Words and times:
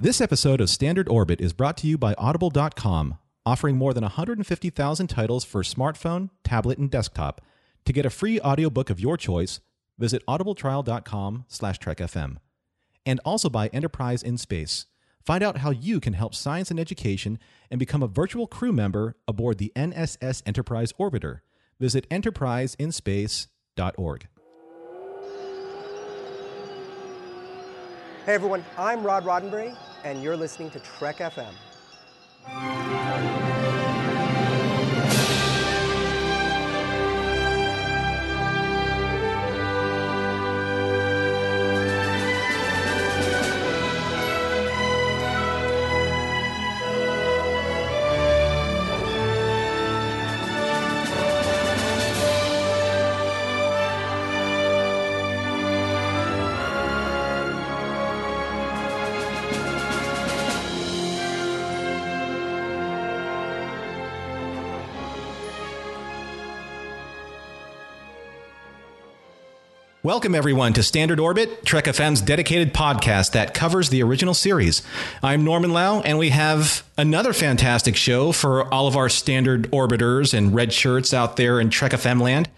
This 0.00 0.20
episode 0.20 0.60
of 0.60 0.70
Standard 0.70 1.08
Orbit 1.08 1.40
is 1.40 1.52
brought 1.52 1.76
to 1.78 1.88
you 1.88 1.98
by 1.98 2.14
Audible.com, 2.14 3.18
offering 3.44 3.76
more 3.76 3.92
than 3.92 4.02
150,000 4.02 5.08
titles 5.08 5.44
for 5.44 5.64
smartphone, 5.64 6.30
tablet, 6.44 6.78
and 6.78 6.88
desktop. 6.88 7.40
To 7.84 7.92
get 7.92 8.06
a 8.06 8.10
free 8.10 8.40
audiobook 8.40 8.90
of 8.90 9.00
your 9.00 9.16
choice, 9.16 9.58
visit 9.98 10.22
audibletrial.com 10.28 11.46
slash 11.48 11.80
trekfm. 11.80 12.36
And 13.04 13.18
also 13.24 13.48
by 13.48 13.66
Enterprise 13.68 14.22
in 14.22 14.38
Space. 14.38 14.86
Find 15.26 15.42
out 15.42 15.56
how 15.56 15.70
you 15.70 15.98
can 15.98 16.12
help 16.12 16.32
science 16.32 16.70
and 16.70 16.78
education 16.78 17.40
and 17.68 17.80
become 17.80 18.04
a 18.04 18.06
virtual 18.06 18.46
crew 18.46 18.72
member 18.72 19.16
aboard 19.26 19.58
the 19.58 19.72
NSS 19.74 20.44
Enterprise 20.46 20.92
Orbiter. 20.92 21.40
Visit 21.80 22.08
enterpriseinspace.org. 22.08 24.28
Hey 28.28 28.34
everyone, 28.34 28.62
I'm 28.76 29.02
Rod 29.02 29.24
Roddenberry, 29.24 29.74
and 30.08 30.22
you're 30.22 30.38
listening 30.38 30.70
to 30.70 30.80
Trek 30.80 31.18
FM. 31.18 32.97
Welcome, 70.08 70.34
everyone, 70.34 70.72
to 70.72 70.82
Standard 70.82 71.20
Orbit, 71.20 71.66
Trek 71.66 71.84
FM's 71.84 72.22
dedicated 72.22 72.72
podcast 72.72 73.32
that 73.32 73.52
covers 73.52 73.90
the 73.90 74.02
original 74.02 74.32
series. 74.32 74.80
I'm 75.22 75.44
Norman 75.44 75.70
Lao, 75.70 76.00
and 76.00 76.16
we 76.16 76.30
have 76.30 76.82
another 76.96 77.34
fantastic 77.34 77.94
show 77.94 78.32
for 78.32 78.72
all 78.72 78.86
of 78.86 78.96
our 78.96 79.10
Standard 79.10 79.70
Orbiters 79.70 80.32
and 80.32 80.54
red 80.54 80.72
shirts 80.72 81.12
out 81.12 81.36
there 81.36 81.60
in 81.60 81.68
Trek 81.68 81.92
FM 81.92 82.22
land. 82.22 82.48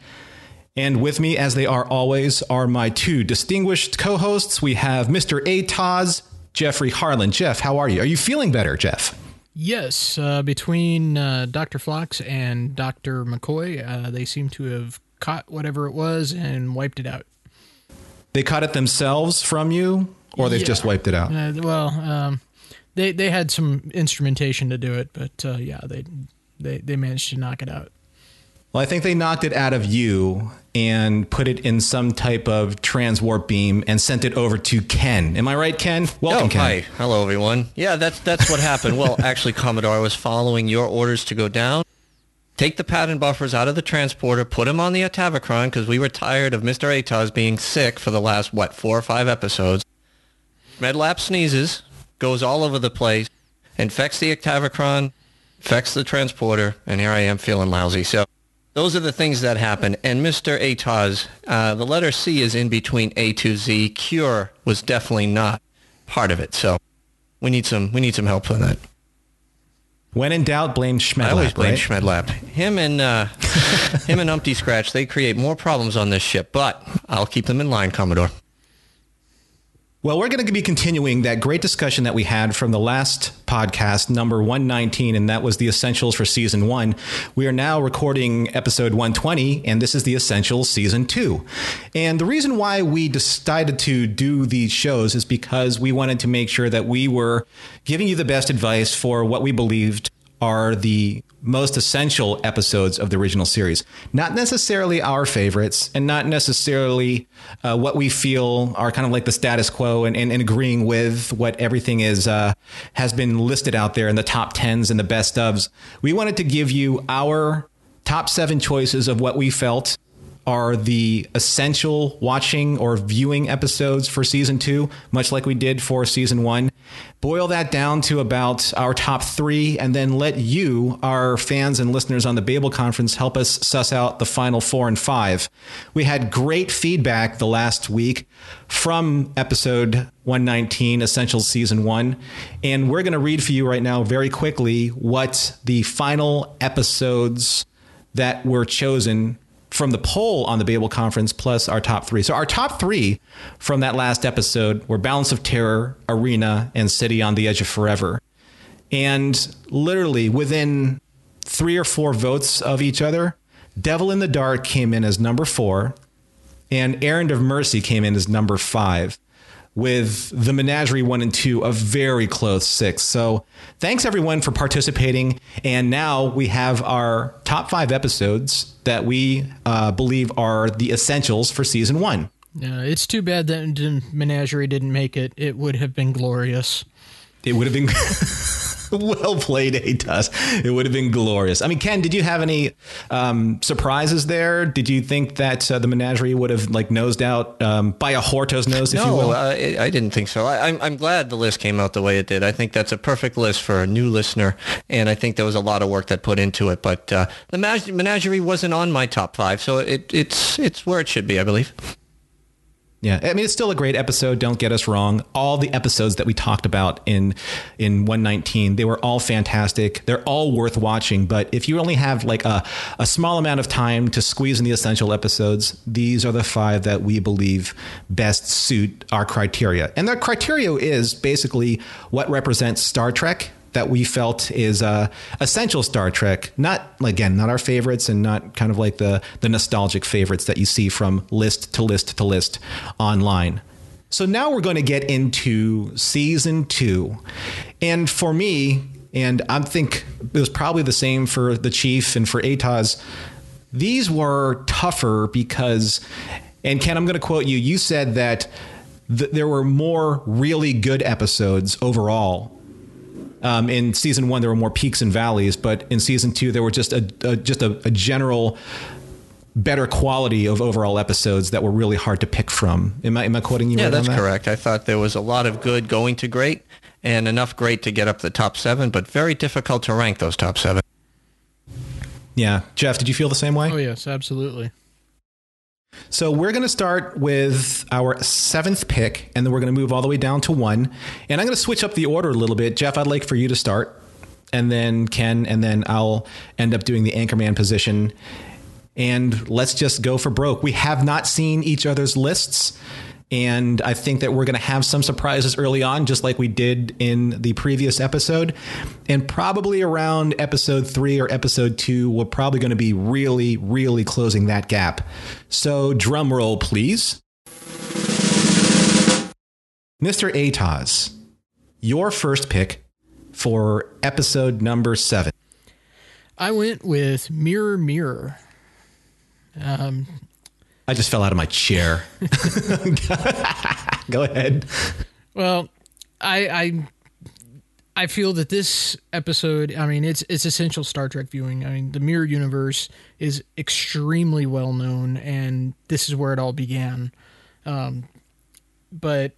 And 0.77 1.03
with 1.03 1.19
me, 1.19 1.37
as 1.37 1.57
they 1.57 1.67
are 1.67 1.85
always, 1.85 2.43
are 2.43 2.69
my 2.69 2.89
two 2.89 3.25
distinguished 3.25 3.99
co 3.99 4.17
hosts. 4.17 4.63
We 4.63 4.75
have 4.75 5.09
Mr. 5.09 5.41
A. 5.45 5.65
Atoz, 5.65 6.23
Jeffrey 6.53 6.91
Harlan. 6.91 7.33
Jeff, 7.33 7.59
how 7.59 7.79
are 7.79 7.89
you? 7.89 8.01
Are 8.03 8.07
you 8.07 8.17
feeling 8.17 8.53
better, 8.53 8.77
Jeff? 8.77 9.21
Yes, 9.55 10.19
uh, 10.19 10.43
between 10.43 11.19
uh, 11.19 11.47
Dr. 11.51 11.81
Phlox 11.81 12.21
and 12.21 12.77
Dr. 12.77 13.25
McCoy, 13.25 13.85
uh, 13.85 14.11
they 14.11 14.25
seem 14.25 14.51
to 14.51 14.63
have 14.67 15.01
caught 15.19 15.51
whatever 15.51 15.89
it 15.89 15.93
was 15.93 16.33
and 16.33 16.77
wiped 16.77 17.01
it 17.01 17.07
out. 17.09 17.27
They 18.33 18.43
caught 18.43 18.63
it 18.63 18.73
themselves 18.73 19.43
from 19.43 19.71
you, 19.71 20.15
or 20.39 20.49
they've 20.49 20.61
Yeah. 20.61 20.67
just 20.67 20.85
wiped 20.85 21.09
it 21.09 21.15
out? 21.15 21.33
Uh, 21.35 21.53
well, 21.63 21.89
um, 21.89 22.41
they 22.95 23.13
they 23.13 23.31
had 23.31 23.51
some 23.51 23.91
instrumentation 23.95 24.71
to 24.71 24.79
do 24.79 24.95
it, 24.95 25.11
but 25.13 25.45
uh, 25.45 25.57
yeah, 25.59 25.81
they 25.85 26.05
they 26.59 26.79
they 26.79 26.97
managed 26.97 27.31
to 27.31 27.37
knock 27.39 27.63
it 27.63 27.69
out. 27.69 27.91
Well, 28.73 28.81
I 28.83 28.87
think 28.87 29.03
they 29.03 29.15
knocked 29.15 29.43
it 29.43 29.53
out 29.53 29.73
of 29.73 29.85
you 29.85 30.53
and 30.77 31.29
put 31.29 31.49
it 31.49 31.59
in 31.61 31.81
some 31.81 32.13
type 32.13 32.47
of 32.47 32.77
transwarp 32.77 33.49
beam 33.49 33.83
and 33.89 34.01
sent 34.01 34.25
it 34.25 34.35
over 34.35 34.57
to 34.59 34.81
Ken. 34.83 35.37
Am 35.37 35.49
I 35.49 35.57
right, 35.57 35.77
Ken? 35.77 36.07
Welcome, 36.21 36.47
oh, 36.47 36.49
Ken. 36.51 36.61
hi. 36.61 36.85
Hello, 36.97 37.23
everyone. 37.23 37.67
Yeah, 37.75 37.97
that's 37.97 38.21
that's 38.21 38.49
what 38.49 38.61
happened. 38.61 38.97
Well, 38.97 39.17
actually, 39.19 39.55
Commodore, 39.55 39.93
I 39.97 39.99
was 39.99 40.15
following 40.15 40.69
your 40.69 40.87
orders 40.87 41.25
to 41.27 41.35
go 41.35 41.49
down. 41.49 41.83
Take 42.61 42.77
the 42.77 42.85
pattern 42.85 43.17
buffers 43.17 43.55
out 43.55 43.69
of 43.69 43.75
the 43.75 43.81
transporter, 43.81 44.45
put 44.45 44.67
them 44.67 44.81
on 44.81 44.93
the 44.93 45.01
Atavachron 45.01 45.69
because 45.69 45.89
we 45.89 45.99
were 45.99 46.11
tired 46.11 46.53
of 46.53 46.61
Mr. 46.61 46.93
Atoz 46.93 47.33
being 47.33 47.57
sick 47.57 47.99
for 47.99 48.11
the 48.11 48.21
last, 48.21 48.53
what, 48.53 48.75
four 48.75 48.99
or 48.99 49.01
five 49.01 49.29
episodes. 49.29 49.83
Medlap 50.79 51.19
sneezes, 51.21 51.81
goes 52.19 52.43
all 52.43 52.63
over 52.63 52.79
the 52.79 52.91
place, 52.91 53.31
infects 53.79 54.19
the 54.19 54.37
Atavachron, 54.37 55.11
infects 55.57 55.95
the 55.95 56.05
transporter, 56.05 56.77
and 56.87 57.01
here 57.01 57.09
I 57.09 57.21
am 57.21 57.39
feeling 57.39 57.71
lousy. 57.71 58.05
So 58.05 58.27
those 58.75 58.95
are 58.95 59.01
the 59.01 59.11
things 59.11 59.41
that 59.41 59.57
happen. 59.57 59.97
And 60.05 60.23
Mr. 60.23 60.61
Atoz, 60.61 61.29
uh, 61.47 61.75
the 61.77 61.87
letter 61.87 62.13
C 62.13 62.43
is 62.43 62.55
in 62.55 62.69
between 62.69 63.11
A 63.17 63.33
to 63.33 63.57
Z. 63.57 63.89
Cure 63.89 64.53
was 64.67 64.83
definitely 64.83 65.29
not 65.29 65.63
part 66.05 66.31
of 66.31 66.39
it. 66.41 66.53
So 66.53 66.77
we 67.41 67.49
need 67.49 67.65
some 67.65 67.91
we 67.91 68.03
need 68.03 68.15
some 68.15 68.27
help 68.27 68.51
on 68.51 68.61
that. 68.61 68.77
When 70.13 70.33
in 70.33 70.43
doubt, 70.43 70.75
blame 70.75 70.99
Schmedlap, 70.99 71.29
I 71.29 71.31
always 71.31 71.53
blame 71.53 71.71
right? 71.71 71.79
Schmedlap. 71.79 72.29
Him 72.31 72.79
and 72.79 73.01
uh, 73.01 73.27
him 74.07 74.19
and 74.19 74.29
Umpty 74.29 74.55
Scratch, 74.55 74.93
they 74.93 75.07
create 75.07 75.37
more 75.37 75.55
problems 75.55 75.97
on 75.97 76.11
this 76.11 76.23
ship, 76.23 76.51
but 76.53 76.87
I'll 77.09 77.27
keep 77.27 77.47
them 77.47 77.61
in 77.61 77.71
line, 77.71 77.93
Commodore. 77.93 78.31
Well, 80.03 80.19
we're 80.19 80.31
going 80.31 80.47
to 80.47 80.51
be 80.51 80.63
continuing 80.63 81.23
that 81.23 81.41
great 81.41 81.61
discussion 81.61 82.05
that 82.05 82.15
we 82.15 82.25
had 82.25 82.57
from 82.57 82.71
the 82.71 82.79
last 82.79 83.45
podcast, 83.45 84.09
number 84.09 84.39
119, 84.39 85.15
and 85.15 85.29
that 85.29 85.43
was 85.43 85.59
the 85.59 85.69
essentials 85.69 86.15
for 86.15 86.25
season 86.25 86.69
one. 86.69 86.95
We 87.35 87.47
are 87.47 87.53
now 87.53 87.83
recording 87.83 88.49
episode 88.57 88.95
120, 88.95 89.67
and 89.67 89.83
this 89.83 89.95
is 89.95 90.05
the 90.05 90.15
essentials 90.15 90.71
season 90.71 91.05
two. 91.05 91.45
And 91.95 92.19
the 92.19 92.25
reason 92.25 92.57
why 92.57 92.81
we 92.81 93.11
decided 93.11 93.79
to 93.81 94.07
do 94.07 94.47
these 94.47 94.73
shows 94.73 95.15
is 95.15 95.27
because 95.27 95.79
we 95.79 95.93
wanted 95.93 96.19
to 96.21 96.29
make 96.29 96.49
sure 96.49 96.71
that 96.71 96.87
we 96.87 97.07
were 97.07 97.47
giving 97.85 98.09
you 98.09 98.17
the 98.17 98.25
best 98.25 98.49
advice 98.49 98.95
for 98.95 99.23
what 99.23 99.43
we 99.43 99.53
believed 99.53 100.11
are 100.41 100.75
the 100.75 101.23
most 101.43 101.77
essential 101.77 102.41
episodes 102.45 102.99
of 102.99 103.11
the 103.11 103.17
original 103.17 103.47
series. 103.47 103.85
Not 104.13 104.35
necessarily 104.35 105.01
our 105.01 105.25
favorites, 105.25 105.91
and 105.95 106.07
not 106.07 106.27
necessarily 106.27 107.29
uh, 107.65 107.77
what 107.79 107.97
we 107.97 108.09
feel 108.09 108.75
are 108.77 108.93
kind 108.93 109.07
of 109.07 109.13
like 109.13 109.25
the 109.25 109.33
status 109.33 109.71
quo 109.71 110.05
and, 110.05 110.17
and, 110.17 110.31
and 110.33 110.43
agreeing 110.43 110.85
with 110.85 111.33
what 111.33 111.59
everything 111.59 112.01
is 112.01 112.29
uh, 112.29 112.53
has 112.95 113.13
been 113.13 113.39
listed 113.39 113.75
out 113.75 113.95
there 113.95 114.09
in 114.09 114.17
the 114.17 114.23
top 114.23 114.53
tens 114.53 114.91
and 114.91 115.01
the 115.01 115.05
best 115.05 115.37
ofs. 115.37 115.69
We 116.03 116.13
wanted 116.13 116.37
to 116.39 116.45
give 116.45 116.71
you 116.71 117.05
our 117.09 117.69
top 118.05 118.29
seven 118.29 118.61
choices 118.61 119.09
of 119.09 119.21
what 119.21 119.37
we 119.37 119.51
felt 119.51 119.97
are 120.47 120.77
the 120.77 121.27
essential 121.35 122.19
watching 122.21 122.79
or 122.79 122.97
viewing 122.97 123.49
episodes 123.49 124.09
for 124.09 124.25
season 124.25 124.59
two, 124.59 124.91
much 125.13 125.31
like 125.31 125.47
we 125.47 125.55
did 125.55 125.83
for 125.83 126.05
season 126.05 126.43
one. 126.43 126.71
Boil 127.21 127.49
that 127.49 127.71
down 127.71 128.01
to 128.01 128.21
about 128.21 128.73
our 128.77 128.95
top 128.95 129.23
three, 129.23 129.79
and 129.79 129.95
then 129.95 130.19
let 130.19 130.37
you, 130.39 130.99
our 131.03 131.37
fans 131.37 131.79
and 131.79 131.93
listeners 131.93 132.25
on 132.25 132.35
the 132.35 132.43
Babel 132.43 132.71
conference, 132.71 133.15
help 133.15 133.37
us 133.37 133.61
suss 133.67 133.93
out 133.93 134.19
the 134.19 134.25
final 134.25 134.61
four 134.61 134.89
and 134.89 134.99
five. 134.99 135.49
We 135.95 136.05
had 136.05 136.31
great 136.31 136.71
feedback 136.71 137.39
the 137.39 137.47
last 137.47 137.91
week 137.91 138.29
from 138.69 139.33
episode 139.37 140.11
119, 140.25 141.03
Essentials 141.03 141.47
Season 141.47 141.85
1. 141.85 142.17
And 142.65 142.91
we're 142.91 143.03
going 143.03 143.13
to 143.13 143.19
read 143.19 143.43
for 143.43 143.53
you 143.53 143.69
right 143.69 143.83
now, 143.83 144.03
very 144.03 144.31
quickly, 144.31 144.89
what 144.89 145.57
the 145.65 145.83
final 145.83 146.57
episodes 146.61 147.67
that 148.15 148.45
were 148.45 148.65
chosen 148.65 149.39
from 149.71 149.91
the 149.91 149.99
poll 149.99 150.45
on 150.45 150.59
the 150.59 150.65
Babel 150.65 150.89
conference 150.89 151.33
plus 151.33 151.69
our 151.69 151.81
top 151.81 152.07
three. 152.07 152.23
So 152.23 152.35
our 152.35 152.47
top 152.47 152.81
three 152.81 153.21
from 153.59 153.81
that 153.81 153.95
last 153.95 154.27
episode 154.27 154.87
were 154.89 154.99
Balance 154.99 155.33
of 155.33 155.43
Terror, 155.43 155.97
Arena, 156.09 156.73
and 156.75 156.91
City 156.91 157.23
on 157.23 157.35
the 157.35 157.47
Edge 157.47 157.61
of 157.61 157.69
Forever. 157.69 158.21
And 158.93 159.55
literally 159.69 160.29
within 160.29 161.01
three 161.45 161.77
or 161.77 161.85
four 161.85 162.13
votes 162.13 162.61
of 162.61 162.83
each 162.83 163.01
other, 163.01 163.37
Devil 163.81 164.11
in 164.11 164.19
the 164.19 164.29
Dark 164.29 164.65
came 164.65 164.93
in 164.93 165.05
as 165.05 165.21
number 165.21 165.45
four, 165.45 165.95
and 166.71 167.03
Errand 167.03 167.31
of 167.31 167.41
Mercy 167.41 167.81
came 167.81 168.05
in 168.05 168.15
as 168.15 168.29
number 168.29 168.59
five, 168.59 169.19
with 169.81 170.31
the 170.33 170.53
Menagerie 170.53 171.03
one 171.03 171.23
and 171.23 171.33
two 171.33 171.63
a 171.63 171.73
very 171.73 172.27
close 172.27 172.67
six. 172.67 173.03
So 173.03 173.45
thanks 173.79 174.05
everyone 174.05 174.43
for 174.43 174.53
participating. 174.53 175.41
And 175.65 175.91
now 175.91 176.27
we 176.27 176.49
have 176.49 176.83
our 176.83 177.35
top 177.45 177.71
five 177.71 177.91
episodes 177.91 178.75
that 178.85 179.05
we 179.07 179.47
uh, 179.65 179.93
believe 179.93 180.31
are 180.39 180.69
the 180.69 180.93
essentials 180.93 181.51
for 181.51 181.65
season 181.65 181.99
one. 181.99 182.31
Uh, 182.57 182.83
it's 182.83 183.07
too 183.07 183.23
bad 183.23 183.47
that 183.47 184.03
Menagerie 184.13 184.67
didn't 184.67 184.93
make 184.93 185.17
it. 185.17 185.33
It 185.37 185.57
would 185.57 185.77
have 185.77 185.95
been 185.95 186.13
glorious. 186.13 186.85
It 187.45 187.55
would 187.55 187.67
have 187.67 187.73
been 187.73 187.87
well 188.93 189.37
played, 189.37 189.75
Atoz. 189.75 190.65
It 190.65 190.71
would 190.71 190.87
have 190.87 190.93
been 190.93 191.11
glorious. 191.11 191.63
I 191.63 191.69
mean, 191.69 191.79
Ken, 191.79 192.01
did 192.01 192.15
you 192.15 192.23
have 192.23 192.43
any 192.43 192.73
um, 193.11 193.61
surprises 193.63 194.27
there? 194.27 194.67
Did 194.67 194.89
you 194.89 195.01
think 195.01 195.37
that 195.37 195.71
uh, 195.71 195.79
the 195.79 195.89
menagerie 195.89 196.35
would 196.35 196.51
have 196.51 196.71
like 196.71 196.91
nosed 196.91 197.23
out 197.23 197.61
um, 197.63 197.93
by 197.93 198.13
a 198.13 198.21
Horta's 198.21 198.69
nose, 198.69 198.93
if 198.95 199.05
you 199.05 199.13
will? 199.13 199.31
uh, 199.31 199.55
I 199.55 199.77
I 199.79 199.91
didn't 199.91 200.11
think 200.11 200.29
so. 200.29 200.47
I, 200.47 200.69
I'm, 200.69 200.81
I'm 200.83 200.97
glad 200.97 201.31
the 201.31 201.37
list 201.37 201.61
came 201.61 201.81
out 201.81 201.93
the 201.93 202.03
way 202.03 202.19
it 202.19 202.27
did. 202.27 202.43
I 202.43 202.53
think 202.53 202.73
that's 202.73 202.93
a 202.93 202.99
perfect 202.99 203.37
list 203.37 203.63
for 203.63 203.83
a 203.83 203.87
new 203.87 204.09
listener, 204.09 204.57
and 204.89 205.09
I 205.09 205.15
think 205.15 205.37
there 205.37 205.47
was 205.47 205.55
a 205.55 205.61
lot 205.61 205.83
of 205.83 205.89
work 205.89 206.07
that 206.07 206.23
put 206.23 206.39
into 206.39 206.69
it. 206.71 206.83
But 206.83 207.13
uh, 207.13 207.27
the 207.49 207.59
Menag- 207.59 207.93
Menagerie 207.93 208.41
wasn't 208.41 208.75
on 208.75 208.93
my 208.93 209.07
top 209.07 209.37
five, 209.37 209.61
so 209.61 209.79
it, 209.79 210.13
it's 210.13 210.59
it's 210.59 210.87
where 210.87 211.01
it 211.01 211.09
should 211.09 211.27
be, 211.27 211.39
I 211.39 211.45
believe. 211.45 211.73
Yeah, 213.03 213.19
I 213.23 213.33
mean 213.33 213.47
it's 213.47 213.53
still 213.55 213.71
a 213.71 213.75
great 213.75 213.97
episode. 213.97 214.39
Don't 214.39 214.59
get 214.59 214.73
us 214.73 214.87
wrong. 214.87 215.25
All 215.35 215.57
the 215.57 215.73
episodes 215.73 216.17
that 216.17 216.27
we 216.27 216.35
talked 216.35 216.67
about 216.67 217.01
in 217.07 217.35
in 217.79 218.05
119, 218.05 218.77
they 218.77 218.85
were 218.85 218.99
all 218.99 219.19
fantastic. 219.19 220.05
They're 220.05 220.23
all 220.25 220.53
worth 220.53 220.77
watching. 220.77 221.25
But 221.25 221.49
if 221.51 221.67
you 221.67 221.79
only 221.79 221.95
have 221.95 222.25
like 222.25 222.45
a, 222.45 222.63
a 222.99 223.07
small 223.07 223.39
amount 223.39 223.59
of 223.59 223.69
time 223.69 224.09
to 224.09 224.21
squeeze 224.21 224.59
in 224.59 224.67
the 224.67 224.71
essential 224.71 225.15
episodes, 225.15 225.81
these 225.87 226.27
are 226.27 226.33
the 226.33 226.45
five 226.45 226.83
that 226.83 227.01
we 227.01 227.21
believe 227.21 227.75
best 228.11 228.47
suit 228.47 229.07
our 229.13 229.25
criteria. 229.25 229.93
And 229.97 230.07
the 230.07 230.17
criteria 230.17 230.73
is 230.75 231.15
basically 231.15 231.81
what 232.11 232.29
represents 232.29 232.83
Star 232.83 233.13
Trek 233.13 233.51
that 233.73 233.89
we 233.89 234.05
felt 234.05 234.51
is 234.51 234.83
uh, 234.83 235.09
essential 235.41 235.83
Star 235.83 236.11
Trek. 236.11 236.53
Not 236.57 236.97
again, 237.05 237.37
not 237.37 237.49
our 237.49 237.59
favorites, 237.59 238.09
and 238.09 238.23
not 238.23 238.57
kind 238.57 238.71
of 238.71 238.79
like 238.79 238.99
the 238.99 239.23
the 239.41 239.49
nostalgic 239.49 240.05
favorites 240.05 240.45
that 240.45 240.59
you 240.59 240.67
see 240.67 240.89
from 240.89 241.27
list 241.31 241.75
to 241.75 241.83
list 241.83 242.17
to 242.19 242.25
list 242.25 242.59
online. 242.99 243.61
So 244.11 244.27
now 244.27 244.51
we're 244.51 244.61
going 244.61 244.77
to 244.77 244.83
get 244.83 245.05
into 245.05 245.97
season 245.97 246.65
two, 246.65 247.17
and 247.81 248.11
for 248.11 248.33
me, 248.33 248.83
and 249.15 249.43
I 249.49 249.61
think 249.61 250.05
it 250.35 250.39
was 250.39 250.49
probably 250.49 250.83
the 250.83 250.93
same 250.93 251.27
for 251.27 251.57
the 251.57 251.71
Chief 251.71 252.17
and 252.17 252.29
for 252.29 252.43
Atoz. 252.43 253.03
These 253.73 254.11
were 254.11 254.65
tougher 254.67 255.29
because, 255.33 256.01
and 256.65 256.81
Ken, 256.81 256.97
I'm 256.97 257.05
going 257.05 257.15
to 257.15 257.21
quote 257.21 257.47
you. 257.47 257.57
You 257.57 257.79
said 257.79 258.15
that 258.15 258.49
th- 259.17 259.31
there 259.31 259.47
were 259.47 259.63
more 259.63 260.25
really 260.27 260.73
good 260.73 261.05
episodes 261.05 261.79
overall 261.81 262.60
um, 263.43 263.71
in 263.71 263.95
season 263.95 264.29
one, 264.29 264.43
there 264.43 264.51
were 264.51 264.57
more 264.57 264.71
peaks 264.71 265.01
and 265.01 265.13
valleys, 265.13 265.57
but 265.57 265.87
in 265.91 266.01
season 266.01 266.33
two, 266.33 266.53
there 266.53 266.63
were 266.63 266.71
just 266.71 266.93
a, 266.93 267.09
a 267.23 267.37
just 267.37 267.63
a, 267.63 267.81
a, 267.87 267.91
general 267.91 268.59
better 269.57 269.87
quality 269.87 270.47
of 270.47 270.61
overall 270.61 270.99
episodes 270.99 271.51
that 271.51 271.63
were 271.63 271.71
really 271.71 271.97
hard 271.97 272.21
to 272.21 272.27
pick 272.27 272.51
from. 272.51 272.95
Am 273.03 273.17
I, 273.17 273.25
am 273.25 273.35
I 273.35 273.41
quoting 273.41 273.71
you? 273.71 273.79
Yeah, 273.79 273.85
right 273.85 273.91
that's 273.91 274.09
that? 274.09 274.19
correct. 274.19 274.49
I 274.49 274.57
thought 274.57 274.87
there 274.87 274.99
was 274.99 275.15
a 275.15 275.21
lot 275.21 275.47
of 275.47 275.61
good 275.61 275.89
going 275.89 276.17
to 276.17 276.29
great 276.29 276.63
and 277.03 277.27
enough 277.27 277.57
great 277.57 277.83
to 277.83 277.91
get 277.91 278.09
up 278.09 278.21
the 278.21 278.31
top 278.31 278.57
seven, 278.57 278.91
but 278.91 279.09
very 279.09 279.35
difficult 279.35 279.83
to 279.85 279.95
rank 279.95 280.19
those 280.19 280.37
top 280.37 280.59
seven. 280.59 280.83
Yeah. 282.35 282.63
Jeff, 282.75 282.99
did 282.99 283.09
you 283.09 283.15
feel 283.15 283.29
the 283.29 283.35
same 283.35 283.55
way? 283.55 283.71
Oh, 283.71 283.77
yes, 283.77 284.07
absolutely. 284.07 284.71
So 286.09 286.31
we're 286.31 286.53
going 286.53 286.63
to 286.63 286.69
start 286.69 287.19
with 287.19 287.85
our 287.93 288.21
seventh 288.23 288.89
pick, 288.89 289.31
and 289.35 289.47
then 289.47 289.53
we're 289.53 289.61
going 289.61 289.75
to 289.75 289.81
move 289.81 289.93
all 289.93 290.03
the 290.03 290.09
way 290.09 290.17
down 290.17 290.41
to 290.43 290.53
one. 290.53 290.91
And 291.29 291.41
I'm 291.41 291.47
going 291.47 291.57
to 291.57 291.61
switch 291.61 291.85
up 291.85 291.95
the 291.95 292.07
order 292.07 292.31
a 292.31 292.35
little 292.35 292.57
bit. 292.57 292.77
Jeff, 292.77 292.99
I'd 292.99 293.07
like 293.07 293.25
for 293.25 293.37
you 293.37 293.49
to 293.49 293.57
start, 293.57 294.01
and 294.53 294.71
then 294.73 295.07
Ken, 295.07 295.47
and 295.47 295.63
then 295.63 295.85
I'll 295.87 296.27
end 296.59 296.75
up 296.75 296.85
doing 296.85 297.05
the 297.05 297.13
anchorman 297.13 297.55
position. 297.55 298.13
And 298.97 299.49
let's 299.49 299.73
just 299.73 300.03
go 300.03 300.19
for 300.19 300.31
broke. 300.31 300.63
We 300.63 300.73
have 300.73 301.05
not 301.05 301.27
seen 301.27 301.63
each 301.63 301.87
other's 301.87 302.17
lists. 302.17 302.77
And 303.31 303.81
I 303.83 303.95
think 303.95 304.21
that 304.21 304.33
we're 304.33 304.45
going 304.45 304.57
to 304.57 304.61
have 304.61 304.85
some 304.85 305.03
surprises 305.03 305.57
early 305.57 305.83
on, 305.83 306.07
just 306.07 306.25
like 306.25 306.39
we 306.39 306.49
did 306.49 306.97
in 306.99 307.41
the 307.41 307.53
previous 307.53 308.01
episode. 308.01 308.55
And 309.09 309.27
probably 309.27 309.83
around 309.83 310.35
episode 310.39 310.87
three 310.87 311.21
or 311.21 311.31
episode 311.33 311.79
two, 311.79 312.11
we're 312.11 312.25
probably 312.25 312.59
going 312.59 312.71
to 312.71 312.77
be 312.77 312.93
really, 312.93 313.57
really 313.57 314.03
closing 314.03 314.47
that 314.47 314.69
gap. 314.69 315.07
So, 315.49 315.95
drum 315.95 316.33
roll, 316.33 316.57
please. 316.57 317.23
Mr. 320.03 320.33
Atoz, 320.33 321.15
your 321.81 322.11
first 322.11 322.49
pick 322.49 322.85
for 323.33 323.95
episode 324.03 324.61
number 324.61 324.97
seven. 324.97 325.33
I 326.39 326.51
went 326.53 326.85
with 326.85 327.31
Mirror 327.31 327.77
Mirror. 327.79 328.39
Um, 329.61 330.07
I 330.91 330.95
just 330.95 331.09
fell 331.09 331.23
out 331.23 331.31
of 331.31 331.37
my 331.37 331.47
chair. 331.47 332.03
Go 334.11 334.25
ahead. 334.25 334.67
Well, 335.35 335.69
I, 336.21 336.49
I 336.49 336.89
I 337.95 338.07
feel 338.09 338.33
that 338.33 338.49
this 338.49 338.97
episode, 339.13 339.73
I 339.73 339.87
mean, 339.87 340.05
it's 340.05 340.25
it's 340.29 340.45
essential 340.45 340.83
Star 340.83 341.09
Trek 341.09 341.31
viewing. 341.31 341.65
I 341.65 341.71
mean, 341.71 341.93
the 341.93 342.01
Mirror 342.01 342.25
Universe 342.25 342.89
is 343.21 343.45
extremely 343.57 344.47
well 344.47 344.73
known, 344.73 345.17
and 345.19 345.75
this 345.87 346.09
is 346.09 346.17
where 346.17 346.33
it 346.33 346.41
all 346.41 346.53
began. 346.53 347.13
Um, 347.65 348.09
but 348.91 349.37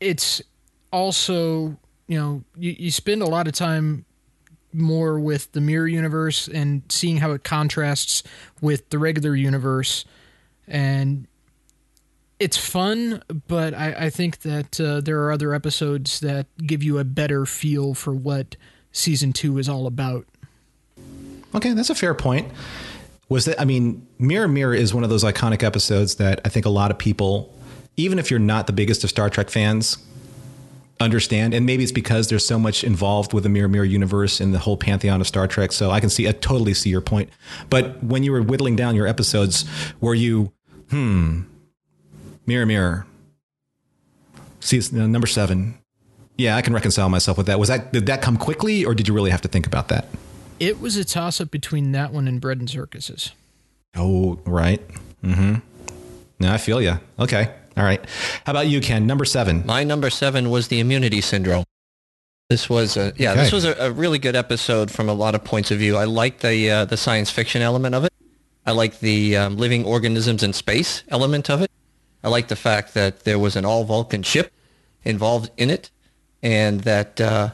it's 0.00 0.40
also, 0.90 1.76
you 2.06 2.18
know, 2.18 2.44
you, 2.56 2.76
you 2.78 2.90
spend 2.90 3.20
a 3.20 3.26
lot 3.26 3.46
of 3.46 3.52
time 3.52 4.06
more 4.72 5.20
with 5.20 5.52
the 5.52 5.60
Mirror 5.60 5.88
Universe 5.88 6.48
and 6.48 6.80
seeing 6.88 7.18
how 7.18 7.32
it 7.32 7.44
contrasts 7.44 8.22
with 8.62 8.88
the 8.88 8.98
regular 8.98 9.34
universe, 9.34 10.06
and 10.66 11.26
it's 12.38 12.56
fun, 12.56 13.22
but 13.48 13.74
I, 13.74 14.06
I 14.06 14.10
think 14.10 14.40
that 14.40 14.80
uh, 14.80 15.00
there 15.02 15.22
are 15.22 15.30
other 15.30 15.54
episodes 15.54 16.20
that 16.20 16.46
give 16.66 16.82
you 16.82 16.98
a 16.98 17.04
better 17.04 17.44
feel 17.44 17.92
for 17.94 18.14
what 18.14 18.56
season 18.92 19.32
two 19.32 19.58
is 19.58 19.68
all 19.68 19.86
about. 19.86 20.26
Okay, 21.54 21.72
that's 21.74 21.90
a 21.90 21.94
fair 21.94 22.14
point. 22.14 22.50
Was 23.28 23.44
that 23.44 23.60
I 23.60 23.64
mean, 23.64 24.06
Mirror 24.18 24.48
Mirror 24.48 24.74
is 24.74 24.94
one 24.94 25.04
of 25.04 25.10
those 25.10 25.22
iconic 25.22 25.62
episodes 25.62 26.16
that 26.16 26.40
I 26.44 26.48
think 26.48 26.66
a 26.66 26.70
lot 26.70 26.90
of 26.90 26.98
people, 26.98 27.54
even 27.96 28.18
if 28.18 28.30
you're 28.30 28.40
not 28.40 28.66
the 28.66 28.72
biggest 28.72 29.04
of 29.04 29.10
Star 29.10 29.30
Trek 29.30 29.50
fans, 29.50 29.98
understand. 31.00 31.54
And 31.54 31.66
maybe 31.66 31.82
it's 31.82 31.92
because 31.92 32.28
there's 32.28 32.46
so 32.46 32.58
much 32.58 32.84
involved 32.84 33.32
with 33.32 33.42
the 33.44 33.48
Mirror 33.48 33.68
Mirror 33.68 33.86
universe 33.86 34.40
and 34.40 34.54
the 34.54 34.58
whole 34.58 34.76
pantheon 34.76 35.20
of 35.20 35.26
Star 35.26 35.46
Trek. 35.48 35.72
So 35.72 35.90
I 35.90 36.00
can 36.00 36.10
see, 36.10 36.28
I 36.28 36.32
totally 36.32 36.74
see 36.74 36.90
your 36.90 37.00
point. 37.00 37.30
But 37.68 38.02
when 38.02 38.22
you 38.22 38.32
were 38.32 38.42
whittling 38.42 38.76
down 38.76 38.94
your 38.94 39.06
episodes, 39.06 39.64
were 40.00 40.14
you, 40.14 40.52
hmm, 40.90 41.42
Mirror 42.46 42.66
Mirror, 42.66 43.06
season 44.60 45.00
uh, 45.00 45.06
number 45.06 45.26
seven? 45.26 45.78
Yeah, 46.36 46.56
I 46.56 46.62
can 46.62 46.72
reconcile 46.72 47.08
myself 47.08 47.36
with 47.36 47.46
that. 47.46 47.58
Was 47.58 47.68
that 47.68 47.92
did 47.92 48.06
that 48.06 48.22
come 48.22 48.36
quickly, 48.36 48.84
or 48.84 48.94
did 48.94 49.08
you 49.08 49.14
really 49.14 49.30
have 49.30 49.42
to 49.42 49.48
think 49.48 49.66
about 49.66 49.88
that? 49.88 50.06
It 50.58 50.80
was 50.80 50.96
a 50.96 51.04
toss 51.04 51.40
up 51.40 51.50
between 51.50 51.92
that 51.92 52.12
one 52.12 52.28
and 52.28 52.40
Bread 52.40 52.58
and 52.58 52.68
Circuses. 52.68 53.32
Oh, 53.96 54.38
right. 54.44 54.80
Mm-hmm. 55.22 55.56
No, 56.38 56.52
I 56.52 56.58
feel 56.58 56.80
you. 56.80 56.98
Okay. 57.18 57.52
All 57.80 57.86
right. 57.86 58.04
How 58.44 58.50
about 58.50 58.68
you, 58.68 58.82
Ken? 58.82 59.06
Number 59.06 59.24
seven. 59.24 59.64
My 59.64 59.84
number 59.84 60.10
seven 60.10 60.50
was 60.50 60.68
the 60.68 60.80
immunity 60.80 61.22
syndrome. 61.22 61.64
This 62.50 62.68
was 62.68 62.98
a 62.98 63.14
yeah. 63.16 63.30
Okay. 63.30 63.40
This 63.40 63.52
was 63.52 63.64
a, 63.64 63.72
a 63.78 63.90
really 63.90 64.18
good 64.18 64.36
episode 64.36 64.90
from 64.90 65.08
a 65.08 65.14
lot 65.14 65.34
of 65.34 65.44
points 65.44 65.70
of 65.70 65.78
view. 65.78 65.96
I 65.96 66.04
liked 66.04 66.42
the 66.42 66.70
uh, 66.70 66.84
the 66.84 66.98
science 66.98 67.30
fiction 67.30 67.62
element 67.62 67.94
of 67.94 68.04
it. 68.04 68.12
I 68.66 68.72
liked 68.72 69.00
the 69.00 69.34
um, 69.34 69.56
living 69.56 69.86
organisms 69.86 70.42
in 70.42 70.52
space 70.52 71.04
element 71.08 71.48
of 71.48 71.62
it. 71.62 71.70
I 72.22 72.28
liked 72.28 72.50
the 72.50 72.56
fact 72.56 72.92
that 72.92 73.24
there 73.24 73.38
was 73.38 73.56
an 73.56 73.64
all 73.64 73.84
Vulcan 73.84 74.24
ship 74.24 74.52
involved 75.02 75.50
in 75.56 75.70
it, 75.70 75.90
and 76.42 76.80
that 76.80 77.18
uh, 77.18 77.52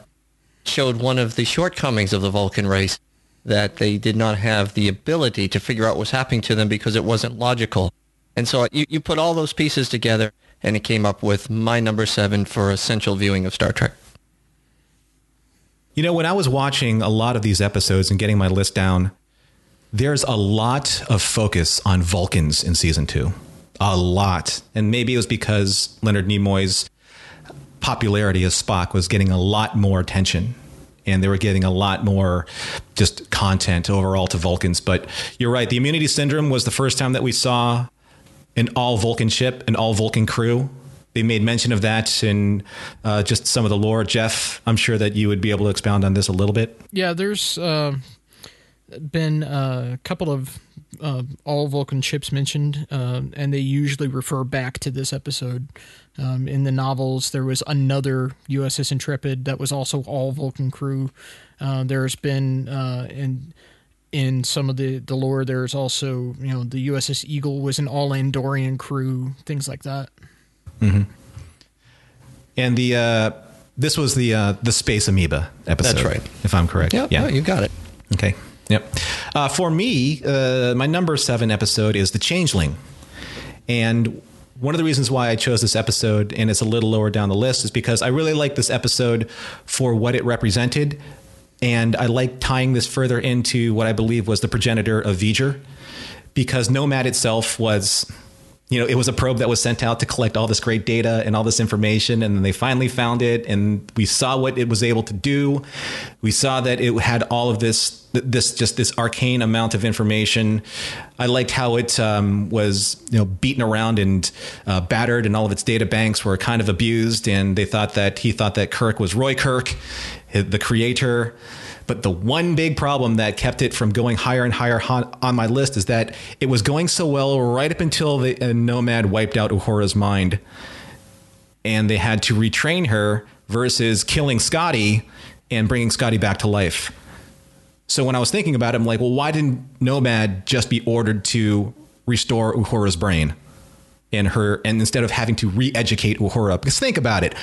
showed 0.65 0.97
one 0.97 1.19
of 1.19 1.37
the 1.37 1.45
shortcomings 1.45 2.11
of 2.11 2.21
the 2.21 2.31
Vulcan 2.31 2.67
race 2.67 2.99
that 3.45 3.77
they 3.77 3.97
did 3.97 4.17
not 4.17 4.39
have 4.39 4.73
the 4.73 4.89
ability 4.89 5.47
to 5.47 5.59
figure 5.61 5.85
out 5.85 5.91
what 5.91 5.99
was 5.99 6.11
happening 6.11 6.41
to 6.41 6.53
them 6.53 6.67
because 6.67 6.97
it 6.97 7.05
wasn't 7.05 7.39
logical. 7.39 7.93
And 8.37 8.47
so 8.47 8.67
you, 8.71 8.85
you 8.87 8.99
put 8.99 9.17
all 9.17 9.33
those 9.33 9.51
pieces 9.51 9.89
together, 9.89 10.31
and 10.61 10.75
it 10.75 10.81
came 10.81 11.07
up 11.07 11.23
with 11.23 11.49
my 11.49 11.79
number 11.79 12.05
seven 12.05 12.45
for 12.45 12.69
essential 12.69 13.15
viewing 13.15 13.47
of 13.47 13.53
Star 13.53 13.73
Trek. 13.73 13.93
You 15.95 16.03
know, 16.03 16.13
when 16.13 16.27
I 16.27 16.33
was 16.33 16.47
watching 16.47 17.01
a 17.01 17.09
lot 17.09 17.35
of 17.35 17.41
these 17.41 17.59
episodes 17.59 18.11
and 18.11 18.19
getting 18.19 18.37
my 18.37 18.47
list 18.47 18.75
down, 18.75 19.09
there's 19.91 20.23
a 20.23 20.35
lot 20.35 21.03
of 21.09 21.23
focus 21.23 21.81
on 21.83 22.03
Vulcans 22.03 22.63
in 22.63 22.75
season 22.75 23.07
two. 23.07 23.33
A 23.79 23.97
lot. 23.97 24.61
And 24.75 24.91
maybe 24.91 25.15
it 25.15 25.17
was 25.17 25.25
because 25.25 25.97
Leonard 26.03 26.27
Nimoy's 26.27 26.87
popularity 27.79 28.43
as 28.43 28.61
Spock 28.61 28.93
was 28.93 29.07
getting 29.07 29.31
a 29.31 29.39
lot 29.39 29.75
more 29.75 29.99
attention 29.99 30.53
and 31.07 31.23
they 31.23 31.27
were 31.27 31.37
getting 31.37 31.63
a 31.63 31.71
lot 31.71 32.03
more 32.03 32.45
just 32.95 33.31
content 33.31 33.89
overall 33.89 34.27
to 34.27 34.37
Vulcans. 34.37 34.81
But 34.81 35.07
you're 35.39 35.51
right. 35.51 35.69
The 35.69 35.77
immunity 35.77 36.07
syndrome 36.07 36.49
was 36.49 36.65
the 36.65 36.71
first 36.71 36.97
time 36.97 37.13
that 37.13 37.23
we 37.23 37.31
saw 37.31 37.87
an 38.57 38.69
all 38.75 38.97
Vulcan 38.97 39.29
ship, 39.29 39.63
an 39.67 39.75
all 39.75 39.93
Vulcan 39.93 40.25
crew. 40.25 40.69
They 41.13 41.23
made 41.23 41.41
mention 41.41 41.71
of 41.71 41.81
that 41.81 42.23
in 42.23 42.63
uh, 43.03 43.23
just 43.23 43.47
some 43.47 43.65
of 43.65 43.69
the 43.69 43.77
lore. 43.77 44.03
Jeff, 44.03 44.61
I'm 44.67 44.77
sure 44.77 44.97
that 44.97 45.15
you 45.15 45.29
would 45.29 45.41
be 45.41 45.51
able 45.51 45.65
to 45.65 45.69
expound 45.69 46.03
on 46.03 46.13
this 46.13 46.27
a 46.27 46.31
little 46.31 46.53
bit. 46.53 46.79
Yeah, 46.91 47.13
there's 47.13 47.57
uh, 47.57 47.95
been 49.11 49.43
a 49.43 49.99
couple 50.03 50.29
of 50.29 50.59
uh, 51.01 51.23
all 51.43 51.67
Vulcan 51.67 52.01
ships 52.01 52.31
mentioned, 52.31 52.87
uh, 52.91 53.21
and 53.33 53.53
they 53.53 53.59
usually 53.59 54.07
refer 54.07 54.43
back 54.43 54.79
to 54.79 54.91
this 54.91 55.11
episode. 55.11 55.69
Um, 56.17 56.47
in 56.47 56.63
the 56.63 56.71
novels, 56.71 57.31
there 57.31 57.43
was 57.43 57.61
another 57.67 58.31
USS 58.49 58.91
Intrepid 58.91 59.45
that 59.45 59.59
was 59.59 59.71
also 59.71 60.03
all 60.03 60.31
Vulcan 60.31 60.71
crew. 60.71 61.11
Uh, 61.59 61.83
there's 61.83 62.15
been 62.15 62.67
uh, 62.69 63.07
in 63.09 63.53
in 64.17 64.43
some 64.43 64.67
of 64.67 64.77
the 64.77 64.97
the 64.97 65.15
lore, 65.15 65.45
there's 65.45 65.75
also 65.75 66.33
you 66.39 66.51
know 66.51 66.63
the 66.63 66.87
USS 66.87 67.23
Eagle 67.25 67.61
was 67.61 67.77
an 67.77 67.87
all 67.87 68.09
Andorian 68.09 68.79
crew, 68.79 69.33
things 69.45 69.67
like 69.67 69.83
that. 69.83 70.09
And 72.57 72.75
the 72.75 72.95
uh, 72.95 73.31
this 73.77 73.95
was 73.95 74.15
the 74.15 74.33
uh, 74.33 74.53
the 74.63 74.71
space 74.71 75.07
amoeba 75.07 75.51
episode. 75.67 75.97
That's 75.97 76.03
right. 76.03 76.29
if 76.43 76.55
I'm 76.55 76.67
correct. 76.67 76.95
Yeah, 76.95 77.07
yeah. 77.11 77.21
no, 77.21 77.27
you 77.27 77.41
got 77.41 77.61
it. 77.61 77.71
Okay. 78.13 78.33
Yep. 78.69 78.95
Uh, 79.35 79.47
for 79.49 79.69
me, 79.69 80.23
uh, 80.25 80.73
my 80.75 80.87
number 80.87 81.15
seven 81.15 81.51
episode 81.51 81.95
is 81.95 82.11
The 82.11 82.19
Changeling. 82.19 82.75
And 83.69 84.21
one 84.59 84.73
of 84.73 84.79
the 84.79 84.83
reasons 84.83 85.11
why 85.11 85.29
I 85.29 85.35
chose 85.35 85.61
this 85.61 85.75
episode 85.75 86.33
and 86.33 86.49
it's 86.49 86.61
a 86.61 86.65
little 86.65 86.89
lower 86.89 87.09
down 87.09 87.29
the 87.29 87.35
list 87.35 87.63
is 87.63 87.71
because 87.71 88.01
I 88.01 88.07
really 88.07 88.33
like 88.33 88.55
this 88.55 88.69
episode 88.69 89.29
for 89.65 89.93
what 89.93 90.15
it 90.15 90.25
represented. 90.25 90.99
And 91.61 91.95
I 91.95 92.05
like 92.05 92.39
tying 92.39 92.73
this 92.73 92.87
further 92.87 93.19
into 93.19 93.73
what 93.73 93.87
I 93.87 93.93
believe 93.93 94.27
was 94.27 94.41
the 94.41 94.47
progenitor 94.47 94.99
of 94.99 95.17
V'ger, 95.17 95.59
because 96.33 96.69
Nomad 96.69 97.07
itself 97.07 97.59
was 97.59 98.11
you 98.69 98.81
know, 98.81 98.85
it 98.85 98.95
was 98.95 99.07
a 99.07 99.13
probe 99.13 99.37
that 99.37 99.47
was 99.47 99.61
sent 99.61 99.81
out 99.81 100.01
to 100.01 100.05
collect 100.05 100.35
all 100.35 100.45
this 100.45 100.59
great 100.59 100.85
data 100.85 101.23
and 101.25 101.37
all 101.37 101.43
this 101.45 101.61
information. 101.61 102.21
And 102.21 102.35
then 102.35 102.43
they 102.43 102.51
finally 102.51 102.89
found 102.89 103.21
it 103.21 103.45
and 103.47 103.89
we 103.95 104.05
saw 104.05 104.37
what 104.37 104.57
it 104.57 104.67
was 104.67 104.83
able 104.83 105.03
to 105.03 105.13
do. 105.13 105.61
We 106.21 106.31
saw 106.31 106.59
that 106.59 106.81
it 106.81 106.93
had 106.99 107.23
all 107.23 107.49
of 107.49 107.59
this, 107.59 108.05
this, 108.11 108.53
just 108.53 108.75
this 108.75 108.97
arcane 108.97 109.41
amount 109.41 109.73
of 109.73 109.85
information. 109.85 110.63
I 111.17 111.27
liked 111.27 111.51
how 111.51 111.77
it 111.77 111.97
um, 111.97 112.49
was, 112.49 113.01
you 113.09 113.19
know, 113.19 113.25
beaten 113.25 113.63
around 113.63 113.99
and 113.99 114.29
uh, 114.65 114.81
battered 114.81 115.25
and 115.25 115.33
all 115.33 115.45
of 115.45 115.53
its 115.53 115.63
data 115.63 115.85
banks 115.85 116.25
were 116.25 116.35
kind 116.35 116.61
of 116.61 116.67
abused. 116.67 117.29
And 117.29 117.55
they 117.55 117.65
thought 117.65 117.93
that 117.93 118.19
he 118.19 118.33
thought 118.33 118.55
that 118.55 118.69
Kirk 118.69 118.99
was 118.99 119.15
Roy 119.15 119.33
Kirk, 119.33 119.75
the 120.31 120.59
creator. 120.59 121.35
But 121.85 122.03
the 122.03 122.11
one 122.11 122.55
big 122.55 122.75
problem 122.75 123.15
that 123.15 123.37
kept 123.37 123.61
it 123.61 123.73
from 123.73 123.91
going 123.91 124.17
higher 124.17 124.43
and 124.43 124.53
higher 124.53 124.81
on 124.81 125.35
my 125.35 125.45
list 125.45 125.77
is 125.77 125.85
that 125.85 126.15
it 126.41 126.47
was 126.47 126.61
going 126.61 126.89
so 126.89 127.07
well 127.07 127.39
right 127.39 127.71
up 127.71 127.79
until 127.79 128.17
the 128.17 128.53
Nomad 128.53 129.05
wiped 129.05 129.37
out 129.37 129.51
Uhura's 129.51 129.95
mind, 129.95 130.39
and 131.63 131.89
they 131.89 131.97
had 131.97 132.21
to 132.23 132.35
retrain 132.35 132.87
her 132.87 133.25
versus 133.47 134.03
killing 134.03 134.39
Scotty 134.39 135.07
and 135.49 135.69
bringing 135.69 135.89
Scotty 135.89 136.17
back 136.17 136.39
to 136.39 136.47
life. 136.47 136.91
So 137.87 138.03
when 138.03 138.15
I 138.15 138.19
was 138.19 138.31
thinking 138.31 138.53
about 138.53 138.75
it, 138.75 138.79
I'm 138.79 138.85
like, 138.85 138.99
well, 138.99 139.13
why 139.13 139.31
didn't 139.31 139.65
Nomad 139.79 140.45
just 140.45 140.69
be 140.69 140.81
ordered 140.81 141.23
to 141.25 141.73
restore 142.05 142.53
Uhura's 142.53 142.97
brain? 142.97 143.33
And 144.11 144.29
her 144.29 144.61
and 144.63 144.79
instead 144.79 145.03
of 145.03 145.11
having 145.11 145.35
to 145.35 145.49
re-educate 145.49 146.19
Uhura 146.19 146.59
because 146.59 146.79
think 146.79 146.97
about 146.97 147.23
it 147.23 147.35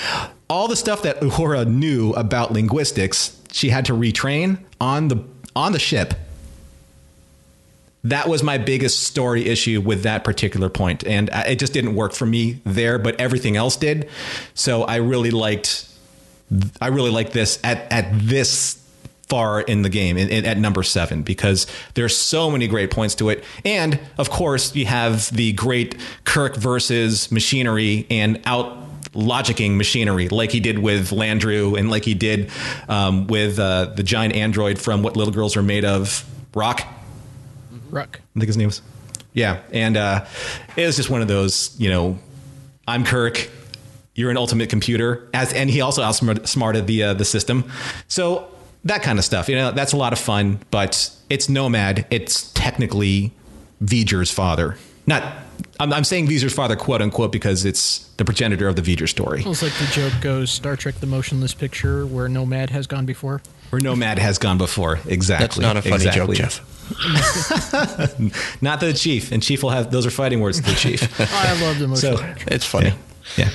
all 0.48 0.68
the 0.68 0.76
stuff 0.76 1.02
that 1.02 1.20
Uhura 1.20 1.66
knew 1.66 2.12
about 2.12 2.52
linguistics 2.52 3.38
she 3.54 3.70
had 3.70 3.84
to 3.86 3.92
retrain 3.92 4.58
on 4.80 5.08
the 5.08 5.24
on 5.56 5.72
the 5.72 5.78
ship. 5.78 6.14
That 8.02 8.28
was 8.28 8.42
my 8.42 8.58
biggest 8.58 9.04
story 9.04 9.46
issue 9.46 9.80
with 9.80 10.02
that 10.02 10.24
particular 10.24 10.68
point 10.68 11.06
and 11.06 11.30
it 11.32 11.58
just 11.58 11.72
didn't 11.72 11.94
work 11.94 12.12
for 12.12 12.26
me 12.26 12.60
there 12.64 12.98
but 12.98 13.18
everything 13.20 13.56
else 13.56 13.76
did. 13.76 14.10
So 14.54 14.82
I 14.82 14.96
really 14.96 15.30
liked 15.30 15.88
I 16.80 16.88
really 16.88 17.10
liked 17.10 17.32
this 17.32 17.58
at 17.64 17.90
at 17.90 18.10
this 18.18 18.83
far 19.28 19.60
in 19.60 19.82
the 19.82 19.88
game 19.88 20.16
in, 20.16 20.28
in, 20.28 20.44
at 20.44 20.58
number 20.58 20.82
seven 20.82 21.22
because 21.22 21.66
there's 21.94 22.16
so 22.16 22.50
many 22.50 22.68
great 22.68 22.90
points 22.90 23.14
to 23.16 23.30
it. 23.30 23.44
And 23.64 23.98
of 24.18 24.30
course, 24.30 24.74
you 24.74 24.86
have 24.86 25.34
the 25.34 25.52
great 25.52 25.96
Kirk 26.24 26.56
versus 26.56 27.30
machinery 27.30 28.06
and 28.10 28.40
out 28.44 28.78
logicking 29.12 29.76
machinery 29.76 30.28
like 30.28 30.50
he 30.50 30.60
did 30.60 30.78
with 30.78 31.10
Landru 31.10 31.78
and 31.78 31.90
like 31.90 32.04
he 32.04 32.14
did 32.14 32.50
um, 32.88 33.26
with 33.28 33.58
uh, 33.58 33.86
the 33.86 34.02
giant 34.02 34.34
android 34.34 34.78
from 34.78 35.02
What 35.02 35.16
Little 35.16 35.32
Girls 35.32 35.56
Are 35.56 35.62
Made 35.62 35.84
of, 35.84 36.24
Ruk. 36.54 36.82
Ruk. 37.90 38.20
I 38.20 38.38
think 38.38 38.48
his 38.48 38.56
name 38.56 38.66
was. 38.66 38.82
Yeah. 39.32 39.60
And 39.72 39.96
uh, 39.96 40.26
it 40.76 40.86
was 40.86 40.96
just 40.96 41.10
one 41.10 41.22
of 41.22 41.28
those, 41.28 41.74
you 41.78 41.90
know, 41.90 42.18
I'm 42.86 43.04
Kirk. 43.04 43.48
You're 44.14 44.30
an 44.30 44.36
ultimate 44.36 44.70
computer, 44.70 45.28
as 45.34 45.52
and 45.52 45.68
he 45.68 45.80
also 45.80 46.00
outsmarted 46.00 46.86
the 46.86 47.02
uh, 47.02 47.14
the 47.14 47.24
system. 47.24 47.64
So 48.06 48.48
that 48.84 49.02
kind 49.02 49.18
of 49.18 49.24
stuff. 49.24 49.48
You 49.48 49.56
know, 49.56 49.72
that's 49.72 49.92
a 49.92 49.96
lot 49.96 50.12
of 50.12 50.18
fun, 50.18 50.60
but 50.70 51.10
it's 51.30 51.48
Nomad. 51.48 52.06
It's 52.10 52.52
technically 52.52 53.32
V'ger's 53.82 54.30
father. 54.30 54.76
Not, 55.06 55.22
I'm, 55.78 55.92
I'm 55.92 56.04
saying 56.04 56.28
V'ger's 56.28 56.54
father, 56.54 56.76
quote 56.76 57.02
unquote, 57.02 57.32
because 57.32 57.64
it's 57.64 58.08
the 58.16 58.24
progenitor 58.24 58.68
of 58.68 58.76
the 58.76 58.82
V'ger 58.82 59.08
story. 59.08 59.42
It's 59.44 59.62
like 59.62 59.72
the 59.74 59.86
joke 59.92 60.12
goes 60.20 60.50
Star 60.50 60.76
Trek 60.76 60.96
The 60.96 61.06
Motionless 61.06 61.54
Picture, 61.54 62.06
where 62.06 62.28
Nomad 62.28 62.70
has 62.70 62.86
gone 62.86 63.06
before. 63.06 63.42
Where 63.70 63.80
Nomad 63.80 64.18
has 64.18 64.38
gone 64.38 64.58
before. 64.58 65.00
Exactly. 65.06 65.46
That's 65.46 65.58
not 65.58 65.76
a 65.76 65.82
funny 65.82 65.96
exactly. 65.96 66.36
joke, 66.36 66.50
Jeff. 66.50 66.70
not 68.62 68.80
the 68.80 68.92
chief. 68.92 69.32
And 69.32 69.42
chief 69.42 69.62
will 69.62 69.70
have, 69.70 69.90
those 69.90 70.06
are 70.06 70.10
fighting 70.10 70.40
words 70.40 70.60
to 70.60 70.66
the 70.66 70.74
chief. 70.76 71.20
I 71.20 71.60
love 71.60 71.78
the 71.78 71.88
motion. 71.88 72.16
So, 72.16 72.34
it's 72.46 72.64
funny. 72.64 72.92
yeah. 73.36 73.46
yeah. 73.46 73.50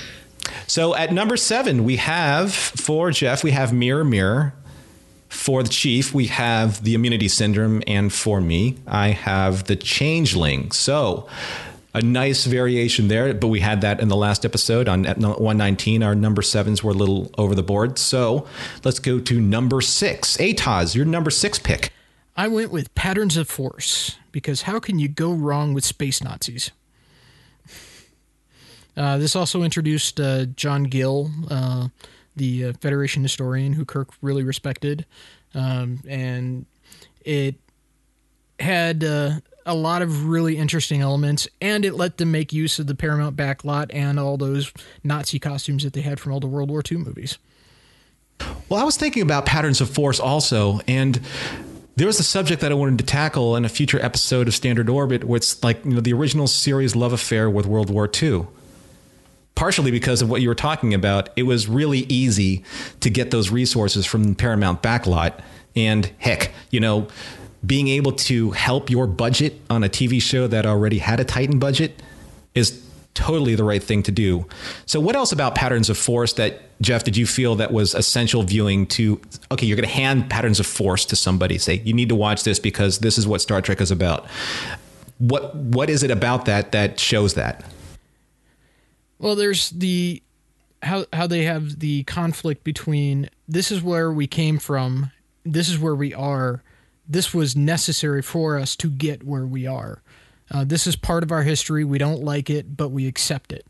So 0.67 0.95
at 0.95 1.11
number 1.11 1.35
seven, 1.35 1.83
we 1.83 1.95
have 1.95 2.53
for 2.53 3.09
Jeff, 3.09 3.43
we 3.43 3.51
have 3.51 3.73
Mirror 3.73 4.03
Mirror. 4.03 4.53
For 5.29 5.61
the 5.61 5.69
chief, 5.69 6.13
we 6.13 6.25
have 6.27 6.83
the 6.83 6.95
immunity 6.95 7.27
syndrome, 7.27 7.83
and 7.85 8.11
for 8.11 8.41
me, 8.41 8.77
I 8.87 9.09
have 9.09 9.65
the 9.65 9.75
changeling. 9.75 10.71
So, 10.71 11.29
a 11.93 12.01
nice 12.01 12.45
variation 12.45 13.07
there, 13.07 13.33
but 13.35 13.47
we 13.47 13.59
had 13.59 13.81
that 13.81 13.99
in 13.99 14.07
the 14.07 14.15
last 14.15 14.43
episode 14.43 14.89
on 14.89 15.03
119. 15.05 16.01
Our 16.01 16.15
number 16.15 16.41
sevens 16.41 16.83
were 16.83 16.91
a 16.91 16.95
little 16.95 17.31
over 17.37 17.53
the 17.53 17.63
board. 17.63 17.99
So, 17.99 18.47
let's 18.83 18.97
go 18.97 19.19
to 19.19 19.39
number 19.39 19.81
six. 19.81 20.35
Atoz, 20.37 20.95
your 20.95 21.05
number 21.05 21.29
six 21.29 21.59
pick. 21.59 21.93
I 22.35 22.47
went 22.47 22.71
with 22.71 22.93
Patterns 22.95 23.37
of 23.37 23.47
Force 23.47 24.17
because 24.31 24.63
how 24.63 24.79
can 24.79 24.97
you 24.97 25.07
go 25.07 25.31
wrong 25.31 25.73
with 25.75 25.85
space 25.85 26.23
Nazis? 26.23 26.71
Uh, 28.97 29.17
this 29.17 29.35
also 29.35 29.61
introduced 29.61 30.19
uh, 30.19 30.45
John 30.45 30.83
Gill. 30.83 31.31
Uh, 31.49 31.89
the 32.39 32.65
uh, 32.65 32.73
Federation 32.81 33.21
historian 33.21 33.73
who 33.73 33.85
Kirk 33.85 34.09
really 34.21 34.43
respected, 34.43 35.05
um, 35.53 35.99
and 36.07 36.65
it 37.23 37.55
had 38.59 39.03
uh, 39.03 39.39
a 39.65 39.75
lot 39.75 40.01
of 40.01 40.25
really 40.25 40.57
interesting 40.57 41.01
elements, 41.01 41.47
and 41.61 41.85
it 41.85 41.93
let 41.93 42.17
them 42.17 42.31
make 42.31 42.51
use 42.51 42.79
of 42.79 42.87
the 42.87 42.95
Paramount 42.95 43.35
backlot 43.35 43.91
and 43.93 44.19
all 44.19 44.37
those 44.37 44.73
Nazi 45.03 45.37
costumes 45.37 45.83
that 45.83 45.93
they 45.93 46.01
had 46.01 46.19
from 46.19 46.33
all 46.33 46.39
the 46.39 46.47
World 46.47 46.71
War 46.71 46.81
II 46.89 46.97
movies. 46.97 47.37
Well, 48.69 48.81
I 48.81 48.83
was 48.83 48.97
thinking 48.97 49.21
about 49.21 49.45
patterns 49.45 49.81
of 49.81 49.89
force 49.89 50.19
also, 50.19 50.79
and 50.87 51.19
there 51.97 52.07
was 52.07 52.19
a 52.19 52.23
subject 52.23 52.61
that 52.61 52.71
I 52.71 52.75
wanted 52.75 52.97
to 52.99 53.05
tackle 53.05 53.55
in 53.55 53.65
a 53.65 53.69
future 53.69 53.99
episode 54.03 54.47
of 54.47 54.55
Standard 54.55 54.89
Orbit, 54.89 55.23
it's 55.23 55.63
like 55.63 55.83
you 55.83 55.91
know 55.91 56.01
the 56.01 56.13
original 56.13 56.47
series 56.47 56.95
love 56.95 57.13
affair 57.13 57.49
with 57.49 57.65
World 57.65 57.89
War 57.89 58.09
II 58.09 58.47
partially 59.59 59.91
because 59.91 60.21
of 60.21 60.29
what 60.29 60.41
you 60.41 60.47
were 60.47 60.55
talking 60.55 60.93
about. 60.93 61.29
It 61.35 61.43
was 61.43 61.67
really 61.67 62.05
easy 62.07 62.63
to 63.01 63.09
get 63.09 63.29
those 63.29 63.49
resources 63.49 64.05
from 64.05 64.33
Paramount 64.33 64.81
Backlot. 64.81 65.37
And 65.75 66.09
heck, 66.17 66.53
you 66.71 66.79
know, 66.79 67.09
being 67.65 67.89
able 67.89 68.13
to 68.13 68.51
help 68.51 68.89
your 68.89 69.05
budget 69.05 69.59
on 69.69 69.83
a 69.83 69.89
TV 69.89 70.21
show 70.21 70.47
that 70.47 70.65
already 70.65 70.99
had 70.99 71.19
a 71.19 71.25
Titan 71.25 71.59
budget 71.59 72.01
is 72.55 72.81
totally 73.15 73.53
the 73.55 73.65
right 73.65 73.83
thing 73.83 74.01
to 74.03 74.13
do. 74.13 74.47
So, 74.85 75.01
what 75.01 75.17
else 75.17 75.33
about 75.33 75.55
Patterns 75.55 75.89
of 75.89 75.97
Force 75.97 76.31
that 76.33 76.61
Jeff 76.79 77.03
did 77.03 77.17
you 77.17 77.25
feel 77.25 77.55
that 77.55 77.73
was 77.73 77.93
essential 77.93 78.43
viewing 78.43 78.87
to? 78.87 79.19
Okay, 79.51 79.65
you're 79.65 79.75
going 79.75 79.89
to 79.89 79.93
hand 79.93 80.29
Patterns 80.29 80.61
of 80.61 80.67
Force 80.67 81.03
to 81.07 81.17
somebody. 81.17 81.57
Say 81.57 81.81
you 81.83 81.93
need 81.93 82.07
to 82.07 82.15
watch 82.15 82.43
this 82.43 82.59
because 82.59 82.99
this 82.99 83.17
is 83.17 83.27
what 83.27 83.41
Star 83.41 83.61
Trek 83.61 83.81
is 83.81 83.91
about. 83.91 84.25
What 85.17 85.53
what 85.53 85.89
is 85.89 86.01
it 86.01 86.11
about 86.11 86.45
that 86.45 86.71
that 86.71 86.97
shows 86.97 87.33
that? 87.33 87.65
Well, 89.19 89.35
there's 89.35 89.69
the 89.69 90.23
how 90.81 91.05
how 91.11 91.27
they 91.27 91.43
have 91.43 91.79
the 91.79 92.03
conflict 92.03 92.63
between 92.63 93.29
this 93.47 93.71
is 93.71 93.83
where 93.83 94.11
we 94.11 94.27
came 94.27 94.57
from, 94.59 95.11
this 95.43 95.69
is 95.69 95.77
where 95.77 95.95
we 95.95 96.13
are. 96.13 96.63
This 97.07 97.33
was 97.33 97.55
necessary 97.55 98.21
for 98.21 98.57
us 98.57 98.75
to 98.77 98.89
get 98.89 99.23
where 99.23 99.45
we 99.45 99.67
are. 99.67 100.01
Uh, 100.51 100.63
this 100.63 100.87
is 100.87 100.95
part 100.95 101.23
of 101.23 101.31
our 101.31 101.43
history. 101.43 101.83
We 101.83 101.97
don't 101.97 102.23
like 102.23 102.49
it, 102.49 102.77
but 102.77 102.89
we 102.89 103.07
accept 103.07 103.51
it, 103.51 103.65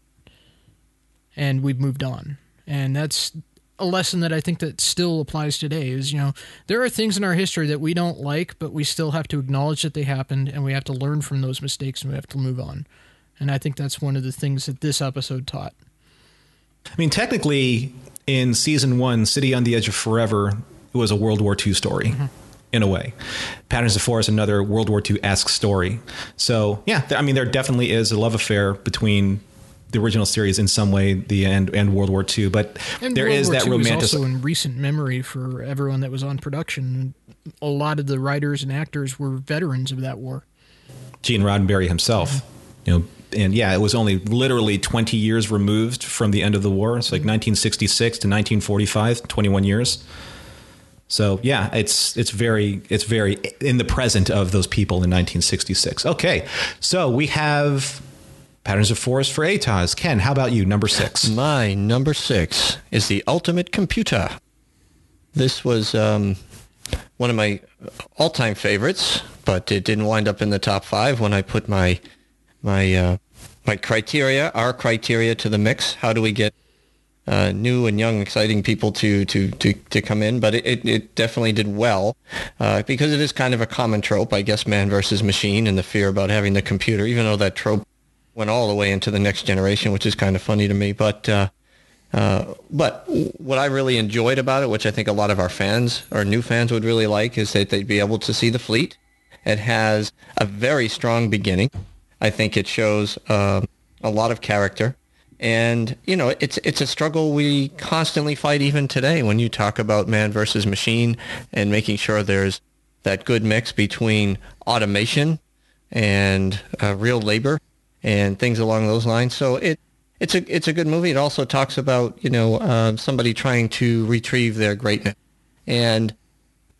and 1.36 1.64
we've 1.64 1.80
moved 1.80 2.04
on. 2.04 2.38
And 2.68 2.96
that's 2.96 3.32
a 3.80 3.86
lesson 3.86 4.20
that 4.20 4.34
I 4.34 4.42
think 4.42 4.60
that 4.60 4.80
still 4.80 5.22
applies 5.22 5.58
today. 5.58 5.90
Is 5.90 6.14
you 6.14 6.20
know 6.20 6.34
there 6.68 6.84
are 6.84 6.90
things 6.90 7.18
in 7.18 7.24
our 7.24 7.34
history 7.34 7.66
that 7.68 7.82
we 7.82 7.96
don't 7.96 8.20
like, 8.20 8.60
but 8.60 8.72
we 8.72 8.84
still 8.84 9.12
have 9.12 9.28
to 9.30 9.40
acknowledge 9.40 9.82
that 9.82 9.96
they 9.96 10.04
happened, 10.04 10.48
and 10.50 10.64
we 10.64 10.74
have 10.74 10.84
to 10.86 10.94
learn 10.94 11.22
from 11.22 11.42
those 11.42 11.62
mistakes, 11.62 12.04
and 12.04 12.12
we 12.12 12.16
have 12.16 12.28
to 12.28 12.38
move 12.38 12.60
on. 12.60 12.86
And 13.40 13.50
I 13.50 13.58
think 13.58 13.76
that's 13.76 14.02
one 14.02 14.16
of 14.16 14.24
the 14.24 14.32
things 14.32 14.66
that 14.66 14.82
this 14.82 15.02
episode 15.02 15.48
taught. 15.48 15.74
I 16.86 16.96
mean, 16.98 17.10
technically, 17.10 17.94
in 18.28 18.54
season 18.54 19.00
one, 19.00 19.26
City 19.26 19.54
on 19.54 19.64
the 19.64 19.76
Edge 19.76 19.88
of 19.88 19.96
Forever, 19.96 20.58
it 20.94 20.98
was 20.98 21.12
a 21.12 21.16
World 21.16 21.42
War 21.42 21.56
II 21.56 21.74
story. 21.74 22.08
Mm-hmm. 22.10 22.26
In 22.72 22.84
a 22.84 22.88
way, 22.88 23.16
Patterns 23.70 23.96
of 23.96 24.04
Force, 24.04 24.28
another 24.28 24.62
World 24.62 24.90
War 24.90 25.02
II 25.04 25.24
esque 25.24 25.50
story. 25.50 26.00
So, 26.38 26.84
yeah, 26.86 27.02
I 27.10 27.24
mean, 27.24 27.34
there 27.34 27.46
definitely 27.46 27.90
is 27.90 28.12
a 28.12 28.20
love 28.20 28.36
affair 28.36 28.76
between 28.76 29.40
the 29.90 30.00
original 30.00 30.28
series 30.28 30.60
in 30.60 30.68
some 30.68 30.92
way, 30.92 31.14
the 31.14 31.48
end 31.48 31.74
and 31.74 31.96
World 31.96 32.12
War 32.12 32.24
II. 32.24 32.50
But 32.50 32.78
and 33.02 33.18
there 33.18 33.26
World 33.26 33.40
is 33.40 33.48
War 33.48 33.60
that 33.60 33.66
romantic. 33.66 34.04
Also, 34.04 34.24
in 34.24 34.44
recent 34.44 34.78
memory 34.78 35.24
for 35.24 35.64
everyone 35.64 36.02
that 36.02 36.12
was 36.12 36.22
on 36.22 36.38
production, 36.38 37.16
a 37.60 37.66
lot 37.66 38.00
of 38.00 38.06
the 38.06 38.20
writers 38.20 38.62
and 38.62 38.72
actors 38.72 39.18
were 39.18 39.32
veterans 39.32 39.92
of 39.92 40.02
that 40.02 40.20
war. 40.20 40.46
Gene 41.24 41.42
Roddenberry 41.42 41.88
himself, 41.88 42.32
mm-hmm. 42.32 42.46
you 42.86 43.00
know, 43.00 43.06
and 43.36 43.54
yeah, 43.54 43.74
it 43.74 43.80
was 43.80 43.96
only 43.96 44.18
literally 44.20 44.78
20 44.78 45.18
years 45.18 45.52
removed 45.52 46.04
from 46.04 46.32
the 46.32 46.42
end 46.42 46.56
of 46.56 46.64
the 46.64 46.72
war. 46.72 46.98
It's 46.98 47.12
like 47.12 47.20
1966 47.20 48.20
to 48.20 48.28
1945, 48.28 49.28
21 49.28 49.64
years. 49.64 50.04
So 51.08 51.40
yeah, 51.42 51.74
it's 51.76 52.16
it's 52.18 52.30
very 52.30 52.82
it's 52.90 53.04
very 53.04 53.38
in 53.60 53.78
the 53.78 53.84
present 53.84 54.30
of 54.30 54.52
those 54.52 54.68
people 54.68 54.98
in 54.98 55.10
1966. 55.10 56.06
Okay, 56.06 56.48
so 56.80 57.10
we 57.10 57.28
have 57.28 58.02
Patterns 58.64 58.92
of 58.92 59.00
Force 59.00 59.30
for 59.30 59.44
Atoz. 59.44 59.96
Ken, 59.96 60.20
how 60.20 60.32
about 60.32 60.52
you? 60.52 60.66
Number 60.66 60.88
six. 60.88 61.28
My 61.36 61.74
number 61.74 62.14
six 62.14 62.78
is 62.92 63.08
the 63.08 63.24
Ultimate 63.28 63.72
Computer. 63.72 64.30
This 65.34 65.66
was 65.66 65.96
um, 65.96 66.36
one 67.18 67.30
of 67.30 67.36
my 67.36 67.60
all-time 68.18 68.56
favorites, 68.56 69.22
but 69.46 69.72
it 69.72 69.84
didn't 69.84 70.06
wind 70.06 70.28
up 70.28 70.42
in 70.42 70.50
the 70.50 70.60
top 70.60 70.84
five 70.84 71.20
when 71.20 71.34
I 71.34 71.42
put 71.42 71.70
my 71.70 72.00
my 72.62 72.94
uh, 72.94 73.18
my 73.66 73.76
criteria, 73.76 74.52
our 74.52 74.74
criteria, 74.74 75.36
to 75.36 75.50
the 75.50 75.58
mix. 75.58 75.96
How 75.96 76.14
do 76.14 76.22
we 76.22 76.32
get 76.32 76.54
uh, 77.28 77.52
new 77.52 77.86
and 77.86 78.00
young, 78.00 78.22
exciting 78.22 78.64
people 78.64 78.92
to 78.94 79.26
to 79.26 79.52
to, 79.52 79.74
to 79.74 80.02
come 80.02 80.22
in? 80.22 80.40
But 80.40 80.56
it, 80.56 80.66
it, 80.66 80.86
it 80.86 81.16
definitely 81.16 81.52
did 81.52 81.76
well 81.76 82.16
uh, 82.60 82.84
because 82.84 83.14
it 83.14 83.20
is 83.20 83.32
kind 83.32 83.54
of 83.54 83.62
a 83.62 83.66
common 83.66 84.02
trope, 84.02 84.34
I 84.34 84.42
guess, 84.42 84.66
man 84.68 84.90
versus 84.90 85.24
machine, 85.24 85.68
and 85.68 85.78
the 85.78 85.84
fear 85.84 86.08
about 86.08 86.30
having 86.30 86.54
the 86.54 86.62
computer. 86.62 87.06
Even 87.06 87.26
though 87.26 87.38
that 87.38 87.56
trope 87.56 87.88
went 88.36 88.50
all 88.50 88.68
the 88.68 88.76
way 88.76 88.92
into 88.92 89.12
the 89.12 89.20
next 89.20 89.44
generation, 89.44 89.92
which 89.92 90.06
is 90.06 90.16
kind 90.16 90.36
of 90.36 90.42
funny 90.42 90.68
to 90.68 90.74
me, 90.74 90.92
but. 90.92 91.28
Uh, 91.30 91.50
uh, 92.12 92.56
but 92.72 93.06
what 93.40 93.60
I 93.60 93.66
really 93.66 93.98
enjoyed 93.98 94.40
about 94.40 94.64
it, 94.64 94.70
which 94.72 94.88
I 94.88 94.90
think 94.92 95.08
a 95.08 95.14
lot 95.14 95.30
of 95.30 95.40
our 95.40 95.48
fans 95.48 96.02
or 96.10 96.26
new 96.26 96.42
fans 96.42 96.72
would 96.72 96.84
really 96.84 97.06
like, 97.06 97.38
is 97.38 97.54
that 97.54 97.70
they'd 97.70 97.86
be 97.86 98.00
able 98.00 98.18
to 98.18 98.34
see 98.34 98.50
the 98.50 98.58
fleet. 98.58 98.98
It 99.46 99.60
has 99.60 100.12
a 100.38 100.46
very 100.46 100.88
strong 100.88 101.30
beginning. 101.30 101.70
I 102.22 102.30
think 102.30 102.58
it 102.58 102.68
shows 102.68 103.18
uh, 103.30 103.62
a 104.04 104.10
lot 104.10 104.32
of 104.32 104.42
character, 104.42 104.96
and 105.40 105.96
you 106.06 106.16
know, 106.16 106.34
it's 106.40 106.58
it's 106.60 106.82
a 106.82 106.88
struggle 106.88 107.34
we 107.34 107.70
constantly 107.70 108.36
fight 108.36 108.62
even 108.62 108.88
today. 108.88 109.24
When 109.24 109.40
you 109.40 109.50
talk 109.50 109.80
about 109.80 110.08
man 110.08 110.32
versus 110.32 110.68
machine 110.68 111.18
and 111.54 111.72
making 111.72 111.98
sure 111.98 112.24
there's 112.24 112.62
that 113.04 113.26
good 113.26 113.44
mix 113.44 113.72
between 113.72 114.38
automation 114.68 115.40
and 115.92 116.60
uh, 116.82 116.96
real 116.96 117.22
labor 117.22 117.60
and 118.04 118.38
things 118.38 118.60
along 118.60 118.88
those 118.88 119.06
lines. 119.06 119.34
So 119.34 119.56
it 119.56 119.80
it's 120.20 120.36
a 120.36 120.54
it's 120.54 120.68
a 120.68 120.74
good 120.74 120.88
movie. 120.88 121.12
It 121.12 121.18
also 121.18 121.46
talks 121.46 121.78
about 121.78 122.18
you 122.24 122.30
know 122.30 122.56
uh, 122.56 122.98
somebody 122.98 123.34
trying 123.34 123.70
to 123.70 124.06
retrieve 124.06 124.56
their 124.56 124.76
greatness, 124.76 125.16
and 125.66 126.14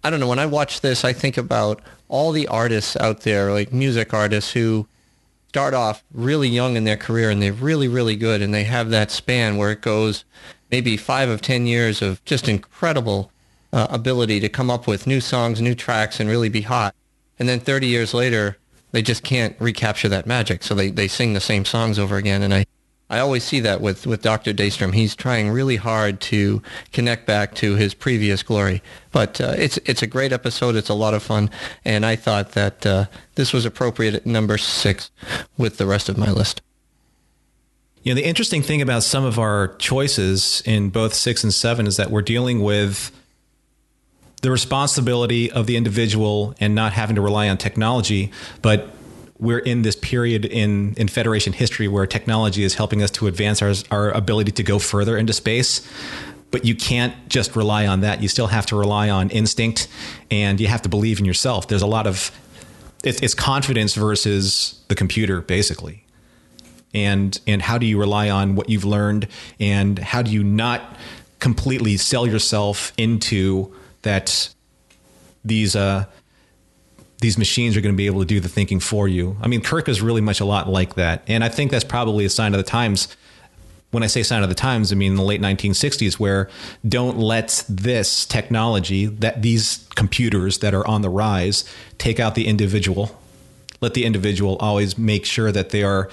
I 0.04 0.10
don't 0.10 0.20
know. 0.20 0.28
When 0.28 0.40
I 0.40 0.46
watch 0.46 0.82
this, 0.82 1.06
I 1.06 1.14
think 1.14 1.38
about 1.38 1.82
all 2.08 2.32
the 2.32 2.48
artists 2.48 2.98
out 2.98 3.22
there, 3.22 3.52
like 3.52 3.72
music 3.72 4.14
artists 4.14 4.52
who 4.52 4.88
start 5.50 5.74
off 5.74 6.04
really 6.14 6.48
young 6.48 6.76
in 6.76 6.84
their 6.84 6.96
career 6.96 7.32
and 7.32 7.42
they're 7.42 7.52
really 7.52 7.88
really 7.88 8.16
good, 8.16 8.42
and 8.42 8.54
they 8.54 8.64
have 8.64 8.90
that 8.92 9.12
span 9.12 9.58
where 9.58 9.72
it 9.72 9.82
goes 9.82 10.24
maybe 10.72 10.96
five 10.96 11.28
of 11.28 11.42
ten 11.42 11.66
years 11.66 12.02
of 12.02 12.24
just 12.24 12.48
incredible 12.48 13.32
uh, 13.74 13.88
ability 13.90 14.40
to 14.40 14.50
come 14.50 14.70
up 14.70 14.88
with 14.88 15.08
new 15.08 15.20
songs, 15.20 15.60
new 15.62 15.76
tracks, 15.76 16.20
and 16.20 16.30
really 16.30 16.50
be 16.50 16.62
hot, 16.62 16.96
and 17.40 17.50
then 17.50 17.60
30 17.60 17.88
years 17.88 18.14
later 18.14 18.58
they 18.92 19.02
just 19.02 19.24
can't 19.24 19.56
recapture 19.60 20.10
that 20.10 20.28
magic, 20.28 20.64
so 20.64 20.76
they 20.76 20.92
they 20.92 21.08
sing 21.08 21.34
the 21.34 21.40
same 21.40 21.66
songs 21.66 21.98
over 21.98 22.18
again, 22.18 22.44
and 22.44 22.54
I 22.54 22.66
I 23.10 23.20
always 23.20 23.44
see 23.44 23.60
that 23.62 23.82
with, 23.82 24.06
with 24.06 24.22
Dr. 24.22 24.54
Daystrom. 24.54 24.94
He's 24.94 25.16
trying 25.16 25.50
really 25.50 25.78
hard 25.78 26.22
to 26.22 26.62
connect 26.94 27.26
back 27.26 27.56
to 27.56 27.76
his 27.76 27.96
previous 27.96 28.44
glory. 28.44 28.84
But 29.12 29.42
uh, 29.42 29.56
it's 29.58 29.78
it's 29.86 30.04
a 30.04 30.08
great 30.08 30.32
episode. 30.32 30.76
It's 30.76 30.90
a 30.90 30.94
lot 30.94 31.16
of 31.16 31.24
fun, 31.24 31.50
and 31.84 32.06
I 32.06 32.16
thought 32.16 32.52
that 32.52 32.86
uh, 32.86 33.06
this 33.34 33.52
was 33.52 33.66
appropriate 33.66 34.14
at 34.14 34.26
number 34.28 34.60
six 34.60 35.10
with 35.58 35.78
the 35.78 35.88
rest 35.88 36.10
of 36.10 36.18
my 36.18 36.30
list. 36.30 36.62
You 38.04 38.14
know, 38.14 38.22
the 38.22 38.28
interesting 38.28 38.62
thing 38.62 38.82
about 38.82 39.04
some 39.04 39.26
of 39.26 39.40
our 39.40 39.76
choices 39.78 40.62
in 40.66 40.90
both 40.90 41.14
six 41.14 41.44
and 41.44 41.54
seven 41.54 41.88
is 41.88 41.98
that 41.98 42.12
we're 42.12 42.22
dealing 42.22 42.62
with 42.62 43.12
the 44.42 44.52
responsibility 44.52 45.52
of 45.52 45.66
the 45.66 45.76
individual 45.76 46.54
and 46.60 46.76
not 46.76 46.94
having 46.94 47.16
to 47.16 47.22
rely 47.22 47.50
on 47.50 47.58
technology, 47.58 48.32
but 48.62 48.90
we're 49.40 49.60
in 49.60 49.84
this 49.84 49.96
period 49.96 50.46
in, 50.46 50.94
in 50.96 51.08
Federation 51.08 51.54
history 51.54 51.88
where 51.88 52.06
technology 52.06 52.64
is 52.64 52.76
helping 52.76 53.02
us 53.02 53.10
to 53.12 53.28
advance 53.28 53.62
our, 53.62 53.74
our 53.90 54.12
ability 54.12 54.52
to 54.52 54.64
go 54.64 54.80
further 54.80 55.18
into 55.18 55.32
space. 55.32 55.88
But 56.52 56.66
you 56.66 56.76
can't 56.76 57.30
just 57.30 57.56
rely 57.56 57.88
on 57.88 58.02
that. 58.02 58.22
You 58.22 58.28
still 58.28 58.48
have 58.48 58.66
to 58.68 58.76
rely 58.76 59.10
on 59.10 59.30
instinct 59.30 59.88
and 60.30 60.60
you 60.60 60.68
have 60.68 60.82
to 60.82 60.90
believe 60.90 61.20
in 61.20 61.26
yourself. 61.26 61.68
There's 61.68 61.82
a 61.82 61.88
lot 61.88 62.06
of, 62.06 62.32
it's, 63.04 63.22
it's 63.22 63.34
confidence 63.34 63.94
versus 63.94 64.84
the 64.90 64.96
computer, 64.96 65.42
basically. 65.42 66.04
And, 66.94 67.40
and 67.48 67.62
how 67.62 67.78
do 67.78 67.86
you 67.86 68.00
rely 68.00 68.30
on 68.30 68.56
what 68.56 68.68
you've 68.68 68.84
learned 68.84 69.28
and 69.60 70.00
how 70.00 70.22
do 70.22 70.32
you 70.32 70.44
not 70.44 70.98
completely 71.38 71.96
sell 71.98 72.28
yourself 72.28 72.92
into 72.98 73.74
that 74.02 74.50
these, 75.46 75.76
uh, 75.76 76.06
these 77.22 77.38
machines 77.38 77.76
are 77.76 77.82
going 77.82 77.94
to 77.94 77.98
be 77.98 78.06
able 78.06 78.22
to 78.22 78.26
do 78.26 78.40
the 78.40 78.50
thinking 78.50 78.80
for 78.80 79.08
you. 79.08 79.36
I 79.42 79.48
mean, 79.48 79.62
Kirk 79.62 79.90
is 79.90 80.02
really 80.02 80.22
much 80.22 80.40
a 80.40 80.46
lot 80.46 80.70
like 80.70 80.96
that. 80.96 81.24
And 81.28 81.44
I 81.44 81.50
think 81.50 81.72
that's 81.72 81.84
probably 81.84 82.26
a 82.26 82.30
sign 82.30 82.54
of 82.54 82.58
the 82.58 82.64
times. 82.64 83.16
When 83.92 84.04
I 84.04 84.08
say 84.08 84.24
sign 84.24 84.44
of 84.44 84.50
the 84.50 84.56
times, 84.56 84.92
I 84.92 84.96
mean 84.96 85.16
the 85.16 85.24
late 85.24 85.42
1960s, 85.42 86.14
where 86.14 86.50
don't 86.88 87.18
let 87.18 87.66
this 87.68 88.26
technology, 88.26 89.08
that 89.08 89.42
these 89.42 89.88
computers 89.96 90.60
that 90.60 90.74
are 90.74 90.86
on 90.88 91.02
the 91.02 91.10
rise, 91.10 91.66
take 91.98 92.20
out 92.20 92.36
the 92.36 92.48
individual. 92.48 93.20
Let 93.82 93.96
the 93.96 94.06
individual 94.06 94.58
always 94.58 94.98
make 94.98 95.26
sure 95.26 95.52
that 95.52 95.72
they 95.72 95.84
are 95.84 96.10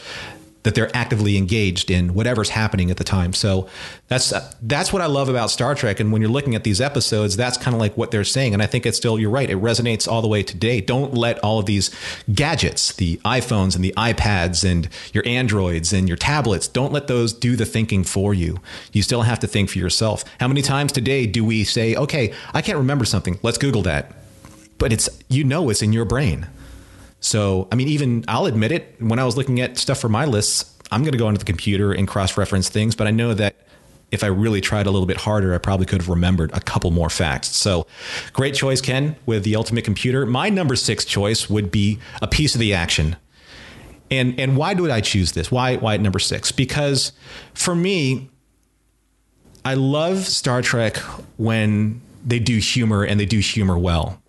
that 0.67 0.75
they're 0.75 0.95
actively 0.97 1.37
engaged 1.37 1.93
in 1.93 2.13
whatever's 2.13 2.49
happening 2.49 2.91
at 2.91 2.97
the 2.97 3.05
time. 3.05 3.33
So 3.33 3.69
that's 4.09 4.33
that's 4.61 4.93
what 4.93 5.01
I 5.01 5.07
love 5.07 5.29
about 5.29 5.53
Star 5.53 5.77
Trek. 5.77 6.01
And 6.01 6.11
when 6.11 6.21
you're 6.21 6.29
looking 6.29 6.57
at 6.57 6.65
these 6.65 6.81
episodes, 6.81 7.37
that's 7.37 7.57
kind 7.57 7.73
of 7.73 7.81
like 7.81 7.97
what 7.97 8.11
they're 8.11 8.25
saying. 8.25 8.53
And 8.53 8.61
I 8.61 8.67
think 8.67 8.85
it's 8.85 8.97
still 8.97 9.17
you're 9.17 9.31
right. 9.31 9.49
It 9.49 9.59
resonates 9.59 10.09
all 10.09 10.23
the 10.23 10.29
way 10.29 10.43
today. 10.43 10.81
Don't 10.81 11.15
let 11.15 11.39
all 11.39 11.61
of 11.61 11.67
these 11.67 11.95
gadgets, 12.35 12.93
the 12.95 13.19
iPhones 13.19 13.77
and 13.77 13.85
the 13.85 13.95
iPads 13.97 14.69
and 14.69 14.89
your 15.13 15.23
Androids 15.25 15.93
and 15.93 16.09
your 16.09 16.17
tablets, 16.17 16.67
don't 16.67 16.93
let 16.93 17.07
those 17.07 17.33
do 17.33 17.55
the 17.55 17.65
thinking 17.65 18.03
for 18.03 18.35
you. 18.35 18.59
You 18.93 19.03
still 19.03 19.23
have 19.23 19.39
to 19.39 19.47
think 19.47 19.71
for 19.71 19.79
yourself. 19.79 20.25
How 20.41 20.49
many 20.49 20.63
times 20.63 20.91
today 20.91 21.27
do 21.27 21.45
we 21.45 21.63
say, 21.63 21.95
"Okay, 21.95 22.35
I 22.53 22.61
can't 22.61 22.79
remember 22.79 23.05
something. 23.05 23.39
Let's 23.41 23.59
Google 23.59 23.83
that." 23.83 24.11
But 24.79 24.93
it's 24.93 25.09
you 25.29 25.45
know 25.45 25.71
it's 25.71 25.81
in 25.81 25.93
your 25.93 26.05
brain. 26.05 26.49
So, 27.21 27.69
I 27.73 27.75
mean, 27.75 27.89
even 27.89 28.25
I'll 28.29 28.47
admit 28.47 28.73
it, 28.73 28.97
when 28.99 29.19
I 29.19 29.25
was 29.25 29.37
looking 29.37 29.61
at 29.61 29.79
stuff 29.79 29.99
for 29.99 30.09
my 30.09 30.25
lists, 30.25 30.77
I'm 30.91 31.03
going 31.03 31.13
to 31.13 31.19
go 31.19 31.29
into 31.29 31.39
the 31.39 31.45
computer 31.45 31.93
and 31.93 32.07
cross 32.07 32.37
reference 32.37 32.69
things, 32.69 32.95
but 32.95 33.07
I 33.07 33.11
know 33.11 33.35
that 33.35 33.57
if 34.13 34.23
I 34.23 34.29
really 34.29 34.61
tried 34.61 34.87
a 34.87 34.91
little 34.91 35.07
bit 35.07 35.17
harder, 35.17 35.55
I 35.55 35.59
probably 35.59 35.87
could 35.87 36.01
have 36.01 36.09
remembered 36.09 36.53
a 36.55 36.61
couple 36.61 36.91
more 36.93 37.11
facts. 37.11 37.49
So, 37.49 37.87
great 38.33 38.55
choice, 38.55 38.81
Ken, 38.81 39.17
with 39.27 39.43
the 39.43 39.57
Ultimate 39.57 39.85
Computer. 39.85 40.25
My 40.25 40.49
number 40.49 40.77
six 40.77 41.05
choice 41.05 41.51
would 41.51 41.71
be 41.71 41.99
a 42.23 42.29
piece 42.29 42.55
of 42.55 42.61
the 42.61 42.73
action. 42.73 43.17
And 44.11 44.39
and 44.39 44.57
why 44.57 44.75
would 44.75 44.91
I 44.91 45.01
choose 45.01 45.33
this? 45.33 45.51
Why 45.51 45.77
why 45.77 45.95
at 45.95 46.01
number 46.01 46.21
six? 46.21 46.53
Because 46.53 47.13
for 47.55 47.75
me, 47.75 48.31
I 49.65 49.75
love 49.75 50.19
Star 50.19 50.63
Trek 50.63 50.97
when 51.37 52.01
they 52.25 52.39
do 52.39 52.59
humor 52.59 53.03
and 53.03 53.19
they 53.19 53.27
do 53.27 53.41
humor 53.41 53.77
well. 53.77 54.23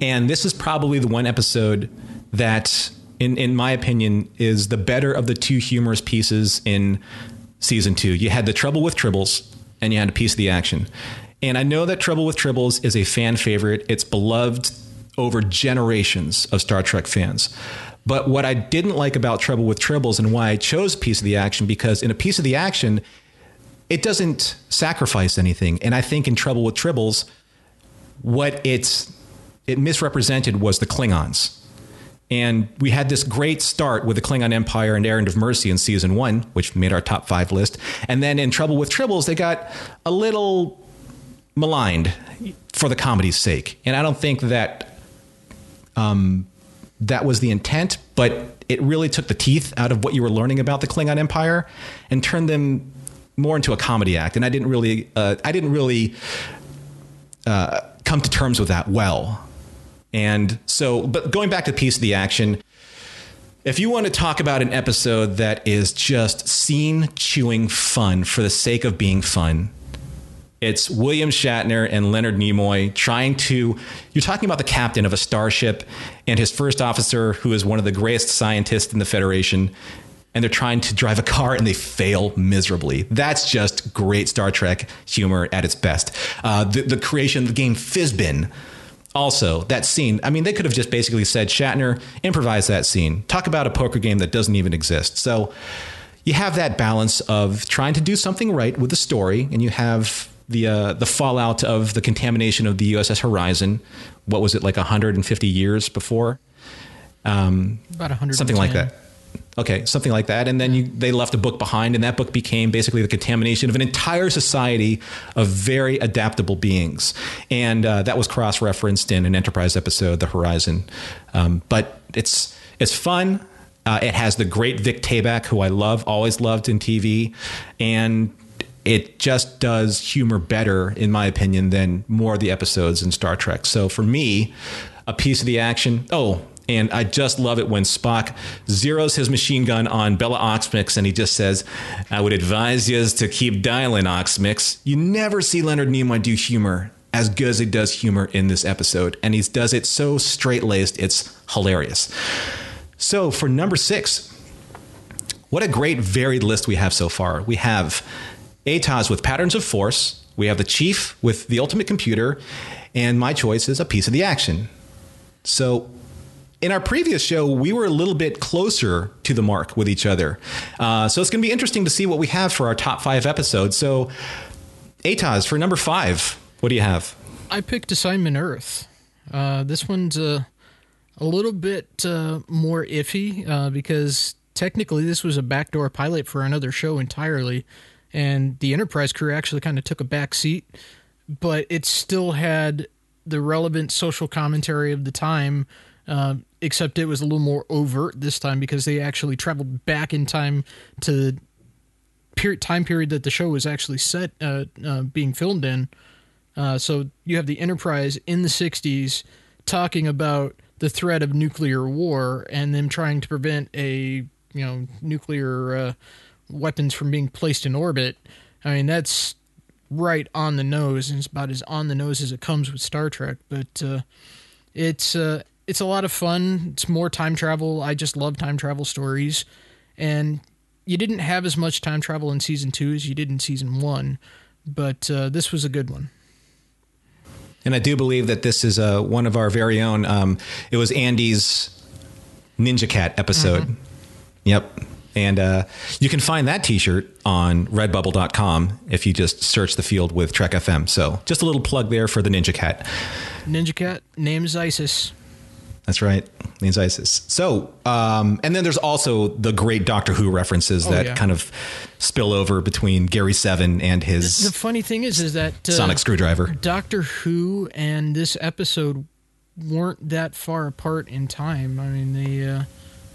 And 0.00 0.28
this 0.28 0.44
is 0.44 0.52
probably 0.52 0.98
the 0.98 1.08
one 1.08 1.26
episode 1.26 1.90
that, 2.32 2.90
in, 3.18 3.36
in 3.38 3.56
my 3.56 3.70
opinion, 3.72 4.30
is 4.38 4.68
the 4.68 4.76
better 4.76 5.12
of 5.12 5.26
the 5.26 5.34
two 5.34 5.58
humorous 5.58 6.00
pieces 6.00 6.60
in 6.64 7.00
season 7.60 7.94
two. 7.94 8.14
You 8.14 8.30
had 8.30 8.46
the 8.46 8.52
Trouble 8.52 8.82
with 8.82 8.96
Tribbles, 8.96 9.54
and 9.80 9.92
you 9.92 9.98
had 9.98 10.08
a 10.08 10.12
piece 10.12 10.32
of 10.32 10.38
the 10.38 10.50
action. 10.50 10.86
And 11.42 11.56
I 11.58 11.62
know 11.62 11.86
that 11.86 12.00
Trouble 12.00 12.26
with 12.26 12.36
Tribbles 12.36 12.84
is 12.84 12.96
a 12.96 13.04
fan 13.04 13.36
favorite. 13.36 13.84
It's 13.88 14.04
beloved 14.04 14.72
over 15.18 15.40
generations 15.40 16.46
of 16.46 16.60
Star 16.60 16.82
Trek 16.82 17.06
fans. 17.06 17.54
But 18.04 18.28
what 18.28 18.44
I 18.44 18.54
didn't 18.54 18.96
like 18.96 19.16
about 19.16 19.40
Trouble 19.40 19.64
with 19.64 19.80
Tribbles 19.80 20.18
and 20.18 20.32
why 20.32 20.50
I 20.50 20.56
chose 20.56 20.94
Piece 20.94 21.20
of 21.20 21.24
the 21.24 21.36
Action, 21.36 21.66
because 21.66 22.02
in 22.02 22.10
a 22.10 22.14
piece 22.14 22.38
of 22.38 22.44
the 22.44 22.54
action, 22.54 23.00
it 23.90 24.02
doesn't 24.02 24.56
sacrifice 24.68 25.38
anything. 25.38 25.82
And 25.82 25.94
I 25.94 26.02
think 26.02 26.28
in 26.28 26.34
Trouble 26.34 26.64
with 26.64 26.74
Tribbles, 26.74 27.24
what 28.22 28.60
it's 28.64 29.12
it 29.66 29.78
misrepresented 29.78 30.60
was 30.60 30.78
the 30.78 30.86
Klingons. 30.86 31.58
And 32.30 32.68
we 32.80 32.90
had 32.90 33.08
this 33.08 33.22
great 33.22 33.62
start 33.62 34.04
with 34.04 34.16
the 34.16 34.22
Klingon 34.22 34.52
Empire 34.52 34.96
and 34.96 35.06
Errand 35.06 35.28
of 35.28 35.36
Mercy 35.36 35.70
in 35.70 35.78
season 35.78 36.16
one, 36.16 36.42
which 36.54 36.74
made 36.74 36.92
our 36.92 37.00
top 37.00 37.28
five 37.28 37.52
list. 37.52 37.78
And 38.08 38.22
then 38.22 38.38
in 38.38 38.50
Trouble 38.50 38.76
with 38.76 38.90
Tribbles, 38.90 39.26
they 39.26 39.36
got 39.36 39.70
a 40.04 40.10
little 40.10 40.84
maligned 41.54 42.12
for 42.72 42.88
the 42.88 42.96
comedy's 42.96 43.36
sake. 43.36 43.80
And 43.84 43.94
I 43.94 44.02
don't 44.02 44.16
think 44.16 44.40
that 44.40 44.98
um, 45.94 46.46
that 47.00 47.24
was 47.24 47.40
the 47.40 47.50
intent, 47.50 47.98
but 48.16 48.64
it 48.68 48.82
really 48.82 49.08
took 49.08 49.28
the 49.28 49.34
teeth 49.34 49.72
out 49.76 49.92
of 49.92 50.02
what 50.02 50.12
you 50.12 50.22
were 50.22 50.30
learning 50.30 50.58
about 50.58 50.80
the 50.80 50.88
Klingon 50.88 51.18
Empire 51.18 51.66
and 52.10 52.22
turned 52.24 52.48
them 52.48 52.92
more 53.36 53.54
into 53.54 53.72
a 53.72 53.76
comedy 53.76 54.16
act. 54.16 54.34
And 54.34 54.44
I 54.44 54.48
didn't 54.48 54.68
really, 54.68 55.08
uh, 55.14 55.36
I 55.44 55.52
didn't 55.52 55.70
really 55.70 56.14
uh, 57.46 57.82
come 58.04 58.20
to 58.20 58.30
terms 58.30 58.58
with 58.58 58.68
that 58.68 58.88
well. 58.88 59.45
And 60.16 60.58
so, 60.64 61.06
but 61.06 61.30
going 61.30 61.50
back 61.50 61.66
to 61.66 61.74
piece 61.74 61.96
of 61.96 62.00
the 62.00 62.14
action, 62.14 62.62
if 63.64 63.78
you 63.78 63.90
want 63.90 64.06
to 64.06 64.10
talk 64.10 64.40
about 64.40 64.62
an 64.62 64.72
episode 64.72 65.36
that 65.36 65.68
is 65.68 65.92
just 65.92 66.48
scene 66.48 67.10
chewing 67.16 67.68
fun 67.68 68.24
for 68.24 68.40
the 68.40 68.48
sake 68.48 68.86
of 68.86 68.96
being 68.96 69.20
fun, 69.20 69.68
it's 70.62 70.88
William 70.88 71.28
Shatner 71.28 71.86
and 71.90 72.12
Leonard 72.12 72.36
Nimoy 72.36 72.94
trying 72.94 73.34
to. 73.34 73.76
You're 74.14 74.22
talking 74.22 74.46
about 74.46 74.56
the 74.56 74.64
captain 74.64 75.04
of 75.04 75.12
a 75.12 75.18
starship 75.18 75.84
and 76.26 76.38
his 76.38 76.50
first 76.50 76.80
officer, 76.80 77.34
who 77.34 77.52
is 77.52 77.62
one 77.62 77.78
of 77.78 77.84
the 77.84 77.92
greatest 77.92 78.28
scientists 78.30 78.94
in 78.94 78.98
the 78.98 79.04
Federation. 79.04 79.70
and 80.34 80.42
they're 80.42 80.50
trying 80.50 80.80
to 80.82 80.94
drive 80.94 81.18
a 81.18 81.22
car 81.22 81.54
and 81.54 81.66
they 81.66 81.72
fail 81.74 82.30
miserably. 82.36 83.02
That's 83.10 83.50
just 83.50 83.92
great 83.92 84.30
Star 84.30 84.50
Trek 84.50 84.88
humor 85.06 85.48
at 85.50 85.64
its 85.66 85.74
best. 85.74 86.14
Uh, 86.42 86.64
the, 86.64 86.82
the 86.82 86.96
creation 86.98 87.44
of 87.44 87.48
the 87.48 87.54
game 87.54 87.74
Fizbin 87.74 88.50
also 89.16 89.62
that 89.62 89.84
scene 89.84 90.20
i 90.22 90.30
mean 90.30 90.44
they 90.44 90.52
could 90.52 90.64
have 90.64 90.74
just 90.74 90.90
basically 90.90 91.24
said 91.24 91.48
shatner 91.48 92.00
improvise 92.22 92.66
that 92.66 92.86
scene. 92.86 93.24
Talk 93.28 93.46
about 93.46 93.66
a 93.66 93.70
poker 93.70 93.98
game 93.98 94.18
that 94.18 94.32
doesn't 94.32 94.54
even 94.54 94.72
exist. 94.72 95.18
So 95.18 95.52
you 96.24 96.34
have 96.34 96.56
that 96.56 96.76
balance 96.76 97.20
of 97.20 97.66
trying 97.66 97.94
to 97.94 98.00
do 98.00 98.16
something 98.16 98.52
right 98.52 98.76
with 98.76 98.90
the 98.90 98.96
story 98.96 99.48
and 99.52 99.62
you 99.62 99.70
have 99.70 100.28
the 100.48 100.66
uh, 100.66 100.92
the 100.92 101.06
fallout 101.06 101.64
of 101.64 101.94
the 101.94 102.00
contamination 102.00 102.66
of 102.66 102.78
the 102.78 102.94
uss 102.94 103.20
horizon 103.20 103.80
what 104.26 104.42
was 104.42 104.54
it 104.54 104.62
like 104.62 104.76
150 104.76 105.46
years 105.46 105.88
before? 105.88 106.40
Um, 107.24 107.78
about 107.94 108.10
100 108.10 108.34
something 108.36 108.56
like 108.56 108.72
that 108.72 108.94
Okay, 109.58 109.84
something 109.84 110.12
like 110.12 110.26
that. 110.26 110.48
And 110.48 110.60
then 110.60 110.74
you, 110.74 110.84
they 110.84 111.12
left 111.12 111.34
a 111.34 111.38
book 111.38 111.58
behind, 111.58 111.94
and 111.94 112.04
that 112.04 112.16
book 112.16 112.32
became 112.32 112.70
basically 112.70 113.02
the 113.02 113.08
contamination 113.08 113.70
of 113.70 113.76
an 113.76 113.82
entire 113.82 114.30
society 114.30 115.00
of 115.34 115.46
very 115.48 115.98
adaptable 115.98 116.56
beings. 116.56 117.14
And 117.50 117.84
uh, 117.86 118.02
that 118.02 118.18
was 118.18 118.26
cross 118.28 118.60
referenced 118.60 119.12
in 119.12 119.26
an 119.26 119.34
Enterprise 119.34 119.76
episode, 119.76 120.20
The 120.20 120.26
Horizon. 120.26 120.84
Um, 121.34 121.62
but 121.68 122.00
it's, 122.14 122.58
it's 122.78 122.94
fun. 122.94 123.44
Uh, 123.84 124.00
it 124.02 124.14
has 124.14 124.36
the 124.36 124.44
great 124.44 124.80
Vic 124.80 125.02
Tayback, 125.02 125.46
who 125.46 125.60
I 125.60 125.68
love, 125.68 126.04
always 126.06 126.40
loved 126.40 126.68
in 126.68 126.78
TV. 126.78 127.34
And 127.78 128.34
it 128.84 129.18
just 129.18 129.58
does 129.58 130.00
humor 130.00 130.38
better, 130.38 130.90
in 130.90 131.10
my 131.10 131.26
opinion, 131.26 131.70
than 131.70 132.04
more 132.08 132.34
of 132.34 132.40
the 132.40 132.50
episodes 132.50 133.02
in 133.02 133.10
Star 133.12 133.36
Trek. 133.36 133.66
So 133.66 133.88
for 133.88 134.02
me, 134.02 134.54
a 135.06 135.12
piece 135.12 135.40
of 135.40 135.46
the 135.46 135.58
action. 135.58 136.06
Oh, 136.10 136.42
and 136.68 136.90
I 136.90 137.04
just 137.04 137.38
love 137.38 137.58
it 137.58 137.68
when 137.68 137.84
Spock 137.84 138.36
zeroes 138.66 139.16
his 139.16 139.30
machine 139.30 139.64
gun 139.64 139.86
on 139.86 140.16
Bella 140.16 140.38
Oxmix 140.38 140.96
and 140.96 141.06
he 141.06 141.12
just 141.12 141.34
says, 141.34 141.64
I 142.10 142.20
would 142.20 142.32
advise 142.32 142.90
you 142.90 143.04
to 143.06 143.28
keep 143.28 143.62
dialing, 143.62 144.04
Oxmix. 144.04 144.80
You 144.84 144.96
never 144.96 145.40
see 145.40 145.62
Leonard 145.62 145.88
Nimoy 145.88 146.22
do 146.22 146.34
humor 146.34 146.90
as 147.12 147.28
good 147.28 147.48
as 147.48 147.58
he 147.58 147.66
does 147.66 147.92
humor 147.92 148.28
in 148.32 148.48
this 148.48 148.64
episode. 148.64 149.16
And 149.22 149.34
he 149.34 149.42
does 149.42 149.72
it 149.72 149.86
so 149.86 150.18
straight 150.18 150.62
laced, 150.62 150.98
it's 150.98 151.34
hilarious. 151.50 152.12
So 152.98 153.30
for 153.30 153.48
number 153.48 153.76
six, 153.76 154.32
what 155.48 155.62
a 155.62 155.68
great 155.68 156.00
varied 156.00 156.42
list 156.42 156.66
we 156.66 156.74
have 156.74 156.92
so 156.92 157.08
far. 157.08 157.42
We 157.42 157.56
have 157.56 158.06
Atoz 158.66 159.08
with 159.08 159.22
Patterns 159.22 159.54
of 159.54 159.64
Force, 159.64 160.24
we 160.36 160.48
have 160.48 160.58
the 160.58 160.64
Chief 160.64 161.16
with 161.22 161.46
The 161.46 161.60
Ultimate 161.60 161.86
Computer, 161.86 162.38
and 162.94 163.18
my 163.18 163.32
choice 163.32 163.68
is 163.68 163.80
A 163.80 163.84
Piece 163.84 164.06
of 164.06 164.12
the 164.12 164.22
Action. 164.22 164.68
So 165.44 165.88
in 166.66 166.72
our 166.72 166.80
previous 166.80 167.22
show, 167.22 167.46
we 167.46 167.72
were 167.72 167.84
a 167.84 167.90
little 167.90 168.12
bit 168.12 168.40
closer 168.40 169.12
to 169.22 169.32
the 169.32 169.40
mark 169.40 169.76
with 169.76 169.88
each 169.88 170.04
other. 170.04 170.36
Uh, 170.80 171.06
so 171.06 171.20
it's 171.20 171.30
going 171.30 171.40
to 171.40 171.46
be 171.46 171.52
interesting 171.52 171.84
to 171.84 171.90
see 171.90 172.06
what 172.06 172.18
we 172.18 172.26
have 172.26 172.52
for 172.52 172.66
our 172.66 172.74
top 172.74 173.00
five 173.00 173.24
episodes. 173.24 173.76
So, 173.76 174.10
Atoz, 175.04 175.46
for 175.46 175.58
number 175.58 175.76
five, 175.76 176.36
what 176.58 176.70
do 176.70 176.74
you 176.74 176.80
have? 176.80 177.14
I 177.52 177.60
picked 177.60 177.92
Assignment 177.92 178.36
Earth. 178.36 178.88
Uh, 179.32 179.62
this 179.62 179.88
one's 179.88 180.18
a, 180.18 180.48
a 181.18 181.24
little 181.24 181.52
bit 181.52 182.04
uh, 182.04 182.40
more 182.48 182.84
iffy 182.84 183.48
uh, 183.48 183.70
because 183.70 184.34
technically 184.54 185.04
this 185.04 185.22
was 185.22 185.36
a 185.36 185.44
backdoor 185.44 185.88
pilot 185.88 186.26
for 186.26 186.42
another 186.42 186.72
show 186.72 186.98
entirely. 186.98 187.64
And 188.12 188.58
the 188.58 188.72
Enterprise 188.72 189.12
crew 189.12 189.32
actually 189.32 189.60
kind 189.60 189.78
of 189.78 189.84
took 189.84 190.00
a 190.00 190.04
back 190.04 190.34
seat, 190.34 190.64
but 191.28 191.64
it 191.70 191.84
still 191.84 192.32
had 192.32 192.88
the 193.24 193.40
relevant 193.40 193.92
social 193.92 194.26
commentary 194.26 194.90
of 194.90 195.04
the 195.04 195.12
time 195.12 195.68
uh, 196.08 196.36
except 196.60 196.98
it 196.98 197.06
was 197.06 197.20
a 197.20 197.24
little 197.24 197.38
more 197.38 197.66
overt 197.68 198.20
this 198.20 198.38
time 198.38 198.60
because 198.60 198.84
they 198.84 199.00
actually 199.00 199.36
traveled 199.36 199.84
back 199.84 200.14
in 200.14 200.26
time 200.26 200.64
to 201.00 201.36
period 202.36 202.60
time 202.60 202.84
period 202.84 203.10
that 203.10 203.22
the 203.22 203.30
show 203.30 203.48
was 203.48 203.66
actually 203.66 203.98
set 203.98 204.30
uh, 204.40 204.64
uh, 204.84 205.02
being 205.02 205.32
filmed 205.32 205.64
in. 205.64 205.88
Uh, 206.56 206.78
so 206.78 207.10
you 207.24 207.36
have 207.36 207.46
the 207.46 207.58
Enterprise 207.58 208.18
in 208.26 208.42
the 208.42 208.48
'60s 208.48 209.22
talking 209.66 210.06
about 210.06 210.54
the 210.78 210.88
threat 210.88 211.22
of 211.22 211.34
nuclear 211.34 211.88
war 211.88 212.46
and 212.50 212.74
them 212.74 212.88
trying 212.88 213.20
to 213.20 213.28
prevent 213.28 213.68
a 213.74 214.24
you 214.52 214.64
know 214.64 214.86
nuclear 215.02 215.76
uh, 215.76 215.92
weapons 216.50 216.94
from 216.94 217.10
being 217.10 217.28
placed 217.28 217.66
in 217.66 217.74
orbit. 217.74 218.16
I 218.64 218.74
mean 218.74 218.86
that's 218.86 219.34
right 219.90 220.28
on 220.34 220.56
the 220.56 220.64
nose, 220.64 221.10
and 221.10 221.18
it's 221.18 221.26
about 221.26 221.50
as 221.50 221.62
on 221.62 221.88
the 221.88 221.94
nose 221.94 222.20
as 222.20 222.32
it 222.32 222.40
comes 222.40 222.72
with 222.72 222.80
Star 222.80 223.10
Trek. 223.10 223.36
But 223.48 223.82
uh, 223.84 224.00
it's 224.74 225.14
uh, 225.14 225.42
it's 225.66 225.80
a 225.80 225.84
lot 225.84 226.04
of 226.04 226.12
fun. 226.12 226.70
It's 226.72 226.88
more 226.88 227.10
time 227.10 227.34
travel. 227.34 227.82
I 227.82 227.94
just 227.94 228.16
love 228.16 228.36
time 228.36 228.56
travel 228.56 228.84
stories. 228.84 229.44
And 229.98 230.40
you 230.84 230.96
didn't 230.96 231.18
have 231.18 231.44
as 231.44 231.56
much 231.56 231.80
time 231.80 232.00
travel 232.00 232.30
in 232.30 232.40
season 232.40 232.70
two 232.70 232.92
as 232.92 233.08
you 233.08 233.14
did 233.14 233.30
in 233.30 233.38
season 233.38 233.80
one, 233.80 234.18
but 234.66 235.10
uh, 235.10 235.28
this 235.28 235.50
was 235.50 235.64
a 235.64 235.68
good 235.68 235.90
one. 235.90 236.10
And 237.64 237.74
I 237.74 237.80
do 237.80 237.96
believe 237.96 238.28
that 238.28 238.42
this 238.42 238.62
is 238.62 238.78
uh, 238.78 239.00
one 239.00 239.26
of 239.26 239.36
our 239.36 239.50
very 239.50 239.80
own. 239.80 240.06
Um, 240.06 240.38
it 240.70 240.76
was 240.76 240.92
Andy's 240.92 241.70
Ninja 242.58 242.88
Cat 242.88 243.18
episode. 243.18 243.62
Mm-hmm. 243.62 243.74
Yep. 244.44 244.80
And 245.16 245.38
uh, 245.40 245.64
you 245.98 246.08
can 246.08 246.20
find 246.20 246.46
that 246.46 246.62
t 246.62 246.78
shirt 246.78 247.08
on 247.24 247.66
redbubble.com 247.68 248.78
if 248.88 249.06
you 249.06 249.12
just 249.12 249.42
search 249.42 249.74
the 249.74 249.82
field 249.82 250.12
with 250.12 250.30
Trek 250.30 250.52
FM. 250.52 250.88
So 250.88 251.20
just 251.24 251.42
a 251.42 251.46
little 251.46 251.62
plug 251.62 251.90
there 251.90 252.06
for 252.06 252.22
the 252.22 252.30
Ninja 252.30 252.54
Cat. 252.54 252.86
Ninja 253.46 253.74
Cat, 253.74 254.02
name 254.16 254.44
is 254.44 254.54
Isis. 254.54 255.12
That's 255.86 256.02
right. 256.02 256.28
Means 256.60 256.76
ISIS. 256.76 257.22
So, 257.28 257.72
um, 257.84 258.40
and 258.42 258.54
then 258.56 258.64
there's 258.64 258.76
also 258.76 259.28
the 259.28 259.52
great 259.52 259.84
Doctor 259.84 260.12
Who 260.12 260.30
references 260.30 260.86
oh, 260.86 260.90
that 260.90 261.06
yeah. 261.06 261.14
kind 261.14 261.30
of 261.30 261.50
spill 261.98 262.32
over 262.32 262.60
between 262.60 263.06
Gary 263.06 263.32
Seven 263.32 263.80
and 263.80 264.02
his. 264.02 264.38
The, 264.38 264.48
the 264.48 264.58
funny 264.58 264.82
thing 264.82 265.04
is, 265.04 265.20
is 265.20 265.34
that 265.34 265.68
uh, 265.68 265.72
sonic 265.72 265.98
screwdriver. 265.98 266.48
Doctor 266.48 267.02
Who 267.02 267.68
and 267.72 268.16
this 268.16 268.36
episode 268.40 269.06
weren't 269.56 270.08
that 270.08 270.34
far 270.34 270.66
apart 270.66 271.08
in 271.08 271.28
time. 271.28 271.78
I 271.78 271.86
mean, 271.86 272.12
they. 272.12 272.48
Uh, 272.48 272.64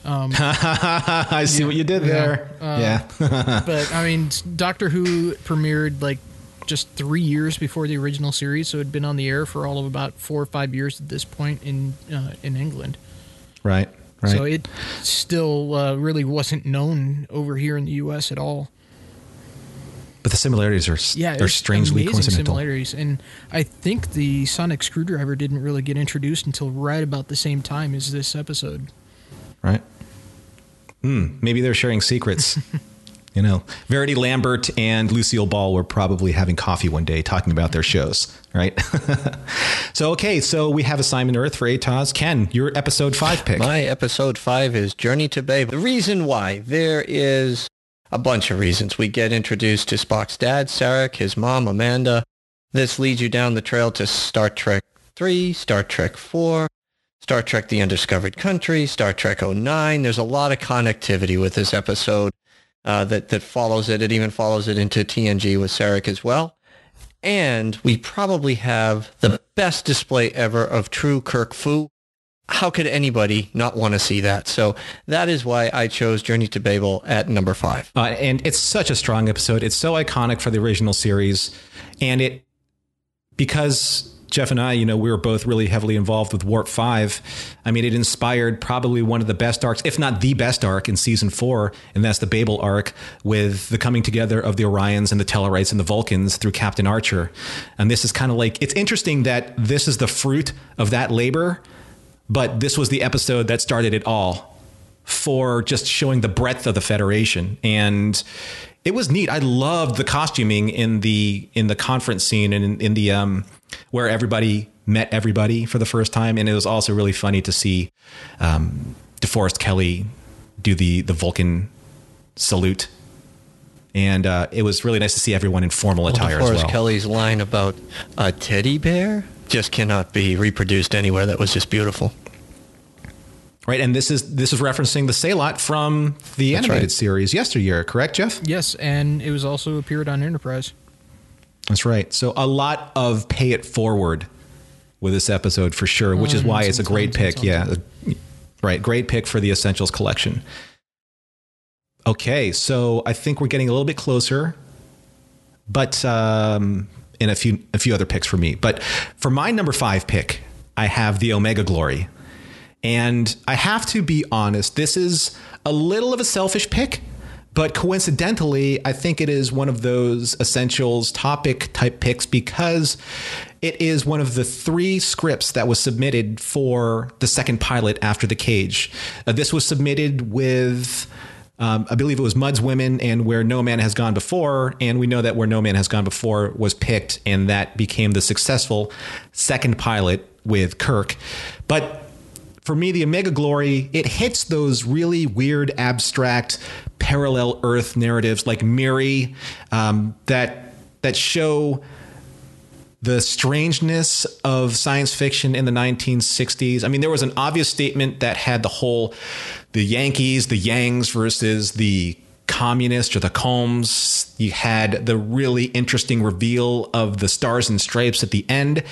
um, 0.04 0.32
I 0.40 1.44
see 1.46 1.60
yeah, 1.60 1.68
what 1.68 1.76
you 1.76 1.84
did 1.84 2.04
there. 2.04 2.50
Uh, 2.62 2.78
yeah. 2.80 3.08
but 3.66 3.94
I 3.94 4.04
mean, 4.06 4.30
Doctor 4.56 4.88
Who 4.88 5.34
premiered 5.36 6.02
like 6.02 6.20
just 6.66 6.88
three 6.90 7.22
years 7.22 7.58
before 7.58 7.88
the 7.88 7.98
original 7.98 8.32
series, 8.32 8.70
so 8.70 8.78
it 8.78 8.82
had 8.82 8.92
been 8.92 9.06
on 9.06 9.16
the 9.16 9.28
air 9.28 9.46
for 9.46 9.66
all 9.68 9.80
of 9.80 9.86
about 9.86 10.14
four 10.14 10.42
or 10.42 10.46
five 10.46 10.74
years 10.74 11.00
at 11.00 11.10
this 11.10 11.24
point 11.26 11.64
in 11.64 11.94
uh, 12.14 12.34
in 12.44 12.56
England. 12.56 12.98
Right. 13.64 13.90
Right. 14.22 14.38
So 14.38 14.44
it 14.44 14.68
still 15.02 15.74
uh, 15.74 15.96
really 15.96 16.24
wasn't 16.24 16.66
known 16.66 17.26
over 17.30 17.58
here 17.58 17.76
in 17.76 17.86
the 17.86 17.94
U.S. 17.94 18.32
at 18.32 18.38
all. 18.38 18.70
But 20.22 20.32
the 20.32 20.38
similarities 20.38 20.88
are 20.88 21.20
yeah, 21.20 21.36
they're 21.36 21.48
strangely 21.48 22.06
coincidental. 22.06 22.54
Similarities, 22.54 22.94
and 22.94 23.24
I 23.52 23.64
think 23.64 24.14
the 24.14 24.46
sonic 24.46 24.84
screwdriver 24.84 25.36
didn't 25.36 25.64
really 25.64 25.82
get 25.82 25.98
introduced 25.98 26.46
until 26.46 26.70
right 26.70 27.04
about 27.04 27.28
the 27.28 27.36
same 27.36 27.64
time 27.64 27.96
as 27.96 28.12
this 28.12 28.36
episode. 28.36 28.92
Right. 29.64 29.82
Hmm. 31.02 31.40
Maybe 31.42 31.62
they're 31.62 31.74
sharing 31.74 32.02
secrets. 32.02 32.60
You 33.34 33.42
know, 33.42 33.64
Verity 33.88 34.14
Lambert 34.14 34.70
and 34.78 35.10
Lucille 35.10 35.46
Ball 35.46 35.74
were 35.74 35.86
probably 35.86 36.34
having 36.34 36.58
coffee 36.58 36.90
one 36.90 37.06
day 37.06 37.22
talking 37.22 37.54
about 37.54 37.72
their 37.72 37.84
shows, 37.84 38.38
right? 38.54 38.78
so, 39.94 40.12
okay, 40.12 40.42
so 40.42 40.70
we 40.70 40.84
have 40.84 41.00
Assignment 41.00 41.38
Earth 41.38 41.56
for 41.56 41.66
Atoz. 41.66 42.14
Ken, 42.14 42.50
your 42.52 42.78
episode 42.78 43.16
five 43.16 43.46
pick. 43.46 43.60
My 43.60 43.84
episode 43.84 44.38
five 44.38 44.76
is 44.76 44.94
Journey 44.94 45.30
to 45.30 45.42
Babel. 45.42 45.72
The 45.72 45.78
reason 45.78 46.26
why, 46.26 46.60
there 46.60 47.06
is 47.08 47.70
a 48.12 48.18
bunch 48.18 48.52
of 48.52 48.60
reasons. 48.60 48.98
We 48.98 49.08
get 49.08 49.32
introduced 49.32 49.88
to 49.90 49.96
Spock's 49.96 50.36
dad, 50.36 50.68
Sarek, 50.68 51.16
his 51.16 51.38
mom, 51.38 51.70
Amanda. 51.70 52.24
This 52.74 53.00
leads 53.00 53.22
you 53.22 53.30
down 53.30 53.54
the 53.54 53.62
trail 53.62 53.92
to 53.92 54.08
Star 54.08 54.50
Trek 54.50 54.84
3, 55.16 55.54
Star 55.54 55.84
Trek 55.84 56.18
4, 56.18 56.68
Star 57.22 57.42
Trek 57.42 57.70
The 57.70 57.82
Undiscovered 57.82 58.36
Country, 58.36 58.86
Star 58.88 59.14
Trek 59.14 59.42
09. 59.42 60.02
There's 60.02 60.18
a 60.18 60.24
lot 60.24 60.52
of 60.52 60.60
connectivity 60.60 61.40
with 61.40 61.54
this 61.56 61.74
episode 61.74 62.32
uh, 62.86 63.06
that 63.06 63.30
that 63.30 63.44
follows 63.44 63.90
it. 63.90 64.02
It 64.02 64.12
even 64.12 64.30
follows 64.30 64.68
it 64.68 64.78
into 64.78 65.04
TNG 65.04 65.60
with 65.60 65.72
Sarek 65.72 66.08
as 66.08 66.24
well. 66.24 66.58
And 67.24 67.78
we 67.84 67.98
probably 67.98 68.56
have 68.56 69.16
the 69.20 69.40
best 69.56 69.86
display 69.86 70.32
ever 70.32 70.66
of 70.66 70.90
true 70.90 71.22
Kirk 71.22 71.54
Fu. 71.54 71.90
How 72.50 72.70
could 72.70 72.88
anybody 72.88 73.50
not 73.54 73.78
want 73.78 73.94
to 73.94 74.00
see 74.00 74.22
that? 74.22 74.48
So 74.48 74.76
that 75.06 75.30
is 75.30 75.46
why 75.46 75.70
I 75.72 75.88
chose 75.88 76.22
Journey 76.22 76.48
to 76.50 76.60
Babel 76.60 77.04
at 77.06 77.30
number 77.30 77.54
five. 77.54 77.92
Uh, 77.96 78.16
and 78.20 78.46
it's 78.46 78.58
such 78.58 78.90
a 78.90 78.96
strong 78.96 79.30
episode. 79.30 79.64
It's 79.64 79.76
so 79.76 79.94
iconic 79.94 80.42
for 80.42 80.50
the 80.50 80.60
original 80.60 80.94
series, 80.94 81.58
and 82.02 82.20
it 82.20 82.44
because 83.38 84.14
Jeff 84.32 84.50
and 84.50 84.60
I, 84.60 84.72
you 84.74 84.86
know, 84.86 84.96
we 84.96 85.12
were 85.12 85.18
both 85.18 85.46
really 85.46 85.68
heavily 85.68 85.98
involved 85.98 86.32
with 86.32 86.46
Warp 86.46 86.70
5. 86.70 87.22
I 87.66 87.72
mean, 87.72 87.84
it 87.84 87.94
inspired 87.94 88.62
probably 88.62 89.02
one 89.02 89.20
of 89.20 89.28
the 89.28 89.34
best 89.34 89.64
arcs, 89.64 89.82
if 89.84 90.00
not 90.00 90.22
the 90.22 90.34
best 90.34 90.64
arc 90.64 90.88
in 90.88 90.96
season 90.96 91.30
four, 91.30 91.74
and 91.94 92.04
that's 92.04 92.20
the 92.20 92.26
Babel 92.26 92.60
arc 92.62 92.94
with 93.26 93.68
the 93.70 93.78
coming 93.78 94.02
together 94.02 94.40
of 94.40 94.56
the 94.56 94.64
Orions 94.64 95.12
and 95.12 95.20
the 95.20 95.26
Tellarites 95.26 95.72
and 95.72 95.80
the 95.80 95.84
Vulcans 95.84 96.38
through 96.38 96.54
Captain 96.54 96.88
Archer. 96.88 97.30
And 97.78 97.92
this 97.92 98.06
is 98.06 98.14
kind 98.14 98.32
of 98.32 98.38
like, 98.38 98.62
it's 98.62 98.74
interesting 98.74 99.24
that 99.24 99.54
this 99.58 99.88
is 99.88 99.98
the 99.98 100.08
fruit 100.08 100.54
of 100.78 100.90
that 100.92 101.12
labor, 101.12 101.62
but 102.30 102.62
this 102.62 102.78
was 102.78 102.88
the 102.88 103.04
episode 103.04 103.48
that 103.50 103.60
started 103.60 103.94
it 103.94 104.08
all 104.08 104.58
for 105.04 105.62
just 105.62 105.86
showing 105.86 106.22
the 106.22 106.30
breadth 106.30 106.66
of 106.66 106.74
the 106.74 106.82
Federation. 106.82 107.58
And 107.64 108.24
it 108.84 108.94
was 108.94 109.12
neat. 109.12 109.30
I 109.30 109.40
loved 109.40 109.98
the 109.98 110.04
costuming 110.04 110.70
in 110.70 111.02
the 111.02 111.48
in 111.54 111.68
the 111.68 111.76
conference 111.76 112.24
scene 112.24 112.54
and 112.54 112.64
in, 112.64 112.82
in 112.82 112.94
the 112.94 113.12
um 113.12 113.46
where 113.92 114.10
everybody 114.10 114.70
met 114.86 115.14
everybody 115.14 115.66
for 115.66 115.78
the 115.78 115.86
first 115.86 116.14
time. 116.14 116.38
And 116.38 116.48
it 116.50 116.54
was 116.54 116.66
also 116.66 116.94
really 116.94 117.12
funny 117.12 117.42
to 117.42 117.52
see 117.52 117.92
um, 118.40 118.96
DeForest 119.22 119.60
Kelley 119.60 120.06
do 120.62 120.76
the 120.76 121.02
the 121.02 121.14
Vulcan 121.14 121.70
salute. 122.36 122.88
And 123.94 124.26
uh, 124.26 124.48
it 124.52 124.64
was 124.64 124.86
really 124.86 125.00
nice 125.00 125.14
to 125.16 125.20
see 125.20 125.34
everyone 125.34 125.64
in 125.64 125.70
formal 125.70 126.08
attire 126.08 126.40
well, 126.40 126.52
as 126.52 126.62
well. 126.62 126.70
Kelley's 126.70 127.06
line 127.06 127.42
about 127.42 127.76
a 128.18 128.32
teddy 128.32 128.78
bear 128.78 129.26
just 129.50 129.74
cannot 129.74 130.14
be 130.14 130.38
reproduced 130.38 130.96
anywhere. 130.96 131.26
That 131.26 131.40
was 131.40 131.54
just 131.54 131.70
beautiful. 131.70 132.14
Right, 133.68 133.80
and 133.80 133.96
this 133.96 134.10
is 134.10 134.36
this 134.36 134.54
is 134.54 134.60
referencing 134.60 135.06
the 135.06 135.14
Sehlat 135.14 135.60
from 135.60 136.16
the 136.36 136.54
That's 136.54 136.66
animated 136.66 136.84
right. 136.86 136.92
series 136.92 137.32
yesteryear, 137.32 137.84
correct, 137.84 138.16
Jeff? 138.16 138.42
Yes, 138.44 138.74
and 138.76 139.22
it 139.22 139.30
was 139.30 139.46
also 139.46 139.78
appeared 139.78 140.10
on 140.10 140.24
Enterprise. 140.24 140.74
That's 141.68 141.86
right. 141.86 142.12
So 142.12 142.34
a 142.36 142.48
lot 142.48 142.92
of 142.96 143.30
pay 143.30 143.52
it 143.52 143.64
forward 143.64 144.26
with 145.00 145.14
this 145.14 145.30
episode 145.30 145.76
for 145.76 145.86
sure, 145.86 146.16
which 146.16 146.34
is 146.34 146.44
why 146.44 146.64
it's 146.64 146.80
a 146.80 146.84
great 146.84 147.14
pick. 147.14 147.44
Yeah, 147.44 147.76
right. 148.64 148.82
Great 148.82 149.08
pick 149.08 149.28
for 149.28 149.40
the 149.40 149.52
Essentials 149.52 149.92
collection. 149.92 150.42
Okay, 152.08 152.52
so 152.52 153.04
I 153.06 153.14
think 153.14 153.40
we're 153.40 153.48
getting 153.48 153.70
a 153.70 153.72
little 153.72 153.86
bit 153.86 153.96
closer, 153.98 154.56
but 155.70 156.04
um, 156.04 156.88
in 157.20 157.30
a 157.30 157.36
few 157.36 157.60
a 157.76 157.78
few 157.78 157.94
other 157.94 158.08
picks 158.08 158.26
for 158.26 158.38
me. 158.38 158.56
But 158.56 158.82
for 158.82 159.30
my 159.30 159.52
number 159.52 159.72
five 159.72 160.08
pick, 160.08 160.42
I 160.76 160.88
have 160.88 161.20
the 161.20 161.32
Omega 161.34 161.64
Glory, 161.64 162.10
and 162.84 163.36
I 163.48 163.56
have 163.56 163.86
to 163.88 164.02
be 164.02 164.26
honest. 164.32 164.76
This 164.76 164.98
is 164.98 165.38
a 165.66 165.72
little 165.72 166.14
of 166.14 166.20
a 166.20 166.26
selfish 166.26 166.70
pick. 166.70 167.02
But 167.54 167.74
coincidentally, 167.74 168.80
I 168.86 168.94
think 168.94 169.20
it 169.20 169.28
is 169.28 169.52
one 169.52 169.68
of 169.68 169.82
those 169.82 170.40
essentials 170.40 171.12
topic 171.12 171.72
type 171.74 172.00
picks 172.00 172.26
because 172.26 172.96
it 173.62 173.82
is 173.82 174.06
one 174.06 174.22
of 174.22 174.36
the 174.36 174.46
three 174.46 175.00
scripts 175.00 175.52
that 175.52 175.68
was 175.68 175.78
submitted 175.78 176.40
for 176.40 177.12
the 177.20 177.28
second 177.28 177.60
pilot 177.60 178.00
after 178.02 178.26
the 178.26 178.36
cage. 178.36 178.90
Uh, 179.28 179.34
this 179.34 179.52
was 179.52 179.66
submitted 179.66 180.32
with. 180.32 181.08
Um, 181.60 181.86
I 181.92 181.96
believe 181.96 182.18
it 182.18 182.24
was 182.24 182.36
Mudd's 182.36 182.60
Women 182.60 183.00
and 183.02 183.24
Where 183.24 183.44
No 183.44 183.62
Man 183.62 183.78
Has 183.78 183.94
Gone 183.94 184.16
Before. 184.16 184.74
And 184.82 185.00
we 185.00 185.06
know 185.06 185.22
that 185.22 185.36
Where 185.36 185.48
No 185.48 185.62
Man 185.62 185.76
Has 185.76 185.88
Gone 185.88 186.04
Before 186.04 186.54
was 186.56 186.74
picked, 186.74 187.20
and 187.24 187.50
that 187.50 187.78
became 187.78 188.12
the 188.12 188.22
successful 188.22 188.92
second 189.32 189.78
pilot 189.78 190.28
with 190.44 190.80
Kirk. 190.80 191.18
But 191.68 192.01
for 192.72 192.76
me, 192.76 192.94
the 192.94 193.04
Omega 193.04 193.32
Glory, 193.32 193.90
it 193.92 194.08
hits 194.08 194.46
those 194.46 194.86
really 194.86 195.26
weird, 195.26 195.74
abstract, 195.78 196.58
parallel 197.00 197.60
Earth 197.64 197.98
narratives 197.98 198.48
like 198.48 198.64
Miri 198.64 199.36
um, 199.74 200.16
that 200.28 200.74
that 201.02 201.18
show 201.18 201.84
the 203.02 203.20
strangeness 203.20 204.24
of 204.46 204.78
science 204.78 205.14
fiction 205.14 205.54
in 205.54 205.66
the 205.66 205.72
1960s. 205.72 206.86
I 206.86 206.88
mean, 206.88 207.02
there 207.02 207.10
was 207.10 207.24
an 207.24 207.34
obvious 207.36 207.68
statement 207.68 208.22
that 208.22 208.38
had 208.38 208.64
the 208.64 208.70
whole 208.70 209.14
the 209.74 209.84
Yankees, 209.84 210.48
the 210.48 210.58
Yangs 210.58 211.12
versus 211.12 211.74
the 211.74 212.18
communists 212.48 213.14
or 213.18 213.20
the 213.20 213.30
Kohms. 213.30 214.34
You 214.38 214.52
had 214.52 215.06
the 215.06 215.18
really 215.18 215.66
interesting 215.66 216.24
reveal 216.24 216.90
of 216.94 217.18
the 217.18 217.28
stars 217.28 217.70
and 217.70 217.82
stripes 217.82 218.24
at 218.24 218.32
the 218.32 218.46
end. 218.48 218.84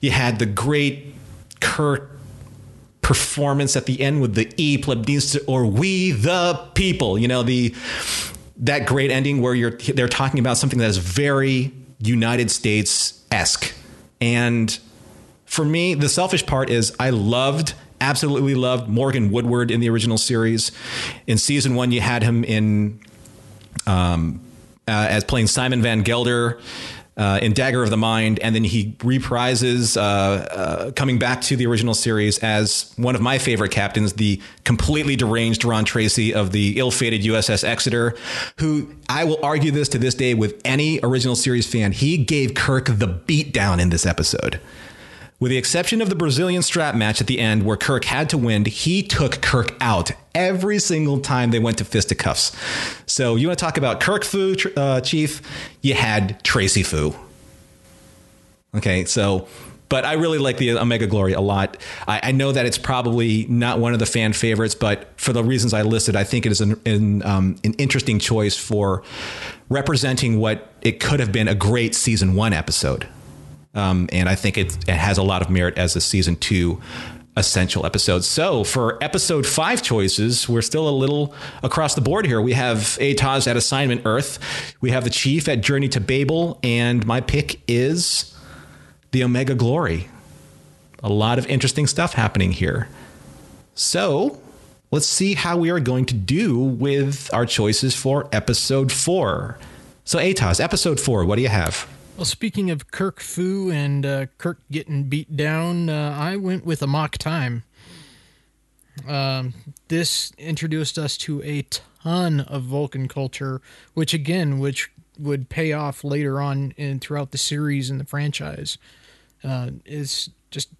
You 0.00 0.10
had 0.10 0.40
the 0.40 0.46
great 0.46 1.14
Kirk 1.60 2.17
performance 3.08 3.74
at 3.74 3.86
the 3.86 4.02
end 4.02 4.20
with 4.20 4.34
the 4.34 4.52
E 4.58 4.76
plebiscite 4.76 5.42
or 5.46 5.64
we 5.64 6.10
the 6.10 6.62
people. 6.74 7.18
You 7.18 7.26
know 7.26 7.42
the 7.42 7.74
that 8.58 8.86
great 8.86 9.10
ending 9.10 9.40
where 9.40 9.54
you're 9.54 9.70
they're 9.70 10.08
talking 10.08 10.38
about 10.38 10.58
something 10.58 10.78
that 10.78 10.90
is 10.90 10.98
very 10.98 11.72
United 12.00 12.50
States 12.50 13.24
esque. 13.32 13.72
And 14.20 14.78
for 15.46 15.64
me, 15.64 15.94
the 15.94 16.10
selfish 16.10 16.44
part 16.44 16.68
is 16.68 16.94
I 17.00 17.08
loved, 17.08 17.72
absolutely 17.98 18.54
loved 18.54 18.90
Morgan 18.90 19.30
Woodward 19.30 19.70
in 19.70 19.80
the 19.80 19.88
original 19.88 20.18
series. 20.18 20.70
In 21.26 21.38
season 21.38 21.74
one, 21.76 21.92
you 21.92 22.02
had 22.02 22.22
him 22.22 22.44
in 22.44 23.00
um, 23.86 24.42
uh, 24.86 25.06
as 25.08 25.24
playing 25.24 25.46
Simon 25.46 25.80
Van 25.80 26.02
Gelder. 26.02 26.60
Uh, 27.18 27.40
in 27.42 27.52
Dagger 27.52 27.82
of 27.82 27.90
the 27.90 27.96
Mind, 27.96 28.38
and 28.38 28.54
then 28.54 28.62
he 28.62 28.92
reprises 28.98 29.96
uh, 29.96 30.00
uh, 30.00 30.90
coming 30.92 31.18
back 31.18 31.40
to 31.40 31.56
the 31.56 31.66
original 31.66 31.92
series 31.92 32.38
as 32.38 32.92
one 32.96 33.16
of 33.16 33.20
my 33.20 33.38
favorite 33.38 33.72
captains, 33.72 34.12
the 34.12 34.40
completely 34.62 35.16
deranged 35.16 35.64
Ron 35.64 35.84
Tracy 35.84 36.32
of 36.32 36.52
the 36.52 36.78
ill-fated 36.78 37.22
USS 37.22 37.64
Exeter, 37.64 38.14
who 38.58 38.94
I 39.08 39.24
will 39.24 39.40
argue 39.42 39.72
this 39.72 39.88
to 39.88 39.98
this 39.98 40.14
day 40.14 40.34
with 40.34 40.60
any 40.64 41.00
original 41.02 41.34
series 41.34 41.66
fan. 41.66 41.90
He 41.90 42.18
gave 42.18 42.54
Kirk 42.54 42.84
the 42.86 43.08
beatdown 43.08 43.80
in 43.80 43.90
this 43.90 44.06
episode. 44.06 44.60
With 45.40 45.50
the 45.50 45.56
exception 45.56 46.02
of 46.02 46.08
the 46.08 46.16
Brazilian 46.16 46.62
strap 46.62 46.96
match 46.96 47.20
at 47.20 47.28
the 47.28 47.38
end 47.38 47.64
where 47.64 47.76
Kirk 47.76 48.04
had 48.04 48.28
to 48.30 48.38
win, 48.38 48.64
he 48.64 49.04
took 49.04 49.40
Kirk 49.40 49.72
out 49.80 50.10
every 50.34 50.80
single 50.80 51.20
time 51.20 51.52
they 51.52 51.60
went 51.60 51.78
to 51.78 51.84
fisticuffs. 51.84 52.56
So 53.06 53.36
you 53.36 53.46
want 53.46 53.58
to 53.58 53.64
talk 53.64 53.78
about 53.78 54.00
Kirk 54.00 54.24
Fu, 54.24 54.56
uh, 54.76 55.00
Chief? 55.00 55.40
You 55.80 55.94
had 55.94 56.42
Tracy 56.42 56.82
Fu. 56.82 57.14
Okay, 58.74 59.04
so, 59.04 59.46
but 59.88 60.04
I 60.04 60.14
really 60.14 60.38
like 60.38 60.56
the 60.56 60.72
Omega 60.72 61.06
Glory 61.06 61.34
a 61.34 61.40
lot. 61.40 61.76
I, 62.08 62.20
I, 62.24 62.32
know 62.32 62.52
that 62.52 62.66
it's 62.66 62.76
probably 62.76 63.46
not 63.46 63.78
one 63.78 63.94
of 63.94 63.98
the 63.98 64.06
fan 64.06 64.32
favorites, 64.32 64.74
but 64.74 65.08
for 65.16 65.32
the 65.32 65.42
reasons 65.42 65.72
I 65.72 65.82
listed, 65.82 66.16
I 66.16 66.24
think 66.24 66.46
it 66.46 66.52
is 66.52 66.60
an, 66.60 66.78
an, 66.84 67.22
um, 67.24 67.56
an 67.64 67.72
interesting 67.74 68.18
choice 68.18 68.56
for 68.56 69.04
representing 69.70 70.38
what 70.38 70.70
it 70.82 71.00
could 71.00 71.20
have 71.20 71.32
been 71.32 71.48
a 71.48 71.54
great 71.54 71.94
season 71.94 72.34
one 72.34 72.52
episode. 72.52 73.08
Um, 73.74 74.08
and 74.12 74.28
I 74.28 74.34
think 74.34 74.58
it, 74.58 74.76
it 74.88 74.94
has 74.94 75.18
a 75.18 75.22
lot 75.22 75.42
of 75.42 75.50
merit 75.50 75.78
as 75.78 75.94
a 75.94 76.00
season 76.00 76.36
two 76.36 76.80
essential 77.38 77.86
episode. 77.86 78.24
So 78.24 78.64
for 78.64 79.02
episode 79.02 79.46
five 79.46 79.82
choices, 79.82 80.48
we're 80.48 80.62
still 80.62 80.88
a 80.88 80.90
little 80.90 81.34
across 81.62 81.94
the 81.94 82.00
board 82.00 82.26
here. 82.26 82.40
We 82.40 82.52
have 82.54 82.78
Atoz 83.00 83.46
at 83.46 83.56
Assignment 83.56 84.02
Earth, 84.04 84.38
we 84.80 84.90
have 84.90 85.04
the 85.04 85.10
Chief 85.10 85.48
at 85.48 85.60
Journey 85.60 85.88
to 85.88 86.00
Babel, 86.00 86.58
and 86.62 87.06
my 87.06 87.20
pick 87.20 87.60
is 87.68 88.36
the 89.12 89.22
Omega 89.22 89.54
Glory. 89.54 90.08
A 91.02 91.08
lot 91.08 91.38
of 91.38 91.46
interesting 91.46 91.86
stuff 91.86 92.14
happening 92.14 92.50
here. 92.50 92.88
So 93.74 94.40
let's 94.90 95.06
see 95.06 95.34
how 95.34 95.56
we 95.56 95.70
are 95.70 95.78
going 95.78 96.06
to 96.06 96.14
do 96.14 96.58
with 96.58 97.32
our 97.32 97.46
choices 97.46 97.94
for 97.94 98.28
episode 98.32 98.90
four. 98.90 99.58
So 100.04 100.18
Atoz, 100.18 100.60
episode 100.60 100.98
four, 100.98 101.24
what 101.24 101.36
do 101.36 101.42
you 101.42 101.48
have? 101.48 101.86
Well, 102.18 102.24
speaking 102.24 102.72
of 102.72 102.90
Kirk 102.90 103.20
Fu 103.20 103.70
and 103.70 104.04
uh, 104.04 104.26
Kirk 104.38 104.58
getting 104.72 105.04
beat 105.04 105.36
down, 105.36 105.88
uh, 105.88 106.16
I 106.18 106.34
went 106.34 106.66
with 106.66 106.82
Amok 106.82 107.16
Time. 107.16 107.62
Um, 109.06 109.54
this 109.86 110.32
introduced 110.36 110.98
us 110.98 111.16
to 111.18 111.40
a 111.44 111.62
ton 112.02 112.40
of 112.40 112.64
Vulcan 112.64 113.06
culture, 113.06 113.60
which 113.94 114.14
again, 114.14 114.58
which 114.58 114.90
would 115.16 115.48
pay 115.48 115.72
off 115.72 116.02
later 116.02 116.40
on 116.40 116.72
in 116.76 116.98
throughout 116.98 117.30
the 117.30 117.38
series 117.38 117.88
and 117.88 118.00
the 118.00 118.04
franchise. 118.04 118.78
Uh, 119.44 119.70
is 119.84 120.28
just 120.50 120.70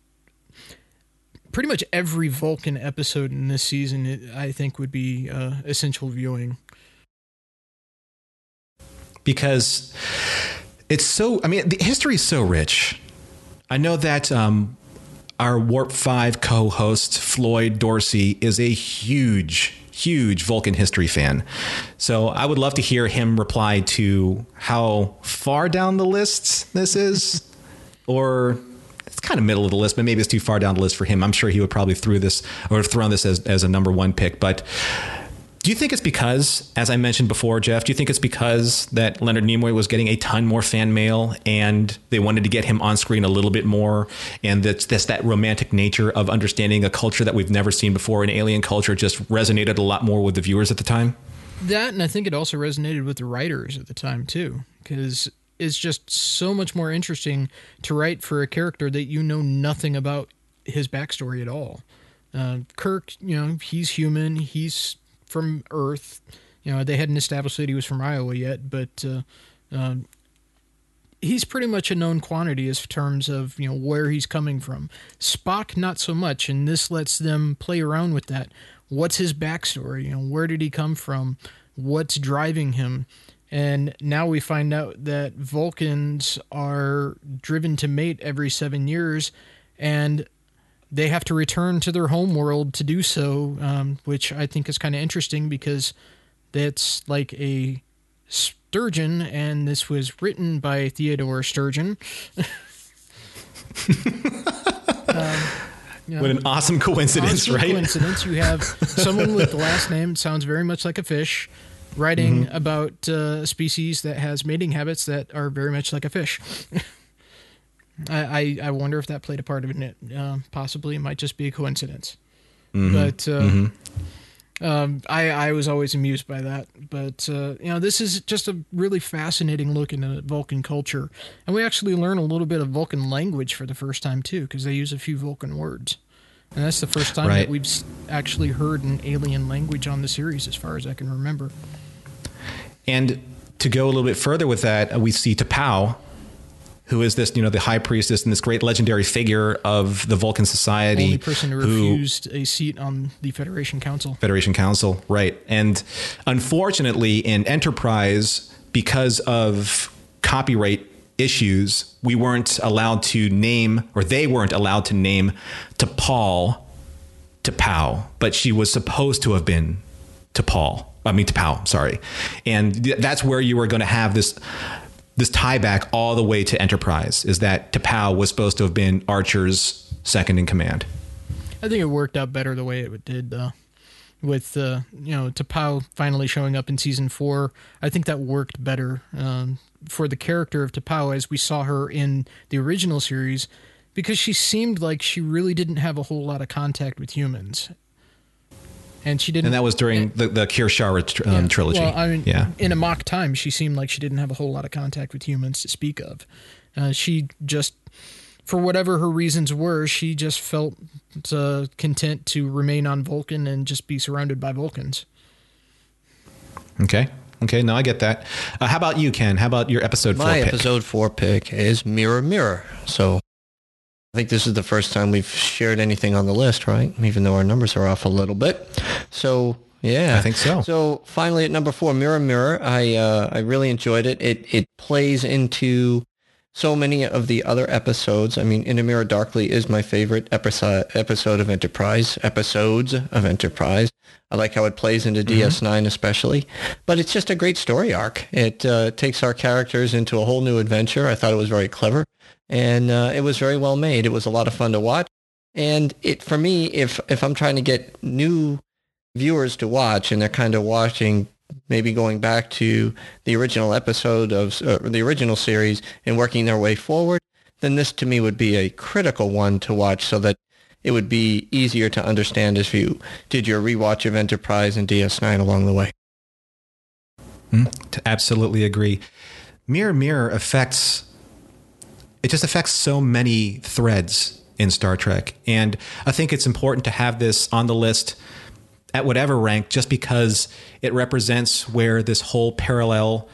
pretty 1.53 1.69
much 1.69 1.85
every 1.93 2.27
Vulcan 2.27 2.77
episode 2.77 3.31
in 3.31 3.47
this 3.47 3.63
season. 3.63 4.07
It, 4.07 4.35
I 4.35 4.51
think 4.51 4.81
would 4.81 4.91
be 4.91 5.31
uh, 5.31 5.59
essential 5.65 6.09
viewing 6.09 6.57
because 9.23 9.95
it's 10.89 11.05
so. 11.05 11.41
I 11.43 11.49
mean, 11.49 11.69
the 11.69 11.77
history 11.81 12.15
is 12.15 12.23
so 12.23 12.43
rich. 12.43 13.01
I 13.71 13.77
know 13.77 13.97
that 13.97 14.33
um, 14.33 14.77
our 15.39 15.59
Warp 15.59 15.93
Five 15.93 16.41
co-host 16.41 17.19
Floyd 17.19 17.79
Dorsey 17.79 18.39
is 18.41 18.59
a 18.59 18.71
huge, 18.71 19.75
huge 19.93 20.45
Vulcan 20.45 20.75
history 20.75 21.07
fan. 21.07 21.45
So 21.99 22.29
I 22.29 22.47
would 22.47 22.59
love 22.59 22.75
to 22.75 22.83
hear 22.83 23.07
him 23.09 23.39
reply 23.39 23.81
to 23.81 24.47
how 24.55 25.17
far 25.23 25.69
down 25.69 25.97
the 25.99 26.07
list 26.07 26.73
this 26.73 26.97
is, 26.97 27.43
or 28.07 28.59
it's 29.07 29.21
kind 29.21 29.39
of 29.39 29.45
middle 29.45 29.65
of 29.65 29.71
the 29.71 29.77
list, 29.77 29.97
but 29.97 30.05
maybe 30.05 30.21
it's 30.21 30.29
too 30.29 30.41
far 30.41 30.59
down 30.59 30.75
the 30.75 30.81
list 30.81 30.97
for 30.97 31.05
him. 31.05 31.23
I'm 31.23 31.33
sure 31.33 31.51
he 31.51 31.61
would 31.61 31.71
probably 31.71 31.95
throw 31.95 32.19
this 32.19 32.43
or 32.71 32.83
thrown 32.83 33.11
this 33.11 33.27
as 33.27 33.41
as 33.41 33.63
a 33.63 33.69
number 33.69 33.93
one 33.93 34.13
pick, 34.13 34.41
but. 34.41 34.63
Do 35.69 35.73
you 35.73 35.77
think 35.77 35.93
it's 35.93 36.01
because, 36.01 36.73
as 36.77 36.89
I 36.89 36.97
mentioned 36.97 37.29
before, 37.29 37.61
Jeff, 37.61 37.85
do 37.85 37.91
you 37.93 37.95
think 37.95 38.09
it's 38.09 38.19
because 38.19 38.87
that 38.87 39.21
Leonard 39.21 39.45
Nimoy 39.45 39.75
was 39.75 39.87
getting 39.87 40.09
a 40.09 40.17
ton 40.17 40.47
more 40.47 40.63
fan 40.63 40.95
mail 40.95 41.35
and 41.45 41.99
they 42.09 42.19
wanted 42.19 42.45
to 42.45 42.49
get 42.49 42.65
him 42.65 42.81
on 42.81 42.97
screen 42.97 43.23
a 43.23 43.29
little 43.29 43.51
bit 43.51 43.67
more? 43.67 44.09
And 44.43 44.63
that's, 44.63 44.87
that's 44.87 45.05
that 45.05 45.23
romantic 45.25 45.75
nature 45.75 46.11
of 46.11 46.31
understanding 46.31 46.87
a 46.87 46.89
culture 46.89 47.23
that 47.23 47.35
we've 47.35 47.51
never 47.51 47.71
seen 47.71 47.93
before 47.93 48.25
in 48.25 48.31
alien 48.31 48.63
culture 48.63 48.95
just 48.95 49.23
resonated 49.29 49.77
a 49.77 49.83
lot 49.83 50.03
more 50.03 50.25
with 50.25 50.37
the 50.37 50.41
viewers 50.41 50.71
at 50.71 50.79
the 50.79 50.85
time? 50.85 51.15
That, 51.61 51.93
and 51.93 52.03
I 52.03 52.07
think 52.07 52.27
it 52.27 52.33
also 52.33 52.57
resonated 52.57 53.05
with 53.05 53.19
the 53.19 53.27
writers 53.27 53.77
at 53.77 53.89
the 53.89 53.95
time, 53.95 54.25
too, 54.25 54.61
because 54.83 55.31
it's 55.59 55.77
just 55.77 56.09
so 56.09 56.55
much 56.55 56.75
more 56.75 56.91
interesting 56.91 57.51
to 57.83 57.93
write 57.93 58.23
for 58.23 58.41
a 58.41 58.47
character 58.47 58.89
that 58.89 59.05
you 59.05 59.23
know 59.23 59.43
nothing 59.43 59.97
about 59.97 60.31
his 60.65 60.89
backstory 60.89 61.43
at 61.43 61.49
all. 61.49 61.83
Uh, 62.33 62.61
Kirk, 62.77 63.13
you 63.21 63.37
know, 63.37 63.59
he's 63.61 63.91
human. 63.91 64.37
He's 64.37 64.97
from 65.29 65.65
Earth. 65.71 66.21
You 66.63 66.73
know, 66.73 66.85
they 66.85 66.97
hadn't 66.97 67.17
established 67.17 67.57
that 67.59 67.69
he 67.69 67.75
was 67.75 67.85
from 67.85 68.01
Iowa 68.01 68.35
yet, 68.35 68.69
but 68.69 69.05
uh, 69.05 69.23
um, 69.73 70.07
he's 71.21 71.45
pretty 71.45 71.67
much 71.67 71.91
a 71.91 71.95
known 71.95 72.21
quantity 72.21 72.69
as 72.69 72.87
terms 72.87 73.29
of 73.29 73.59
you 73.59 73.69
know 73.69 73.75
where 73.75 74.11
he's 74.11 74.27
coming 74.27 74.61
from. 74.61 74.91
Spock, 75.19 75.77
not 75.77 75.99
so 75.99 76.15
much, 76.15 76.49
and 76.49 76.67
this 76.67 76.91
lets 76.91 77.19
them 77.19 77.57
play 77.59 77.81
around 77.81 78.15
with 78.15 78.27
that. 78.27 78.49
What's 78.89 79.17
his 79.17 79.35
backstory? 79.35 80.05
You 80.05 80.11
know, 80.11 80.21
where 80.21 80.47
did 80.47 80.61
he 80.61 80.71
come 80.71 80.95
from? 80.95 81.37
What's 81.75 82.17
driving 82.19 82.73
him? 82.73 83.07
And 83.51 83.95
now 84.01 84.27
we 84.27 84.41
find 84.41 84.75
out 84.75 85.05
that 85.05 85.35
Vulcans 85.35 86.39
are 86.53 87.17
driven 87.41 87.77
to 87.77 87.89
mate 87.89 88.21
every 88.21 88.51
seven 88.51 88.89
years, 88.89 89.33
and 89.79 90.27
they 90.91 91.09
have 91.09 91.25
to 91.25 91.35
return 91.35 91.81
to 91.81 91.93
their 91.93 92.09
home 92.09 92.35
world 92.35 92.73
to 92.75 92.85
do 92.85 93.03
so, 93.03 93.57
um, 93.61 93.99
which 94.05 94.33
I 94.33 94.47
think 94.47 94.69
is 94.69 94.79
kind 94.79 94.95
of 94.95 95.01
interesting 95.01 95.49
because 95.49 95.93
that's 96.53 97.07
like 97.09 97.35
a 97.35 97.83
Sturgeon, 98.29 99.23
and 99.23 99.67
this 99.67 99.89
was 99.89 100.21
written 100.21 100.61
by 100.61 100.89
Theodore 100.91 101.43
Sturgeon. 101.43 101.97
um, 102.37 102.45
you 106.07 106.15
know, 106.15 106.23
what 106.23 106.31
an 106.31 106.43
awesome 106.45 106.79
coincidence, 106.79 107.43
awesome 107.43 107.55
right? 107.55 107.71
Coincidence. 107.71 108.27
You 108.27 108.43
have 108.43 108.63
someone 108.63 109.35
with 109.35 109.51
the 109.51 109.57
last 109.57 109.91
name 109.91 110.17
sounds 110.17 110.45
very 110.45 110.65
much 110.65 110.85
like 110.85 110.99
a 110.99 111.03
fish, 111.03 111.49
writing 111.97 112.45
mm-hmm. 112.45 112.57
about 112.57 113.09
uh, 113.09 113.43
a 113.43 113.47
species 113.47 114.03
that 114.03 114.19
has 114.19 114.45
mating 114.45 114.73
habits 114.73 115.07
that 115.07 115.35
are 115.35 115.51
very 115.51 115.71
much 115.71 115.93
like 115.93 116.05
a 116.05 116.11
fish. 116.11 116.41
I, 118.09 118.25
I, 118.25 118.59
I 118.69 118.71
wonder 118.71 118.99
if 118.99 119.07
that 119.09 119.23
played 119.23 119.41
a 119.41 119.43
part 119.43 119.65
of 119.65 119.71
it. 119.71 119.97
Uh, 120.17 120.39
possibly, 120.51 120.97
it 120.97 121.01
might 121.01 121.19
just 121.19 121.37
be 121.37 121.49
a 121.49 121.51
coincidence. 121.51 122.17
Mm-hmm. 122.75 122.95
But 122.95 123.29
uh, 123.29 123.41
mm-hmm. 123.41 124.65
um, 124.65 125.03
I 125.09 125.31
I 125.31 125.53
was 125.53 125.69
always 125.69 125.95
amused 125.95 126.27
by 126.27 126.41
that. 126.43 126.69
But 126.91 127.29
uh, 127.29 127.55
you 127.61 127.73
know, 127.73 127.79
this 127.79 128.01
is 128.01 128.21
just 128.21 128.49
a 128.49 128.57
really 128.73 129.01
fascinating 129.01 129.73
look 129.73 129.93
into 129.93 130.21
Vulcan 130.23 130.63
culture, 130.63 131.11
and 131.47 131.55
we 131.57 131.65
actually 131.65 131.95
learn 131.95 132.19
a 132.19 132.23
little 132.23 132.47
bit 132.47 132.61
of 132.61 132.69
Vulcan 132.69 133.11
language 133.11 133.55
for 133.55 133.67
the 133.67 133.75
first 133.75 134.03
time 134.03 134.23
too, 134.23 134.43
because 134.43 134.65
they 134.65 134.75
use 134.75 134.93
a 134.93 134.99
few 134.99 135.17
Vulcan 135.17 135.57
words. 135.57 135.97
And 136.55 136.65
that's 136.65 136.81
the 136.81 136.87
first 136.87 137.15
time 137.15 137.29
right. 137.29 137.41
that 137.41 137.49
we've 137.49 137.67
actually 138.09 138.49
heard 138.49 138.83
an 138.83 139.01
alien 139.05 139.49
language 139.49 139.87
on 139.87 140.01
the 140.03 140.09
series, 140.09 140.49
as 140.49 140.55
far 140.55 140.77
as 140.77 140.87
I 140.87 140.95
can 140.95 141.11
remember. 141.11 141.51
And 142.87 143.21
to 143.59 143.69
go 143.69 143.85
a 143.85 143.89
little 143.89 144.05
bit 144.05 144.17
further 144.17 144.47
with 144.47 144.63
that, 144.63 144.99
we 144.99 145.11
see 145.13 145.35
T'Pau, 145.35 145.97
who 146.89 147.03
is 147.03 147.15
this, 147.15 147.35
you 147.37 147.43
know, 147.43 147.51
the 147.51 147.61
high 147.61 147.79
priestess 147.79 148.25
and 148.25 148.33
this 148.33 148.41
great 148.41 148.63
legendary 148.63 149.05
figure 149.05 149.55
of 149.65 150.09
the 150.09 150.17
Vulcan 150.17 150.47
society. 150.47 151.05
Only 151.05 151.19
person 151.19 151.51
who, 151.51 151.61
who 151.61 151.91
refused 151.93 152.33
a 152.33 152.45
seat 152.45 152.79
on 152.79 153.11
the 153.21 153.31
Federation 153.31 153.79
Council. 153.79 154.15
Federation 154.15 154.55
Council, 154.55 155.03
right. 155.09 155.39
And 155.49 155.83
unfortunately, 156.27 157.19
in 157.19 157.47
Enterprise, 157.47 158.55
because 158.73 159.21
of 159.21 159.95
copyright 160.23 160.87
issues, 161.19 161.95
we 162.03 162.15
weren't 162.15 162.59
allowed 162.61 163.03
to 163.03 163.29
name, 163.29 163.85
or 163.95 164.03
they 164.05 164.27
weren't 164.27 164.53
allowed 164.53 164.85
to 164.87 164.95
name 164.95 165.33
T'Pol 165.79 166.61
to 167.43 167.53
Pow, 167.53 168.07
but 168.19 168.35
she 168.35 168.53
was 168.53 168.73
supposed 168.73 169.23
to 169.23 169.33
have 169.33 169.45
been 169.45 169.79
T'Pol. 170.35 170.87
I 171.05 171.13
mean, 171.13 171.27
T'Pau, 171.27 171.67
sorry. 171.67 172.01
And 172.47 172.75
that's 172.75 173.25
where 173.25 173.41
you 173.41 173.57
were 173.57 173.67
going 173.67 173.81
to 173.81 173.87
have 173.87 174.15
this 174.15 174.39
this 175.19 175.29
tie 175.29 175.59
back 175.59 175.89
all 175.93 176.15
the 176.15 176.23
way 176.23 176.45
to 176.45 176.61
Enterprise 176.63 177.25
is 177.25 177.41
that 177.41 177.73
T'Pau 177.73 178.17
was 178.17 178.29
supposed 178.29 178.57
to 178.59 178.63
have 178.63 178.73
been 178.73 179.05
Archer's 179.09 179.93
second 180.05 180.39
in 180.39 180.47
command. 180.47 180.87
I 181.61 181.69
think 181.69 181.81
it 181.81 181.87
worked 181.87 182.17
out 182.17 182.33
better 182.33 182.55
the 182.55 182.65
way 182.65 182.83
it 182.83 183.05
did, 183.05 183.31
though. 183.31 183.51
With 184.23 184.57
uh, 184.57 184.81
you 184.93 185.15
know 185.15 185.31
T'Pau 185.31 185.85
finally 185.95 186.27
showing 186.27 186.57
up 186.57 186.69
in 186.69 186.79
season 186.79 187.09
four, 187.09 187.53
I 187.83 187.89
think 187.89 188.07
that 188.07 188.21
worked 188.21 188.63
better 188.63 189.03
um, 189.17 189.59
for 189.89 190.09
the 190.09 190.17
character 190.17 190.63
of 190.63 190.73
T'Pau 190.73 191.15
as 191.15 191.31
we 191.31 191.37
saw 191.37 191.65
her 191.65 191.89
in 191.89 192.27
the 192.49 192.59
original 192.59 193.01
series, 193.01 193.47
because 193.95 194.19
she 194.19 194.33
seemed 194.33 194.81
like 194.81 195.03
she 195.03 195.21
really 195.21 195.55
didn't 195.55 195.77
have 195.77 195.99
a 195.99 196.05
whole 196.05 196.25
lot 196.25 196.43
of 196.43 196.49
contact 196.49 196.99
with 196.99 197.17
humans 197.17 197.71
and 199.05 199.21
she 199.21 199.33
didn't. 199.33 199.47
And 199.47 199.55
that 199.55 199.63
was 199.63 199.75
during 199.75 200.11
the 200.11 200.29
the 200.29 200.47
Kir'Shara 200.47 201.27
um, 201.27 201.33
yeah. 201.33 201.49
trilogy. 201.49 201.81
Well, 201.81 201.97
I 201.97 202.09
mean, 202.09 202.23
yeah. 202.27 202.51
In 202.59 202.73
Amok 202.73 203.05
Time, 203.05 203.35
she 203.35 203.51
seemed 203.51 203.77
like 203.77 203.91
she 203.91 204.01
didn't 204.01 204.19
have 204.19 204.31
a 204.31 204.35
whole 204.35 204.53
lot 204.53 204.65
of 204.65 204.71
contact 204.71 205.13
with 205.13 205.29
humans 205.29 205.63
to 205.63 205.69
speak 205.69 206.01
of. 206.01 206.27
Uh, 206.77 206.93
she 206.93 207.29
just, 207.45 207.75
for 208.45 208.59
whatever 208.59 208.99
her 208.99 209.11
reasons 209.11 209.53
were, 209.53 209.87
she 209.87 210.15
just 210.15 210.41
felt 210.41 210.77
uh, 211.33 211.67
content 211.77 212.27
to 212.27 212.49
remain 212.49 212.87
on 212.87 213.03
Vulcan 213.03 213.47
and 213.47 213.67
just 213.67 213.87
be 213.87 213.99
surrounded 213.99 214.39
by 214.39 214.53
Vulcans. 214.53 215.07
Okay. 216.81 217.09
Okay, 217.41 217.63
no, 217.63 217.77
I 217.77 217.83
get 217.83 218.01
that. 218.01 218.27
Uh, 218.61 218.67
how 218.67 218.77
about 218.77 218.99
you, 218.99 219.13
Ken? 219.13 219.37
How 219.37 219.47
about 219.47 219.71
your 219.71 219.85
episode 219.85 220.17
My 220.17 220.25
four? 220.25 220.33
My 220.33 220.41
episode 220.41 220.85
four 220.85 221.09
pick 221.09 221.53
is 221.53 221.87
Mirror 221.87 222.23
Mirror. 222.23 222.65
So 222.85 223.21
I 224.15 224.19
think 224.19 224.31
this 224.31 224.47
is 224.47 224.55
the 224.55 224.63
first 224.63 224.93
time 224.95 225.11
we've 225.11 225.29
shared 225.29 225.79
anything 225.79 226.15
on 226.15 226.25
the 226.25 226.33
list, 226.33 226.67
right? 226.67 226.95
Even 226.99 227.25
though 227.25 227.35
our 227.35 227.45
numbers 227.45 227.77
are 227.77 227.87
off 227.87 228.07
a 228.07 228.09
little 228.09 228.35
bit. 228.35 228.83
So 229.11 229.57
yeah, 229.83 230.17
I 230.19 230.23
think 230.23 230.37
so. 230.37 230.63
So 230.63 231.03
finally, 231.05 231.45
at 231.45 231.51
number 231.51 231.73
four, 231.73 231.93
Mirror 231.93 232.21
Mirror, 232.21 232.63
I 232.63 232.95
uh, 232.95 233.29
I 233.31 233.41
really 233.41 233.69
enjoyed 233.69 234.07
it. 234.07 234.21
It 234.23 234.47
it 234.53 234.67
plays 234.79 235.25
into 235.25 236.05
so 236.55 236.75
many 236.75 237.05
of 237.05 237.27
the 237.27 237.45
other 237.45 237.71
episodes. 237.71 238.39
I 238.39 238.45
mean, 238.45 238.63
In 238.63 238.79
a 238.79 238.83
Mirror 238.83 239.05
Darkly 239.05 239.51
is 239.51 239.69
my 239.69 239.83
favorite 239.83 240.27
episode 240.33 240.87
episode 240.95 241.39
of 241.39 241.51
Enterprise. 241.51 242.19
Episodes 242.23 242.95
of 242.95 243.25
Enterprise. 243.27 243.91
I 244.31 244.37
like 244.37 244.55
how 244.55 244.65
it 244.65 244.77
plays 244.77 245.05
into 245.05 245.23
mm-hmm. 245.23 245.49
DS9 245.49 245.87
especially. 245.87 246.49
But 246.87 246.99
it's 246.99 247.13
just 247.13 247.29
a 247.29 247.35
great 247.35 247.59
story 247.59 247.93
arc. 247.93 248.27
It 248.33 248.65
uh, 248.65 248.91
takes 248.93 249.23
our 249.23 249.35
characters 249.35 249.93
into 249.93 250.19
a 250.19 250.25
whole 250.25 250.41
new 250.41 250.59
adventure. 250.59 251.07
I 251.07 251.15
thought 251.15 251.33
it 251.33 251.37
was 251.37 251.51
very 251.51 251.69
clever 251.69 252.05
and 252.49 252.91
uh, 252.91 253.13
it 253.15 253.21
was 253.21 253.39
very 253.39 253.57
well 253.57 253.77
made. 253.77 254.07
It 254.07 254.13
was 254.13 254.27
a 254.27 254.31
lot 254.31 254.47
of 254.47 254.55
fun 254.55 254.73
to 254.73 254.81
watch, 254.81 255.09
and 255.55 255.95
it 256.03 256.23
for 256.23 256.39
me, 256.39 256.67
if 256.67 257.01
if 257.09 257.23
I'm 257.23 257.35
trying 257.35 257.57
to 257.57 257.63
get 257.63 258.03
new 258.03 258.59
viewers 259.17 259.57
to 259.57 259.69
watch 259.69 260.13
and 260.13 260.23
they're 260.23 260.29
kind 260.29 260.55
of 260.55 260.63
watching 260.63 261.29
maybe 261.69 261.93
going 261.93 262.21
back 262.21 262.51
to 262.51 262.95
the 263.25 263.35
original 263.37 263.75
episode 263.75 264.33
of 264.33 264.61
uh, 264.63 264.79
the 264.79 265.03
original 265.03 265.37
series 265.37 265.83
and 266.07 266.17
working 266.17 266.45
their 266.45 266.59
way 266.59 266.75
forward, 266.75 267.21
then 267.61 267.75
this 267.75 267.93
to 267.93 268.07
me 268.07 268.21
would 268.21 268.37
be 268.37 268.57
a 268.57 268.69
critical 268.71 269.31
one 269.31 269.59
to 269.61 269.75
watch 269.75 270.05
so 270.05 270.19
that 270.19 270.37
it 270.85 270.93
would 270.93 271.09
be 271.09 271.49
easier 271.51 271.89
to 271.89 272.05
understand 272.05 272.57
if 272.57 272.73
you 272.73 272.99
did 273.29 273.49
your 273.49 273.61
rewatch 273.61 274.07
of 274.07 274.15
Enterprise 274.15 274.77
and 274.77 274.87
DS9 274.87 275.41
along 275.41 275.67
the 275.67 275.73
way. 275.73 275.91
Mm, 277.53 278.01
absolutely 278.07 278.65
agree. 278.65 279.01
Mirror 279.67 279.95
Mirror 279.95 280.31
affects 280.31 281.05
it 282.23 282.29
just 282.29 282.45
affects 282.45 282.73
so 282.73 283.01
many 283.01 283.55
threads 283.63 284.41
in 284.59 284.71
Star 284.71 284.97
Trek. 284.97 285.35
And 285.47 285.77
I 286.05 286.13
think 286.13 286.33
it's 286.33 286.47
important 286.47 286.85
to 286.85 286.91
have 286.91 287.19
this 287.19 287.49
on 287.53 287.67
the 287.67 287.75
list 287.75 288.17
at 288.93 289.05
whatever 289.05 289.39
rank 289.39 289.69
just 289.69 289.89
because 289.89 290.49
it 290.83 290.93
represents 290.93 291.69
where 291.69 292.03
this 292.03 292.21
whole 292.21 292.53
parallel 292.53 293.29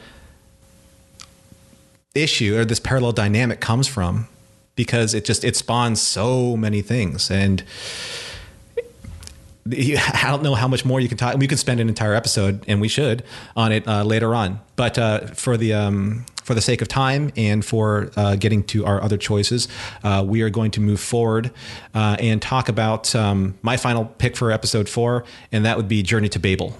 issue 2.13 2.57
or 2.57 2.65
this 2.65 2.79
parallel 2.79 3.11
dynamic 3.11 3.59
comes 3.59 3.87
from 3.87 4.27
because 4.75 5.13
it 5.13 5.25
just 5.25 5.43
it 5.43 5.55
spawns 5.55 6.01
so 6.01 6.55
many 6.55 6.81
things 6.81 7.31
and 7.31 7.63
I 9.71 10.25
don't 10.25 10.43
know 10.43 10.53
how 10.53 10.67
much 10.67 10.85
more 10.85 10.99
you 10.99 11.09
can 11.09 11.17
talk. 11.17 11.37
We 11.37 11.47
could 11.47 11.57
spend 11.57 11.79
an 11.79 11.89
entire 11.89 12.13
episode, 12.13 12.63
and 12.67 12.79
we 12.79 12.87
should, 12.87 13.23
on 13.55 13.71
it 13.71 13.87
uh, 13.87 14.03
later 14.03 14.35
on. 14.35 14.59
But 14.75 14.99
uh, 14.99 15.21
for 15.29 15.57
the 15.57 15.73
um, 15.73 16.27
for 16.45 16.53
the 16.53 16.61
sake 16.61 16.81
of 16.81 16.87
time 16.87 17.31
and 17.35 17.65
for 17.65 18.11
uh, 18.15 18.35
getting 18.35 18.63
to 18.63 18.85
our 18.85 19.01
other 19.01 19.17
choices, 19.17 19.67
uh, 20.03 20.23
we 20.25 20.43
are 20.43 20.49
going 20.49 20.71
to 20.71 20.79
move 20.79 20.99
forward 20.99 21.51
uh, 21.95 22.15
and 22.19 22.41
talk 22.41 22.69
about 22.69 23.13
um, 23.15 23.55
my 23.63 23.77
final 23.77 24.05
pick 24.05 24.37
for 24.37 24.51
episode 24.51 24.87
four, 24.87 25.25
and 25.51 25.65
that 25.65 25.75
would 25.75 25.87
be 25.87 26.03
Journey 26.03 26.29
to 26.29 26.39
Babel. 26.39 26.77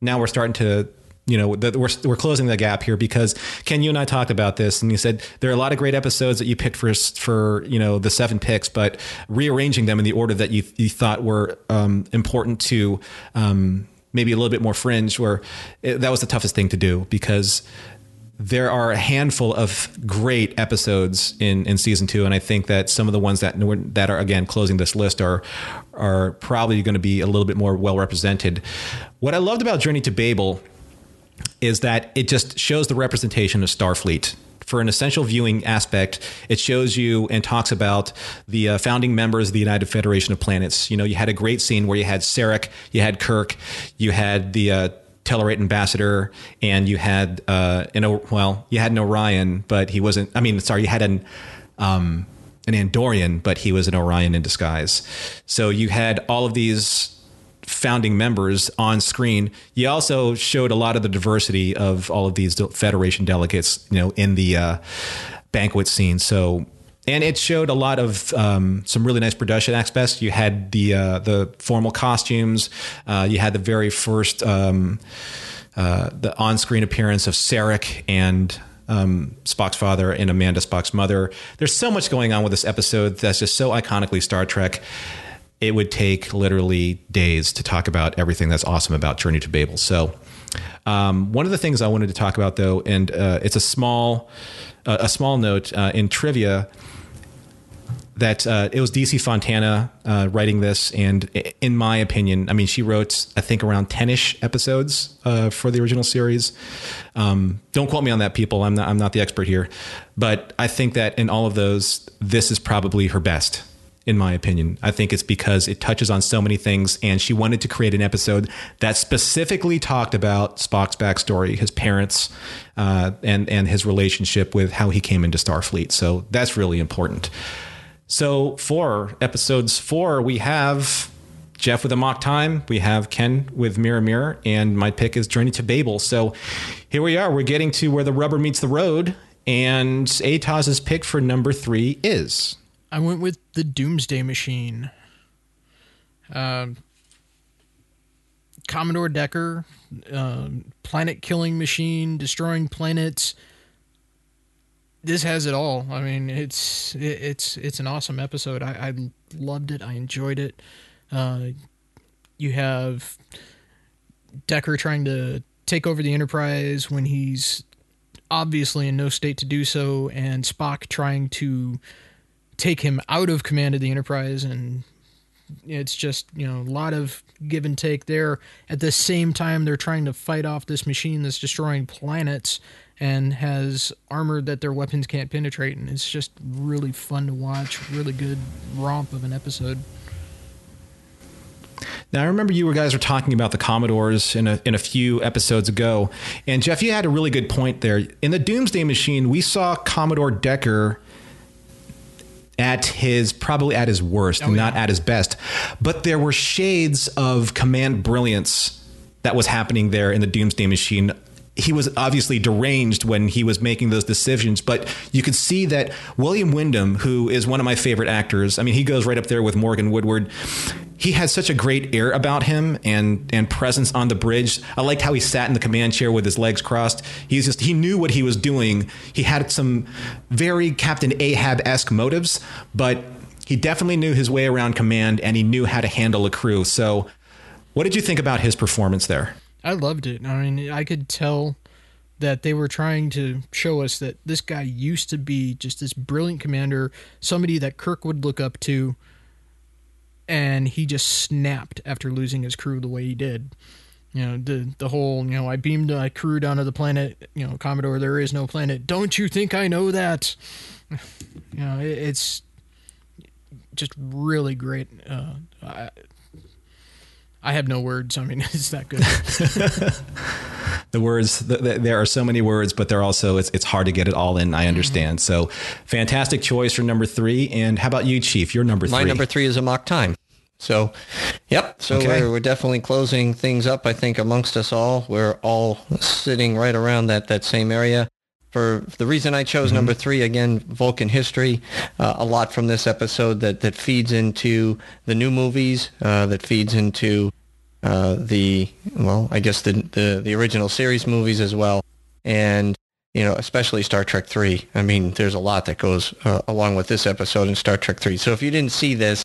Now 0.00 0.18
we're 0.18 0.26
starting 0.26 0.52
to 0.54 0.88
you 1.26 1.36
know 1.36 1.56
the, 1.56 1.76
we're 1.78 1.88
we're 2.04 2.16
closing 2.16 2.46
the 2.46 2.56
gap 2.56 2.82
here 2.82 2.96
because 2.96 3.34
Ken, 3.64 3.82
you 3.82 3.90
and 3.90 3.98
I 3.98 4.04
talked 4.04 4.30
about 4.30 4.56
this, 4.56 4.82
and 4.82 4.90
you 4.90 4.98
said 4.98 5.22
there 5.40 5.50
are 5.50 5.54
a 5.54 5.56
lot 5.56 5.72
of 5.72 5.78
great 5.78 5.94
episodes 5.94 6.38
that 6.40 6.46
you 6.46 6.56
picked 6.56 6.76
for 6.76 6.92
for 6.94 7.64
you 7.64 7.78
know 7.78 7.98
the 7.98 8.10
seven 8.10 8.38
picks, 8.38 8.68
but 8.68 9.00
rearranging 9.28 9.86
them 9.86 9.98
in 9.98 10.04
the 10.04 10.12
order 10.12 10.34
that 10.34 10.50
you 10.50 10.62
you 10.76 10.88
thought 10.88 11.22
were 11.22 11.58
um, 11.68 12.04
important 12.12 12.60
to 12.62 13.00
um, 13.34 13.88
maybe 14.12 14.32
a 14.32 14.36
little 14.36 14.50
bit 14.50 14.62
more 14.62 14.74
fringe, 14.74 15.18
where 15.18 15.42
it, 15.82 15.98
that 15.98 16.10
was 16.10 16.20
the 16.20 16.26
toughest 16.26 16.54
thing 16.54 16.68
to 16.70 16.76
do 16.76 17.06
because 17.10 17.62
there 18.38 18.70
are 18.70 18.92
a 18.92 18.96
handful 18.96 19.54
of 19.54 19.88
great 20.06 20.58
episodes 20.58 21.34
in, 21.40 21.64
in 21.66 21.78
season 21.78 22.06
two, 22.06 22.24
and 22.24 22.34
I 22.34 22.38
think 22.38 22.66
that 22.66 22.90
some 22.90 23.08
of 23.08 23.12
the 23.12 23.18
ones 23.18 23.40
that 23.40 23.54
that 23.94 24.10
are 24.10 24.18
again 24.18 24.46
closing 24.46 24.76
this 24.76 24.94
list 24.94 25.20
are 25.20 25.42
are 25.94 26.32
probably 26.32 26.82
going 26.82 26.94
to 26.94 27.00
be 27.00 27.20
a 27.20 27.26
little 27.26 27.46
bit 27.46 27.56
more 27.56 27.74
well 27.76 27.96
represented. 27.96 28.60
What 29.20 29.34
I 29.34 29.38
loved 29.38 29.62
about 29.62 29.80
Journey 29.80 30.02
to 30.02 30.10
Babel 30.10 30.60
is 31.60 31.80
that 31.80 32.12
it 32.14 32.28
just 32.28 32.58
shows 32.58 32.88
the 32.88 32.94
representation 32.94 33.62
of 33.62 33.68
Starfleet. 33.68 34.34
For 34.66 34.80
an 34.80 34.88
essential 34.88 35.22
viewing 35.22 35.64
aspect, 35.64 36.18
it 36.48 36.58
shows 36.58 36.96
you 36.96 37.28
and 37.28 37.44
talks 37.44 37.70
about 37.70 38.12
the 38.48 38.70
uh, 38.70 38.78
founding 38.78 39.14
members 39.14 39.48
of 39.48 39.52
the 39.52 39.60
United 39.60 39.86
Federation 39.86 40.32
of 40.32 40.40
Planets. 40.40 40.90
You 40.90 40.96
know, 40.96 41.04
you 41.04 41.14
had 41.14 41.28
a 41.28 41.32
great 41.32 41.62
scene 41.62 41.86
where 41.86 41.96
you 41.96 42.04
had 42.04 42.22
Sarek, 42.22 42.68
you 42.90 43.00
had 43.00 43.20
Kirk, 43.20 43.54
you 43.96 44.10
had 44.10 44.52
the 44.54 44.72
uh, 44.72 44.88
Tellarite 45.26 45.60
ambassador, 45.60 46.32
and 46.62 46.88
you 46.88 46.96
had 46.96 47.42
uh, 47.48 47.84
an 47.94 48.20
well, 48.30 48.66
you 48.70 48.78
had 48.78 48.92
an 48.92 48.98
Orion, 48.98 49.64
but 49.68 49.90
he 49.90 50.00
wasn't. 50.00 50.30
I 50.34 50.40
mean, 50.40 50.58
sorry, 50.60 50.82
you 50.82 50.88
had 50.88 51.02
an 51.02 51.24
um, 51.78 52.26
an 52.66 52.74
Andorian, 52.74 53.42
but 53.42 53.58
he 53.58 53.72
was 53.72 53.88
an 53.88 53.94
Orion 53.94 54.34
in 54.34 54.42
disguise. 54.42 55.06
So 55.46 55.68
you 55.70 55.88
had 55.88 56.24
all 56.28 56.46
of 56.46 56.54
these 56.54 57.12
founding 57.62 58.16
members 58.16 58.70
on 58.78 59.00
screen. 59.00 59.50
You 59.74 59.88
also 59.88 60.34
showed 60.34 60.70
a 60.70 60.74
lot 60.74 60.96
of 60.96 61.02
the 61.02 61.08
diversity 61.08 61.76
of 61.76 62.10
all 62.10 62.26
of 62.26 62.34
these 62.34 62.54
Federation 62.54 63.24
delegates, 63.24 63.86
you 63.90 63.98
know, 63.98 64.10
in 64.16 64.36
the 64.36 64.56
uh, 64.56 64.78
banquet 65.52 65.88
scene. 65.88 66.18
So, 66.18 66.66
and 67.06 67.22
it 67.22 67.38
showed 67.38 67.68
a 67.68 67.74
lot 67.74 67.98
of 67.98 68.32
um, 68.34 68.82
some 68.84 69.06
really 69.06 69.20
nice 69.20 69.34
production 69.34 69.74
aspects. 69.74 70.20
You 70.20 70.30
had 70.30 70.72
the 70.72 70.94
uh, 70.94 71.18
the 71.20 71.54
formal 71.58 71.90
costumes. 71.90 72.70
Uh, 73.06 73.26
you 73.28 73.38
had 73.38 73.52
the 73.52 73.58
very 73.58 73.90
first 73.90 74.42
um, 74.42 74.98
uh, 75.76 76.10
the 76.12 76.36
on 76.38 76.58
screen 76.58 76.82
appearance 76.82 77.26
of 77.26 77.34
Sarek 77.34 78.04
and. 78.08 78.58
Um, 78.88 79.34
Spock's 79.42 79.76
father 79.76 80.12
and 80.12 80.30
Amanda 80.30 80.60
Spock's 80.60 80.94
mother. 80.94 81.32
There's 81.58 81.74
so 81.74 81.90
much 81.90 82.08
going 82.08 82.32
on 82.32 82.44
with 82.44 82.52
this 82.52 82.64
episode 82.64 83.18
that's 83.18 83.40
just 83.40 83.56
so 83.56 83.70
iconically 83.70 84.22
Star 84.22 84.46
Trek 84.46 84.80
it 85.60 85.74
would 85.74 85.90
take 85.90 86.32
literally 86.34 86.94
days 87.10 87.52
to 87.54 87.62
talk 87.62 87.88
about 87.88 88.18
everything 88.18 88.48
that's 88.48 88.64
awesome 88.64 88.94
about 88.94 89.18
Journey 89.18 89.40
to 89.40 89.48
Babel. 89.48 89.76
So, 89.76 90.14
um, 90.84 91.32
one 91.32 91.46
of 91.46 91.52
the 91.52 91.58
things 91.58 91.82
I 91.82 91.88
wanted 91.88 92.08
to 92.08 92.14
talk 92.14 92.36
about, 92.36 92.56
though, 92.56 92.82
and 92.86 93.10
uh, 93.10 93.40
it's 93.42 93.56
a 93.56 93.60
small, 93.60 94.30
uh, 94.84 94.98
a 95.00 95.08
small 95.08 95.38
note 95.38 95.72
uh, 95.72 95.92
in 95.94 96.08
trivia 96.08 96.68
that 98.16 98.46
uh, 98.46 98.68
it 98.72 98.80
was 98.80 98.90
DC 98.90 99.20
Fontana 99.20 99.90
uh, 100.04 100.28
writing 100.32 100.60
this, 100.60 100.92
and 100.92 101.24
in 101.60 101.76
my 101.76 101.96
opinion, 101.98 102.48
I 102.48 102.52
mean, 102.52 102.66
she 102.66 102.82
wrote 102.82 103.26
I 103.36 103.40
think 103.40 103.62
around 103.62 103.90
ten-ish 103.90 104.42
episodes 104.42 105.16
uh, 105.24 105.50
for 105.50 105.70
the 105.70 105.80
original 105.80 106.04
series. 106.04 106.52
Um, 107.14 107.60
don't 107.72 107.88
quote 107.88 108.04
me 108.04 108.10
on 108.10 108.18
that, 108.20 108.34
people. 108.34 108.64
I'm 108.64 108.74
not, 108.74 108.88
I'm 108.88 108.98
not 108.98 109.12
the 109.12 109.20
expert 109.20 109.46
here, 109.46 109.68
but 110.16 110.52
I 110.58 110.66
think 110.66 110.94
that 110.94 111.18
in 111.18 111.28
all 111.28 111.46
of 111.46 111.54
those, 111.54 112.08
this 112.20 112.50
is 112.50 112.58
probably 112.58 113.08
her 113.08 113.20
best 113.20 113.62
in 114.06 114.16
my 114.16 114.32
opinion. 114.32 114.78
I 114.82 114.92
think 114.92 115.12
it's 115.12 115.24
because 115.24 115.66
it 115.66 115.80
touches 115.80 116.10
on 116.10 116.22
so 116.22 116.40
many 116.40 116.56
things, 116.56 116.96
and 117.02 117.20
she 117.20 117.32
wanted 117.32 117.60
to 117.62 117.68
create 117.68 117.92
an 117.92 118.00
episode 118.00 118.48
that 118.78 118.96
specifically 118.96 119.80
talked 119.80 120.14
about 120.14 120.58
Spock's 120.58 120.94
backstory, 120.94 121.58
his 121.58 121.72
parents, 121.72 122.30
uh, 122.76 123.10
and 123.22 123.50
and 123.50 123.66
his 123.66 123.84
relationship 123.84 124.54
with 124.54 124.72
how 124.72 124.90
he 124.90 125.00
came 125.00 125.24
into 125.24 125.38
Starfleet. 125.38 125.90
So 125.90 126.24
that's 126.30 126.56
really 126.56 126.78
important. 126.78 127.30
So 128.06 128.56
for 128.56 129.16
episodes 129.20 129.78
four, 129.78 130.22
we 130.22 130.38
have 130.38 131.10
Jeff 131.58 131.82
with 131.82 131.90
Amok 131.90 132.20
Time, 132.20 132.62
we 132.68 132.78
have 132.78 133.10
Ken 133.10 133.48
with 133.52 133.78
Mirror 133.78 134.02
Mirror, 134.02 134.38
and 134.44 134.76
my 134.76 134.90
pick 134.90 135.16
is 135.16 135.26
Journey 135.26 135.50
to 135.52 135.62
Babel. 135.62 135.98
So 135.98 136.32
here 136.88 137.02
we 137.02 137.16
are. 137.16 137.32
We're 137.32 137.42
getting 137.42 137.70
to 137.72 137.88
where 137.88 138.04
the 138.04 138.12
rubber 138.12 138.38
meets 138.38 138.60
the 138.60 138.68
road, 138.68 139.16
and 139.46 140.06
Atoz's 140.06 140.78
pick 140.80 141.04
for 141.04 141.20
number 141.20 141.52
three 141.52 141.98
is. 142.04 142.56
I 142.92 143.00
went 143.00 143.20
with 143.20 143.38
the 143.54 143.64
Doomsday 143.64 144.22
Machine. 144.22 144.90
Uh, 146.32 146.68
Commodore 148.68 149.08
Decker, 149.08 149.64
uh, 150.12 150.48
planet 150.82 151.22
killing 151.22 151.58
machine, 151.58 152.18
destroying 152.18 152.68
planets. 152.68 153.34
This 155.06 155.22
has 155.22 155.46
it 155.46 155.54
all. 155.54 155.86
I 155.88 156.00
mean, 156.00 156.28
it's 156.28 156.96
it, 156.96 157.22
it's 157.22 157.56
it's 157.58 157.78
an 157.78 157.86
awesome 157.86 158.18
episode. 158.18 158.60
I, 158.60 158.70
I 158.70 158.94
loved 159.38 159.70
it. 159.70 159.80
I 159.80 159.92
enjoyed 159.92 160.40
it. 160.40 160.60
Uh, 161.12 161.50
you 162.38 162.50
have 162.50 163.16
Decker 164.48 164.76
trying 164.76 165.04
to 165.04 165.44
take 165.64 165.86
over 165.86 166.02
the 166.02 166.12
Enterprise 166.12 166.90
when 166.90 167.04
he's 167.04 167.62
obviously 168.32 168.88
in 168.88 168.96
no 168.96 169.08
state 169.08 169.36
to 169.36 169.44
do 169.44 169.64
so, 169.64 170.08
and 170.08 170.42
Spock 170.42 170.88
trying 170.88 171.28
to 171.28 171.78
take 172.56 172.80
him 172.80 173.00
out 173.08 173.30
of 173.30 173.44
command 173.44 173.76
of 173.76 173.80
the 173.80 173.92
Enterprise, 173.92 174.42
and 174.42 174.82
it's 175.64 175.94
just 175.94 176.26
you 176.34 176.48
know 176.48 176.62
a 176.62 176.68
lot 176.68 176.92
of 176.92 177.22
give 177.46 177.64
and 177.64 177.78
take 177.78 178.06
there. 178.06 178.40
At 178.68 178.80
the 178.80 178.90
same 178.90 179.32
time, 179.32 179.66
they're 179.66 179.76
trying 179.76 180.04
to 180.06 180.12
fight 180.12 180.44
off 180.44 180.66
this 180.66 180.84
machine 180.84 181.22
that's 181.22 181.38
destroying 181.38 181.86
planets 181.86 182.58
and 182.98 183.34
has 183.34 183.92
armor 184.10 184.40
that 184.40 184.60
their 184.60 184.72
weapons 184.72 185.06
can't 185.06 185.30
penetrate, 185.30 185.76
and 185.76 185.88
it's 185.88 186.08
just 186.08 186.30
really 186.42 186.92
fun 186.92 187.26
to 187.26 187.34
watch. 187.34 187.90
Really 187.90 188.12
good 188.12 188.38
romp 188.74 189.12
of 189.12 189.24
an 189.24 189.32
episode. 189.32 189.78
Now, 192.12 192.22
I 192.22 192.26
remember 192.26 192.52
you 192.52 192.72
guys 192.72 192.92
were 192.92 192.98
talking 192.98 193.34
about 193.34 193.50
the 193.50 193.58
Commodores 193.58 194.36
in 194.36 194.46
a, 194.46 194.60
in 194.64 194.74
a 194.74 194.78
few 194.78 195.22
episodes 195.22 195.68
ago. 195.68 196.08
And 196.46 196.62
Jeff, 196.62 196.82
you 196.82 196.92
had 196.92 197.04
a 197.04 197.08
really 197.08 197.30
good 197.30 197.48
point 197.48 197.80
there. 197.80 198.04
In 198.22 198.30
the 198.30 198.38
Doomsday 198.38 198.84
Machine, 198.84 199.28
we 199.28 199.40
saw 199.40 199.74
Commodore 199.74 200.30
Decker 200.30 201.00
at 202.58 202.86
his 202.86 203.32
probably 203.32 203.74
at 203.74 203.88
his 203.88 204.02
worst, 204.02 204.42
oh, 204.42 204.50
not 204.50 204.74
yeah. 204.74 204.84
at 204.84 204.88
his 204.88 205.00
best. 205.00 205.36
But 205.80 206.04
there 206.04 206.18
were 206.18 206.32
shades 206.32 207.08
of 207.08 207.54
command 207.54 208.02
brilliance 208.02 208.82
that 209.22 209.34
was 209.34 209.48
happening 209.48 209.90
there 209.90 210.12
in 210.12 210.20
the 210.20 210.26
Doomsday 210.26 210.66
Machine. 210.66 211.12
He 211.56 211.72
was 211.72 211.88
obviously 211.96 212.38
deranged 212.38 213.04
when 213.04 213.28
he 213.28 213.42
was 213.42 213.60
making 213.60 213.90
those 213.90 214.04
decisions, 214.04 214.60
but 214.60 214.94
you 215.10 215.22
could 215.22 215.34
see 215.34 215.66
that 215.66 215.90
William 216.16 216.52
Windom, 216.52 216.96
who 216.96 217.28
is 217.28 217.46
one 217.46 217.60
of 217.60 217.64
my 217.64 217.74
favorite 217.74 218.08
actors, 218.08 218.58
I 218.58 218.62
mean, 218.62 218.74
he 218.74 218.84
goes 218.84 219.06
right 219.06 219.18
up 219.18 219.26
there 219.26 219.42
with 219.42 219.56
Morgan 219.56 219.90
Woodward 219.90 220.30
he 220.98 221.12
had 221.12 221.30
such 221.30 221.50
a 221.50 221.54
great 221.54 221.94
air 221.94 222.10
about 222.10 222.44
him 222.44 222.78
and 222.84 223.28
and 223.32 223.48
presence 223.48 223.94
on 223.94 224.08
the 224.08 224.14
bridge. 224.14 224.60
I 224.76 224.82
liked 224.82 225.02
how 225.02 225.12
he 225.12 225.20
sat 225.20 225.48
in 225.48 225.54
the 225.54 225.60
command 225.60 225.92
chair 225.92 226.10
with 226.10 226.24
his 226.24 226.38
legs 226.38 226.62
crossed. 226.62 227.04
He's 227.28 227.44
just 227.44 227.60
he 227.60 227.74
knew 227.74 227.98
what 227.98 228.12
he 228.12 228.22
was 228.22 228.36
doing. 228.36 228.90
He 229.12 229.22
had 229.22 229.50
some 229.50 229.86
very 230.30 230.70
Captain 230.70 231.12
Ahab 231.20 231.60
esque 231.64 231.90
motives, 231.90 232.40
but 232.74 233.04
he 233.46 233.56
definitely 233.56 233.96
knew 233.96 234.14
his 234.14 234.30
way 234.30 234.46
around 234.46 234.74
command 234.74 235.20
and 235.20 235.36
he 235.36 235.42
knew 235.42 235.66
how 235.66 235.80
to 235.80 235.88
handle 235.88 236.26
a 236.26 236.30
crew. 236.30 236.64
So, 236.64 237.06
what 237.74 237.84
did 237.84 237.94
you 237.94 238.02
think 238.02 238.18
about 238.18 238.40
his 238.40 238.56
performance 238.56 239.06
there? 239.06 239.36
I 239.66 239.72
loved 239.72 240.06
it. 240.06 240.24
I 240.24 240.42
mean, 240.42 240.70
I 240.70 240.84
could 240.84 241.08
tell 241.08 241.56
that 242.20 242.44
they 242.44 242.54
were 242.54 242.68
trying 242.68 243.10
to 243.10 243.42
show 243.50 243.82
us 243.82 243.98
that 243.98 244.16
this 244.24 244.40
guy 244.40 244.62
used 244.62 245.10
to 245.10 245.18
be 245.18 245.54
just 245.54 245.80
this 245.80 245.92
brilliant 245.92 246.40
commander, 246.40 246.92
somebody 247.18 247.58
that 247.58 247.76
Kirk 247.76 248.04
would 248.04 248.24
look 248.24 248.40
up 248.40 248.60
to 248.60 248.94
and 250.28 250.68
he 250.68 250.86
just 250.86 251.06
snapped 251.06 251.80
after 251.84 252.12
losing 252.12 252.44
his 252.44 252.54
crew 252.54 252.78
the 252.78 252.86
way 252.86 253.04
he 253.04 253.16
did. 253.16 253.56
You 254.12 254.24
know, 254.24 254.36
the 254.38 254.72
the 254.78 254.88
whole, 254.88 255.24
you 255.24 255.32
know, 255.32 255.50
I 255.50 255.56
beamed 255.56 255.90
my 255.90 256.10
crew 256.10 256.38
down 256.38 256.58
to 256.58 256.64
the 256.64 256.72
planet, 256.72 257.28
you 257.34 257.44
know, 257.44 257.58
Commodore, 257.58 257.98
there 257.98 258.20
is 258.20 258.32
no 258.32 258.46
planet. 258.46 258.86
Don't 258.86 259.18
you 259.18 259.26
think 259.28 259.52
I 259.52 259.68
know 259.68 259.90
that? 259.90 260.36
You 261.52 261.64
know, 261.64 261.80
it, 261.80 261.86
it's 261.86 262.42
just 263.74 263.92
really 263.98 264.54
great. 264.54 264.88
Uh, 265.08 265.34
I, 265.62 265.88
I 267.46 267.52
have 267.52 267.68
no 267.68 267.80
words. 267.80 268.18
I 268.18 268.24
mean, 268.24 268.40
it's 268.52 268.70
that 268.70 268.88
good. 268.88 268.98
the 270.90 271.00
words, 271.00 271.38
the, 271.38 271.58
the, 271.58 271.78
there 271.78 272.00
are 272.00 272.04
so 272.04 272.24
many 272.24 272.40
words, 272.40 272.72
but 272.72 272.88
they're 272.88 273.02
also, 273.02 273.36
it's, 273.36 273.50
it's 273.54 273.64
hard 273.64 273.86
to 273.86 273.92
get 273.92 274.08
it 274.08 274.14
all 274.14 274.36
in. 274.36 274.52
I 274.52 274.62
mm-hmm. 274.62 274.68
understand. 274.68 275.18
Mm-hmm. 275.20 275.46
So 275.46 275.46
fantastic 275.86 276.42
choice 276.42 276.72
for 276.72 276.82
number 276.82 277.06
three. 277.06 277.48
And 277.50 277.78
how 277.78 277.86
about 277.86 278.04
you, 278.04 278.18
Chief? 278.18 278.52
Your 278.52 278.64
number 278.64 278.88
three. 278.88 278.98
My 278.98 279.04
number 279.04 279.24
three 279.24 279.44
is 279.44 279.56
Amok 279.56 279.86
Time. 279.86 280.16
So, 280.58 280.92
yep. 281.48 281.80
So 281.80 281.98
okay. 281.98 282.22
we're, 282.22 282.30
we're 282.32 282.40
definitely 282.40 282.80
closing 282.80 283.32
things 283.32 283.66
up. 283.66 283.86
I 283.86 283.92
think 283.92 284.18
amongst 284.18 284.56
us 284.56 284.72
all, 284.72 285.04
we're 285.08 285.38
all 285.42 285.76
sitting 286.00 286.56
right 286.56 286.74
around 286.74 287.06
that, 287.06 287.28
that 287.28 287.44
same 287.44 287.70
area. 287.70 288.08
For 288.56 288.86
the 288.96 289.04
reason 289.04 289.34
I 289.34 289.44
chose 289.44 289.66
mm-hmm. 289.68 289.74
number 289.74 289.92
three, 289.92 290.22
again, 290.22 290.60
Vulcan 290.60 291.10
history, 291.10 291.60
uh, 291.98 292.14
a 292.16 292.24
lot 292.24 292.54
from 292.54 292.68
this 292.68 292.86
episode 292.86 293.40
that, 293.40 293.60
that 293.60 293.74
feeds 293.74 294.12
into 294.12 294.78
the 295.04 295.14
new 295.14 295.30
movies, 295.30 295.90
uh, 296.00 296.24
that 296.24 296.40
feeds 296.40 296.72
into 296.72 297.30
uh, 297.82 298.16
the 298.18 298.70
well, 298.96 299.28
I 299.30 299.40
guess 299.40 299.60
the, 299.60 299.72
the 299.72 300.22
the 300.24 300.34
original 300.34 300.70
series 300.70 301.06
movies 301.06 301.38
as 301.38 301.54
well, 301.54 301.84
and 302.24 302.74
you 303.12 303.24
know, 303.24 303.34
especially 303.34 303.82
Star 303.82 304.04
Trek 304.04 304.26
Three. 304.26 304.66
I 304.74 304.80
mean, 304.80 305.10
there's 305.10 305.34
a 305.34 305.38
lot 305.38 305.66
that 305.66 305.76
goes 305.76 306.14
uh, 306.24 306.40
along 306.48 306.76
with 306.76 306.86
this 306.86 307.06
episode 307.06 307.48
in 307.48 307.56
Star 307.56 307.76
Trek 307.76 308.00
Three. 308.00 308.16
So 308.16 308.32
if 308.32 308.40
you 308.40 308.50
didn't 308.50 308.72
see 308.72 308.94
this 308.94 309.22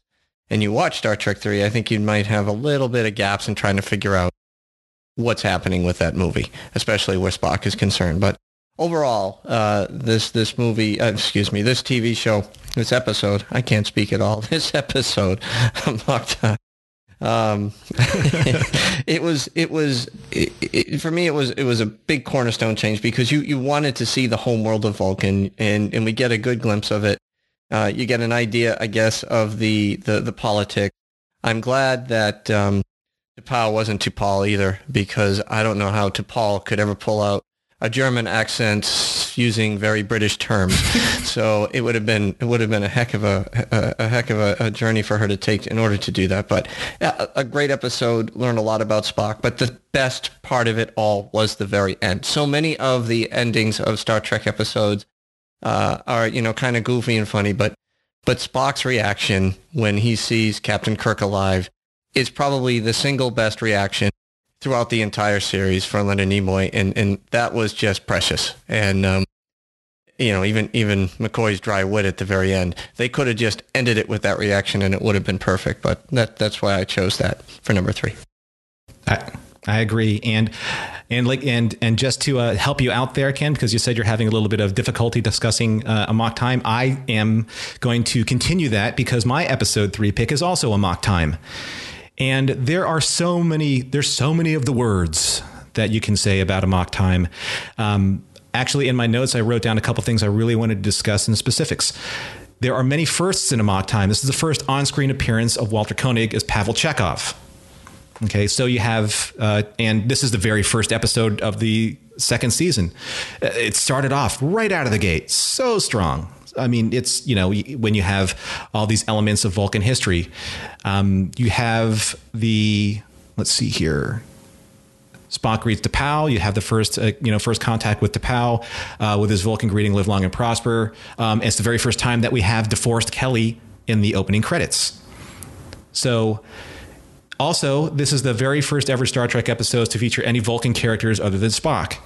and 0.50 0.62
you 0.62 0.74
watch 0.74 0.98
Star 0.98 1.16
Trek 1.16 1.38
Three, 1.38 1.64
I 1.64 1.70
think 1.70 1.90
you 1.90 2.02
might 2.02 2.26
have 2.26 2.48
a 2.48 2.52
little 2.52 2.90
bit 2.90 3.06
of 3.06 3.16
gaps 3.16 3.48
in 3.48 3.56
trying 3.56 3.78
to 3.78 3.82
figure 3.82 4.14
out 4.14 4.34
what's 5.16 5.44
happening 5.44 5.86
with 5.86 6.00
that 6.00 6.18
movie, 6.18 6.52
especially 6.76 7.16
where 7.16 7.32
Spock 7.32 7.66
is 7.66 7.76
concerned. 7.76 8.20
But 8.20 8.36
overall, 8.82 9.40
uh, 9.46 9.88
this 9.90 10.32
this 10.32 10.58
movie, 10.58 11.00
uh, 11.00 11.12
excuse 11.12 11.52
me, 11.52 11.62
this 11.62 11.82
TV 11.82 12.16
show, 12.18 12.44
this 12.76 12.92
episode, 12.92 13.46
I 13.52 13.62
can't 13.62 13.88
speak 13.88 14.12
at 14.12 14.22
all. 14.22 14.42
This 14.50 14.74
episode, 14.76 15.42
Um, 17.22 17.72
it 19.06 19.22
was 19.22 19.48
it 19.54 19.70
was 19.70 20.10
it, 20.32 20.52
it, 20.60 21.00
for 21.00 21.12
me 21.12 21.28
it 21.28 21.36
was 21.36 21.52
it 21.52 21.64
was 21.66 21.80
a 21.80 21.86
big 21.86 22.26
cornerstone 22.26 22.76
change 22.76 23.00
because 23.00 23.32
you 23.32 23.42
you 23.42 23.60
wanted 23.60 23.96
to 23.98 24.08
see 24.08 24.26
the 24.26 24.38
home 24.38 24.64
world 24.64 24.86
of 24.86 24.98
Vulcan 24.98 25.52
and 25.60 25.94
and 25.94 26.04
we 26.04 26.14
get 26.14 26.32
a 26.32 26.38
good 26.40 26.62
glimpse 26.62 26.90
of 26.90 27.04
it. 27.04 27.20
Uh, 27.70 27.92
you 27.94 28.08
get 28.08 28.22
an 28.22 28.32
idea, 28.32 28.76
I 28.82 28.88
guess, 28.88 29.22
of 29.22 29.60
the 29.60 29.98
the 29.98 30.20
the 30.20 30.34
politics. 30.34 30.96
I'm 31.44 31.62
glad 31.62 32.08
that 32.08 32.50
um, 32.50 32.82
wasn't 33.48 34.02
T'Pol 34.02 34.48
either 34.48 34.80
because 34.92 35.44
I 35.48 35.62
don't 35.62 35.78
know 35.78 35.92
how 35.92 36.10
T'Pol 36.10 36.66
could 36.66 36.80
ever 36.80 36.96
pull 36.96 37.22
out 37.22 37.44
a 37.82 37.90
German 37.90 38.28
accent 38.28 39.34
using 39.36 39.78
very 39.78 40.04
British 40.04 40.38
terms. 40.38 40.76
so 41.28 41.68
it 41.74 41.82
would 41.82 41.96
have 41.96 42.06
been 42.06 42.36
it 42.40 42.46
would 42.46 42.62
have 42.62 42.70
been 42.70 42.84
a 42.84 42.88
heck 42.88 43.14
of 43.14 43.24
a 43.24 43.50
a, 43.72 44.06
a 44.06 44.08
heck 44.08 44.30
of 44.30 44.38
a, 44.38 44.56
a, 44.60 44.72
journey 44.72 45.02
for 45.02 45.18
her 45.18 45.28
to 45.28 45.36
take 45.36 45.68
in 45.68 45.80
order 45.80 45.98
to 45.98 46.12
do 46.12 46.28
that. 46.28 46.48
But 46.48 46.68
yeah, 47.02 47.16
a, 47.36 47.42
a 47.42 47.44
great 47.44 47.72
episode. 47.72 48.36
Learned 48.36 48.60
a 48.60 48.62
lot 48.62 48.82
about 48.82 49.04
Spock. 49.04 49.42
But 49.42 49.58
the 49.58 49.78
best 49.92 50.30
part 50.44 50.68
of 50.68 50.78
it 50.78 50.94
all 50.96 51.30
was 51.34 51.56
the 51.56 51.66
very 51.66 51.98
end. 52.02 52.26
So 52.26 52.46
many 52.46 52.78
of 52.78 53.08
the 53.08 53.32
endings 53.32 53.80
of 53.80 54.00
Star 54.00 54.20
Trek 54.20 54.46
episodes 54.46 55.06
uh, 55.64 56.00
are 56.06 56.28
you 56.28 56.42
know 56.42 56.54
kind 56.54 56.78
of 56.78 56.84
goofy 56.84 57.18
and 57.18 57.28
funny, 57.28 57.54
but 57.54 57.74
but 58.26 58.38
Spock's 58.38 58.86
reaction 58.86 59.56
when 59.74 59.98
he 59.98 60.16
sees 60.16 60.60
Captain 60.60 60.96
Kirk 60.96 61.22
alive 61.22 61.70
is 62.14 62.30
probably 62.30 62.80
the 62.80 62.94
single 62.94 63.32
best 63.32 63.62
reaction 63.62 64.12
throughout 64.62 64.90
the 64.90 65.02
entire 65.02 65.40
series 65.40 65.84
for 65.84 66.02
Leonard 66.04 66.30
Nimoy, 66.30 66.70
and 66.72 66.98
and 66.98 67.20
that 67.32 67.54
was 67.54 67.74
just 67.74 68.06
precious. 68.06 68.56
And 68.68 69.06
um, 69.06 69.26
you 70.18 70.32
know, 70.32 70.44
even 70.44 70.70
even 70.74 71.10
McCoy's 71.10 71.60
dry 71.60 71.84
wit 71.84 72.06
at 72.06 72.18
the 72.18 72.26
very 72.26 72.54
end, 72.54 72.76
they 72.96 73.10
could 73.10 73.28
have 73.28 73.38
just 73.38 73.64
ended 73.76 73.98
it 73.98 74.08
with 74.08 74.22
that 74.22 74.38
reaction, 74.38 74.82
and 74.82 74.94
it 74.94 75.02
would 75.02 75.16
have 75.16 75.26
been 75.26 75.40
perfect. 75.40 75.82
But 75.82 76.08
that 76.08 76.38
that's 76.38 76.62
why 76.62 76.76
I 76.76 76.84
chose 76.84 77.18
that 77.18 77.44
for 77.44 77.74
number 77.74 77.92
three. 77.92 78.14
I, 79.08 79.32
I 79.68 79.80
agree, 79.80 80.20
and 80.24 80.52
and 81.10 81.28
like 81.28 81.44
and 81.46 81.76
and 81.82 81.98
just 81.98 82.22
to 82.22 82.40
uh, 82.40 82.54
help 82.54 82.82
you 82.82 82.92
out 82.92 83.16
there, 83.16 83.34
Ken, 83.34 83.54
because 83.54 83.74
you 83.74 83.80
said 83.80 83.98
you're 83.98 84.06
having 84.06 84.28
a 84.28 84.32
little 84.32 84.50
bit 84.50 84.60
of 84.60 84.76
difficulty 84.76 85.22
discussing 85.22 85.86
uh, 85.88 86.12
mock 86.14 86.36
Time. 86.36 86.62
I 86.66 87.02
am 87.08 87.48
going 87.80 88.04
to 88.06 88.24
continue 88.24 88.70
that 88.70 88.96
because 88.96 89.26
my 89.26 89.46
episode 89.46 89.92
three 89.92 90.12
pick 90.12 90.32
is 90.32 90.42
also 90.42 90.72
Amok 90.74 91.02
Time. 91.02 91.38
And 92.22 92.50
there 92.50 92.86
are 92.86 93.02
so 93.02 93.42
many, 93.42 93.82
there's 93.82 94.08
so 94.08 94.32
many 94.32 94.54
of 94.54 94.66
the 94.66 94.72
words 94.72 95.42
that 95.74 95.90
you 95.90 96.00
can 96.00 96.16
say 96.16 96.40
about 96.40 96.64
Amok 96.64 96.92
Time. 96.92 97.28
Um, 97.80 98.24
actually, 98.54 98.88
in 98.90 98.96
my 98.96 99.08
notes, 99.08 99.34
I 99.34 99.42
wrote 99.42 99.64
down 99.64 99.80
a 99.80 99.82
couple 99.82 100.04
things 100.04 100.22
I 100.22 100.28
really 100.28 100.56
wanted 100.56 100.76
to 100.76 100.82
discuss 100.82 101.28
in 101.28 101.36
specifics. 101.36 101.98
There 102.60 102.76
are 102.76 102.84
many 102.84 103.06
firsts 103.06 103.52
in 103.52 103.60
Amok 103.60 103.88
Time. 103.88 104.10
This 104.10 104.24
is 104.24 104.28
the 104.28 104.38
first 104.38 104.64
on 104.70 104.86
screen 104.86 105.10
appearance 105.10 105.58
of 105.58 105.72
Walter 105.72 105.96
Koenig 105.96 106.36
as 106.36 106.44
Pavel 106.44 106.76
Chekov. 106.76 107.36
Okay, 108.26 108.46
so 108.46 108.68
you 108.68 108.78
have, 108.78 109.34
uh, 109.40 109.64
and 109.80 110.08
this 110.08 110.24
is 110.24 110.30
the 110.30 110.38
very 110.38 110.62
first 110.62 110.94
episode 110.94 111.42
of 111.42 111.60
the 111.60 111.98
second 112.18 112.52
season. 112.52 112.94
Uh, 113.42 113.48
it 113.48 113.76
started 113.76 114.14
off 114.14 114.38
right 114.44 114.72
out 114.72 114.86
of 114.86 114.92
the 114.92 115.00
gate, 115.00 115.32
so 115.32 115.80
strong, 115.80 116.32
I 116.58 116.68
mean, 116.68 116.94
it's 116.94 117.26
you 117.28 117.36
know 117.36 117.52
when 117.52 117.94
you 117.94 118.02
have 118.02 118.40
all 118.74 118.88
these 118.88 119.08
elements 119.08 119.46
of 119.46 119.54
Vulcan 119.54 119.82
history, 119.82 120.30
um, 120.86 121.32
you 121.38 121.50
have 121.50 122.16
the 122.34 123.02
let's 123.38 123.52
see 123.52 123.70
here. 123.70 124.24
Spock 125.30 125.62
greets 125.62 125.80
T'Pau. 125.80 126.30
You 126.30 126.40
have 126.40 126.56
the 126.56 126.62
first, 126.62 127.00
uh, 127.00 127.14
you 127.22 127.32
know, 127.32 127.40
first 127.40 127.62
contact 127.62 128.02
with 128.02 128.12
T'Pau 128.12 128.66
uh, 129.00 129.18
with 129.18 129.30
his 129.30 129.42
Vulcan 129.44 129.70
greeting, 129.70 129.94
"Live 129.94 130.08
long 130.08 130.24
and 130.24 130.34
prosper." 130.34 130.94
Um, 131.18 131.42
it's 131.42 131.56
the 131.56 131.64
very 131.64 131.78
first 131.78 132.00
time 132.00 132.22
that 132.22 132.34
we 132.34 132.42
have 132.42 132.68
DeForest 132.68 133.12
Kelley 133.12 133.60
in 133.88 134.02
the 134.02 134.16
opening 134.16 134.42
credits. 134.42 135.02
So, 135.94 136.44
also, 137.40 137.90
this 137.90 138.14
is 138.14 138.24
the 138.24 138.34
very 138.34 138.62
first 138.62 138.90
ever 138.90 139.06
Star 139.06 139.28
Trek 139.28 139.50
episodes 139.50 139.90
to 139.90 139.98
feature 139.98 140.22
any 140.24 140.40
Vulcan 140.40 140.74
characters 140.74 141.20
other 141.20 141.38
than 141.38 141.50
Spock. 141.50 141.98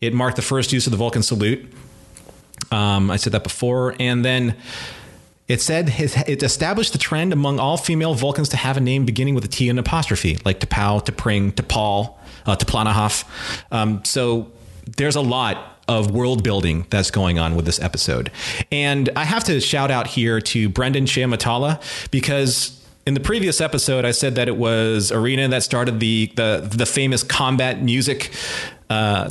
It 0.00 0.14
marked 0.14 0.36
the 0.36 0.42
first 0.42 0.72
use 0.72 0.86
of 0.86 0.92
the 0.92 0.96
Vulcan 0.96 1.22
salute, 1.22 1.70
um, 2.70 3.10
I 3.10 3.16
said 3.16 3.32
that 3.32 3.42
before. 3.42 3.94
And 3.98 4.24
then 4.24 4.56
it 5.48 5.60
said 5.60 5.88
it 5.98 6.42
established 6.42 6.92
the 6.92 6.98
trend 6.98 7.32
among 7.32 7.58
all 7.58 7.76
female 7.76 8.14
Vulcans 8.14 8.48
to 8.50 8.56
have 8.56 8.76
a 8.76 8.80
name 8.80 9.04
beginning 9.04 9.34
with 9.34 9.44
a 9.44 9.48
T 9.48 9.68
and 9.68 9.78
apostrophe, 9.78 10.38
like 10.44 10.60
T'Pau, 10.60 11.04
T'Pring, 11.04 11.52
T'Pol, 11.52 12.14
uh. 12.46 13.74
Um, 13.74 14.04
so 14.04 14.52
there's 14.96 15.16
a 15.16 15.20
lot 15.20 15.82
of 15.88 16.12
world 16.12 16.44
building 16.44 16.86
that's 16.90 17.10
going 17.10 17.38
on 17.38 17.56
with 17.56 17.64
this 17.64 17.80
episode. 17.80 18.30
And 18.70 19.10
I 19.16 19.24
have 19.24 19.42
to 19.44 19.60
shout 19.60 19.90
out 19.90 20.06
here 20.06 20.40
to 20.40 20.68
Brendan 20.68 21.06
Shea-Matala 21.06 21.82
because 22.12 22.80
in 23.06 23.14
the 23.14 23.20
previous 23.20 23.60
episode, 23.60 24.04
I 24.04 24.12
said 24.12 24.36
that 24.36 24.46
it 24.46 24.56
was 24.56 25.10
Arena 25.10 25.48
that 25.48 25.64
started 25.64 25.98
the 25.98 26.30
the, 26.36 26.68
the 26.72 26.86
famous 26.86 27.24
combat 27.24 27.82
music 27.82 28.32
uh, 28.88 29.30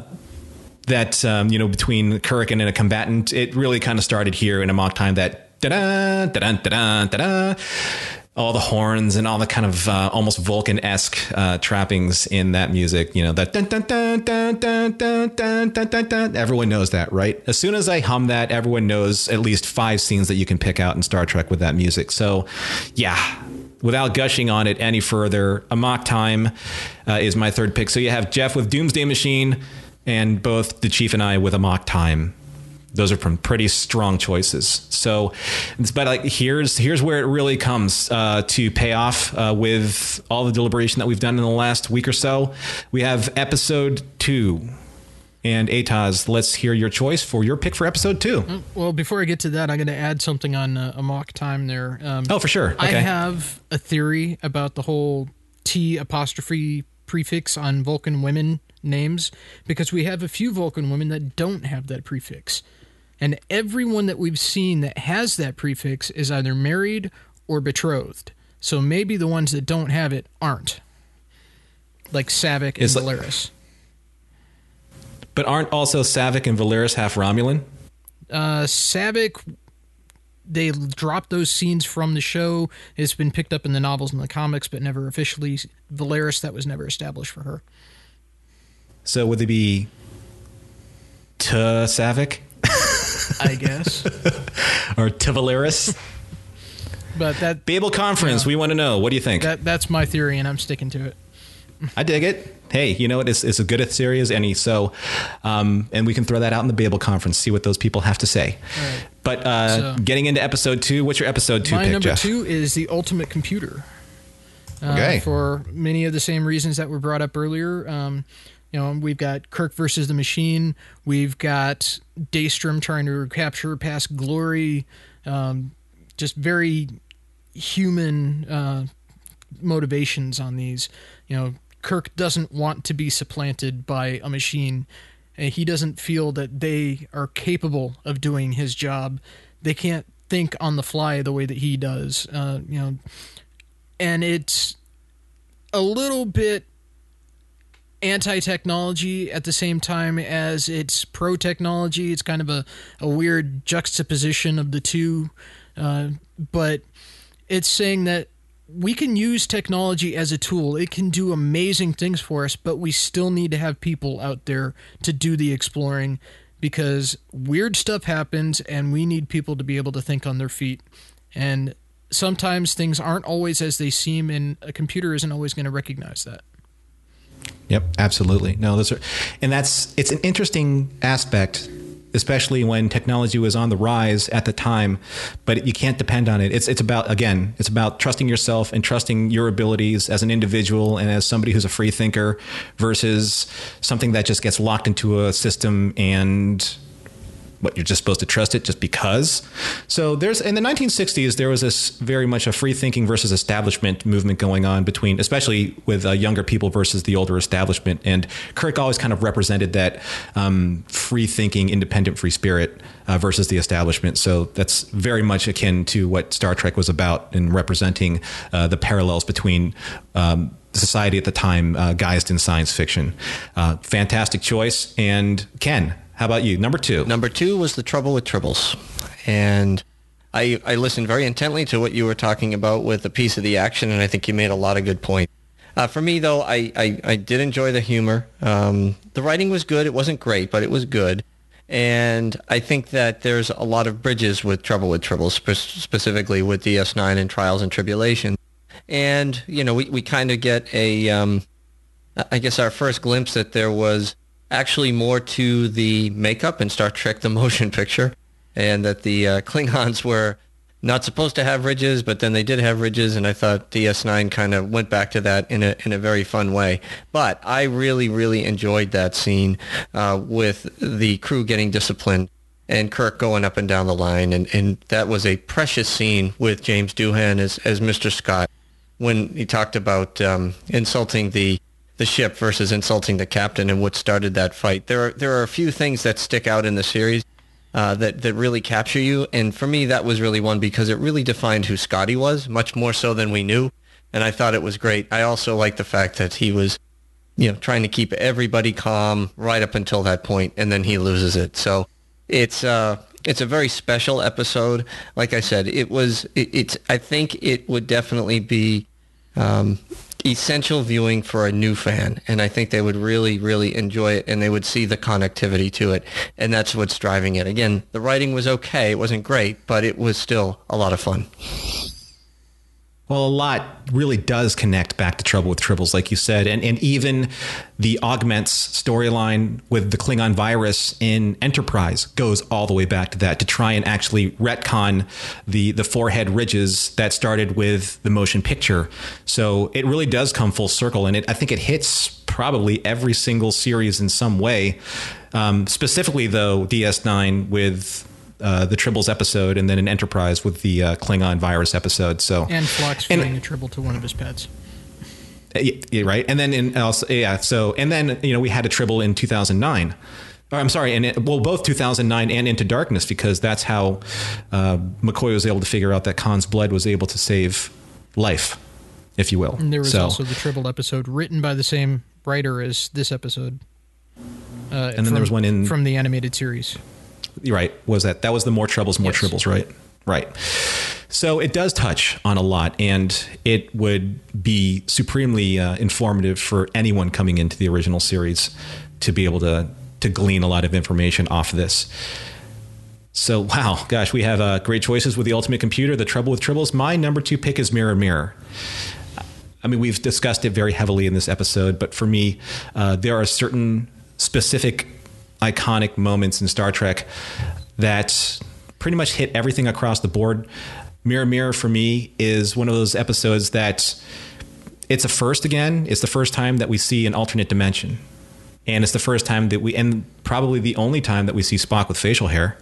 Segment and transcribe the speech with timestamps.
[0.89, 3.33] that um, you know between Kirk and a combatant.
[3.33, 5.15] It really kind of started here in Amok Time.
[5.15, 7.55] That da da da da da da
[8.39, 12.53] all the horns and all the kind of uh, almost Vulcan esque uh, trappings in
[12.53, 13.13] that music.
[13.13, 16.35] You know that dun dun dun dun dun dun dun dun dun.
[16.37, 17.43] Everyone knows that, right?
[17.47, 20.57] As soon as I hum that, everyone knows at least five scenes that you can
[20.57, 22.11] pick out in Star Trek with that music.
[22.11, 22.45] So,
[22.95, 23.43] yeah.
[23.81, 26.49] Without gushing on it any further, Amok Time
[27.07, 27.89] uh, is my third pick.
[27.89, 29.63] So you have Jeff with Doomsday Machine,
[30.09, 32.33] and both the chief and I with Amok Time.
[32.95, 34.67] Those are from pretty strong choices.
[34.89, 35.33] So,
[35.93, 40.45] but like here's here's where it really comes uh, to pay off uh, with all
[40.45, 42.55] the deliberation that we've done in the last week or so.
[42.91, 44.67] We have episode two.
[45.41, 48.41] And Atoz, let's hear your choice for your pick for episode two.
[48.41, 51.31] Mm, well, before I get to that, I'm going to add something on uh, mock
[51.31, 51.97] Time there.
[52.03, 52.73] Um, oh, for sure.
[52.73, 52.97] Okay.
[52.97, 55.29] I have a theory about the whole
[55.63, 59.31] T apostrophe prefix on Vulcan women names
[59.67, 62.63] because we have a few Vulcan women that don't have that prefix.
[63.19, 67.11] And everyone that we've seen that has that prefix is either married
[67.47, 68.31] or betrothed.
[68.61, 70.79] So maybe the ones that don't have it aren't.
[72.11, 73.49] Like Saavik and Valeris.
[75.35, 77.61] But aren't also Saavik and Valeris half Romulan?
[78.29, 79.41] Uh, Saavik,
[80.49, 82.69] they dropped those scenes from the show.
[82.97, 85.59] It's been picked up in the novels and the comics, but never officially.
[85.93, 87.61] Valeris, that was never established for her.
[89.03, 89.87] So would they be
[91.39, 92.39] to Saavik?
[93.41, 94.05] I guess.
[94.97, 95.97] or Tavalaris?
[97.17, 98.99] But that Babel conference, we want to know.
[98.99, 99.43] What do you think?
[99.43, 101.15] That that's my theory, and I'm sticking to it.
[101.95, 102.55] I dig it.
[102.71, 103.27] Hey, you know what?
[103.27, 104.53] It's, it's a good theory as any.
[104.53, 104.93] So,
[105.43, 108.01] um, and we can throw that out in the Babel conference, see what those people
[108.01, 108.57] have to say.
[108.77, 109.07] Right.
[109.23, 112.19] But uh, so, getting into episode two, what's your episode two my pick, number Jeff?
[112.21, 113.83] two is the ultimate computer.
[114.81, 115.19] Uh, okay.
[115.19, 117.87] For many of the same reasons that were brought up earlier.
[117.89, 118.25] Um,
[118.71, 120.75] you know, we've got Kirk versus the Machine.
[121.05, 121.99] We've got
[122.31, 124.85] Daystrom trying to recapture past glory.
[125.25, 125.71] Um,
[126.17, 126.87] just very
[127.55, 128.85] human uh,
[129.59, 130.87] motivations on these.
[131.27, 134.85] You know, Kirk doesn't want to be supplanted by a machine.
[135.37, 139.19] And He doesn't feel that they are capable of doing his job.
[139.61, 142.27] They can't think on the fly the way that he does.
[142.27, 142.95] Uh, you know,
[143.99, 144.75] and it's
[145.73, 146.65] a little bit
[148.01, 152.11] anti-technology at the same time as it's pro-technology.
[152.13, 152.65] It's kind of a,
[153.01, 155.29] a weird juxtaposition of the two,
[155.75, 156.09] uh,
[156.51, 156.81] but
[157.49, 158.29] it's saying that
[158.75, 160.75] we can use technology as a tool.
[160.75, 164.45] It can do amazing things for us, but we still need to have people out
[164.45, 166.19] there to do the exploring
[166.59, 170.49] because weird stuff happens and we need people to be able to think on their
[170.49, 170.81] feet.
[171.33, 171.73] And
[172.11, 176.23] sometimes things aren't always as they seem, and a computer isn't always going to recognize
[176.25, 176.41] that.
[177.69, 178.55] Yep, absolutely.
[178.55, 178.99] No, those are,
[179.41, 181.69] and that's it's an interesting aspect
[182.13, 184.99] especially when technology was on the rise at the time.
[185.45, 186.51] But you can't depend on it.
[186.51, 190.97] It's it's about again, it's about trusting yourself and trusting your abilities as an individual
[190.97, 192.37] and as somebody who's a free thinker
[192.77, 193.47] versus
[193.81, 196.77] something that just gets locked into a system and
[197.61, 199.41] what you're just supposed to trust it just because.
[199.87, 204.05] So there's in the 1960s there was this very much a free thinking versus establishment
[204.05, 208.01] movement going on between, especially with uh, younger people versus the older establishment.
[208.05, 210.01] And Kirk always kind of represented that
[210.35, 214.17] um, free thinking, independent free spirit uh, versus the establishment.
[214.17, 218.21] So that's very much akin to what Star Trek was about in representing
[218.53, 219.73] uh, the parallels between.
[220.15, 223.15] Um, society at the time, uh, guised in science fiction.
[223.55, 224.93] Uh, fantastic choice.
[224.99, 226.57] And Ken, how about you?
[226.57, 227.05] Number two.
[227.05, 228.77] Number two was The Trouble with Tribbles.
[229.25, 229.81] And
[230.33, 233.43] I, I listened very intently to what you were talking about with a piece of
[233.45, 235.31] the action, and I think you made a lot of good points.
[235.77, 238.27] Uh, for me, though, I, I, I, did enjoy the humor.
[238.41, 239.85] Um, the writing was good.
[239.85, 241.23] It wasn't great, but it was good.
[241.69, 246.41] And I think that there's a lot of bridges with Trouble with Tribbles, spe- specifically
[246.41, 248.35] with DS9 and Trials and Tribulation.
[248.89, 251.43] And, you know, we, we kind of get a, um,
[252.29, 254.17] I guess our first glimpse that there was
[254.51, 258.13] actually more to the makeup in Star Trek the Motion Picture,
[258.55, 260.37] and that the uh, Klingons were
[260.81, 264.31] not supposed to have ridges, but then they did have ridges, and I thought DS9
[264.31, 266.79] kind of went back to that in a in a very fun way.
[267.11, 269.57] But I really, really enjoyed that scene
[269.93, 272.29] uh, with the crew getting disciplined
[272.69, 276.33] and Kirk going up and down the line, and, and that was a precious scene
[276.37, 278.11] with James Doohan as as Mr.
[278.11, 278.49] Scott
[278.99, 281.59] when he talked about um, insulting the
[281.99, 284.87] the ship versus insulting the captain and what started that fight.
[284.87, 287.25] There are there are a few things that stick out in the series
[287.73, 290.97] uh, that that really capture you, and for me that was really one because it
[290.97, 293.69] really defined who Scotty was, much more so than we knew,
[294.13, 295.11] and I thought it was great.
[295.11, 296.79] I also like the fact that he was,
[297.35, 300.97] you know, trying to keep everybody calm right up until that point, and then he
[300.97, 301.55] loses it.
[301.55, 301.85] So
[302.27, 302.63] it's.
[302.63, 304.85] Uh, it's a very special episode.
[305.17, 306.23] Like I said, it was.
[306.35, 306.77] It, it's.
[306.87, 308.87] I think it would definitely be
[309.35, 309.77] um,
[310.25, 314.25] essential viewing for a new fan and i think they would really really enjoy it
[314.27, 316.03] and they would see the connectivity to it
[316.37, 317.47] and that's what's driving it.
[317.47, 320.99] Again the writing was okay it wasn't great but it was still a lot of
[320.99, 321.25] fun
[323.09, 326.63] well, a lot really does connect back to Trouble with Tribbles, like you said, and
[326.63, 327.29] and even
[327.79, 333.17] the Augments storyline with the Klingon virus in Enterprise goes all the way back to
[333.17, 335.07] that to try and actually retcon
[335.47, 338.89] the the forehead ridges that started with the motion picture.
[339.25, 343.13] So it really does come full circle, and it I think it hits probably every
[343.13, 344.79] single series in some way.
[345.33, 348.08] Um, specifically, though, DS9 with
[348.41, 352.21] uh, the Tribbles episode, and then an Enterprise with the uh, Klingon virus episode.
[352.21, 354.47] So and Phlox feeding a Tribble to one of his pets.
[355.55, 355.59] Uh,
[355.91, 358.69] yeah, right, and then in also yeah, so and then you know we had a
[358.69, 359.95] Tribble in 2009.
[360.51, 363.99] I'm sorry, and it, well, both 2009 and Into Darkness, because that's how
[364.51, 367.71] uh, McCoy was able to figure out that Khan's blood was able to save
[368.15, 368.57] life,
[369.15, 369.57] if you will.
[369.57, 373.11] And there was so, also the Tribble episode written by the same writer as this
[373.11, 373.59] episode.
[374.17, 374.21] Uh,
[374.71, 376.77] and then from, there was one in from the animated series
[377.47, 377.73] right.
[377.87, 379.21] Was that that was the more troubles more yes.
[379.21, 379.67] tribbles right?
[380.05, 380.27] Right.
[381.09, 386.67] So it does touch on a lot and it would be supremely uh, informative for
[386.73, 388.55] anyone coming into the original series
[389.01, 389.67] to be able to
[389.99, 391.91] to glean a lot of information off this.
[393.11, 396.39] So wow gosh we have uh, great choices with the ultimate computer the trouble with
[396.39, 396.73] tribbles.
[396.73, 398.35] My number two pick is mirror mirror.
[399.63, 402.39] I mean, we've discussed it very heavily in this episode, but for me,
[402.75, 404.87] uh, there are certain specific
[405.41, 407.07] iconic moments in Star Trek
[407.77, 408.39] that
[408.77, 410.47] pretty much hit everything across the board.
[411.03, 414.01] Mirror Mirror for me is one of those episodes that
[414.89, 415.85] it's a first again.
[415.87, 417.99] It's the first time that we see an alternate dimension.
[418.67, 421.55] And it's the first time that we, and probably the only time that we see
[421.55, 422.57] Spock with facial hair.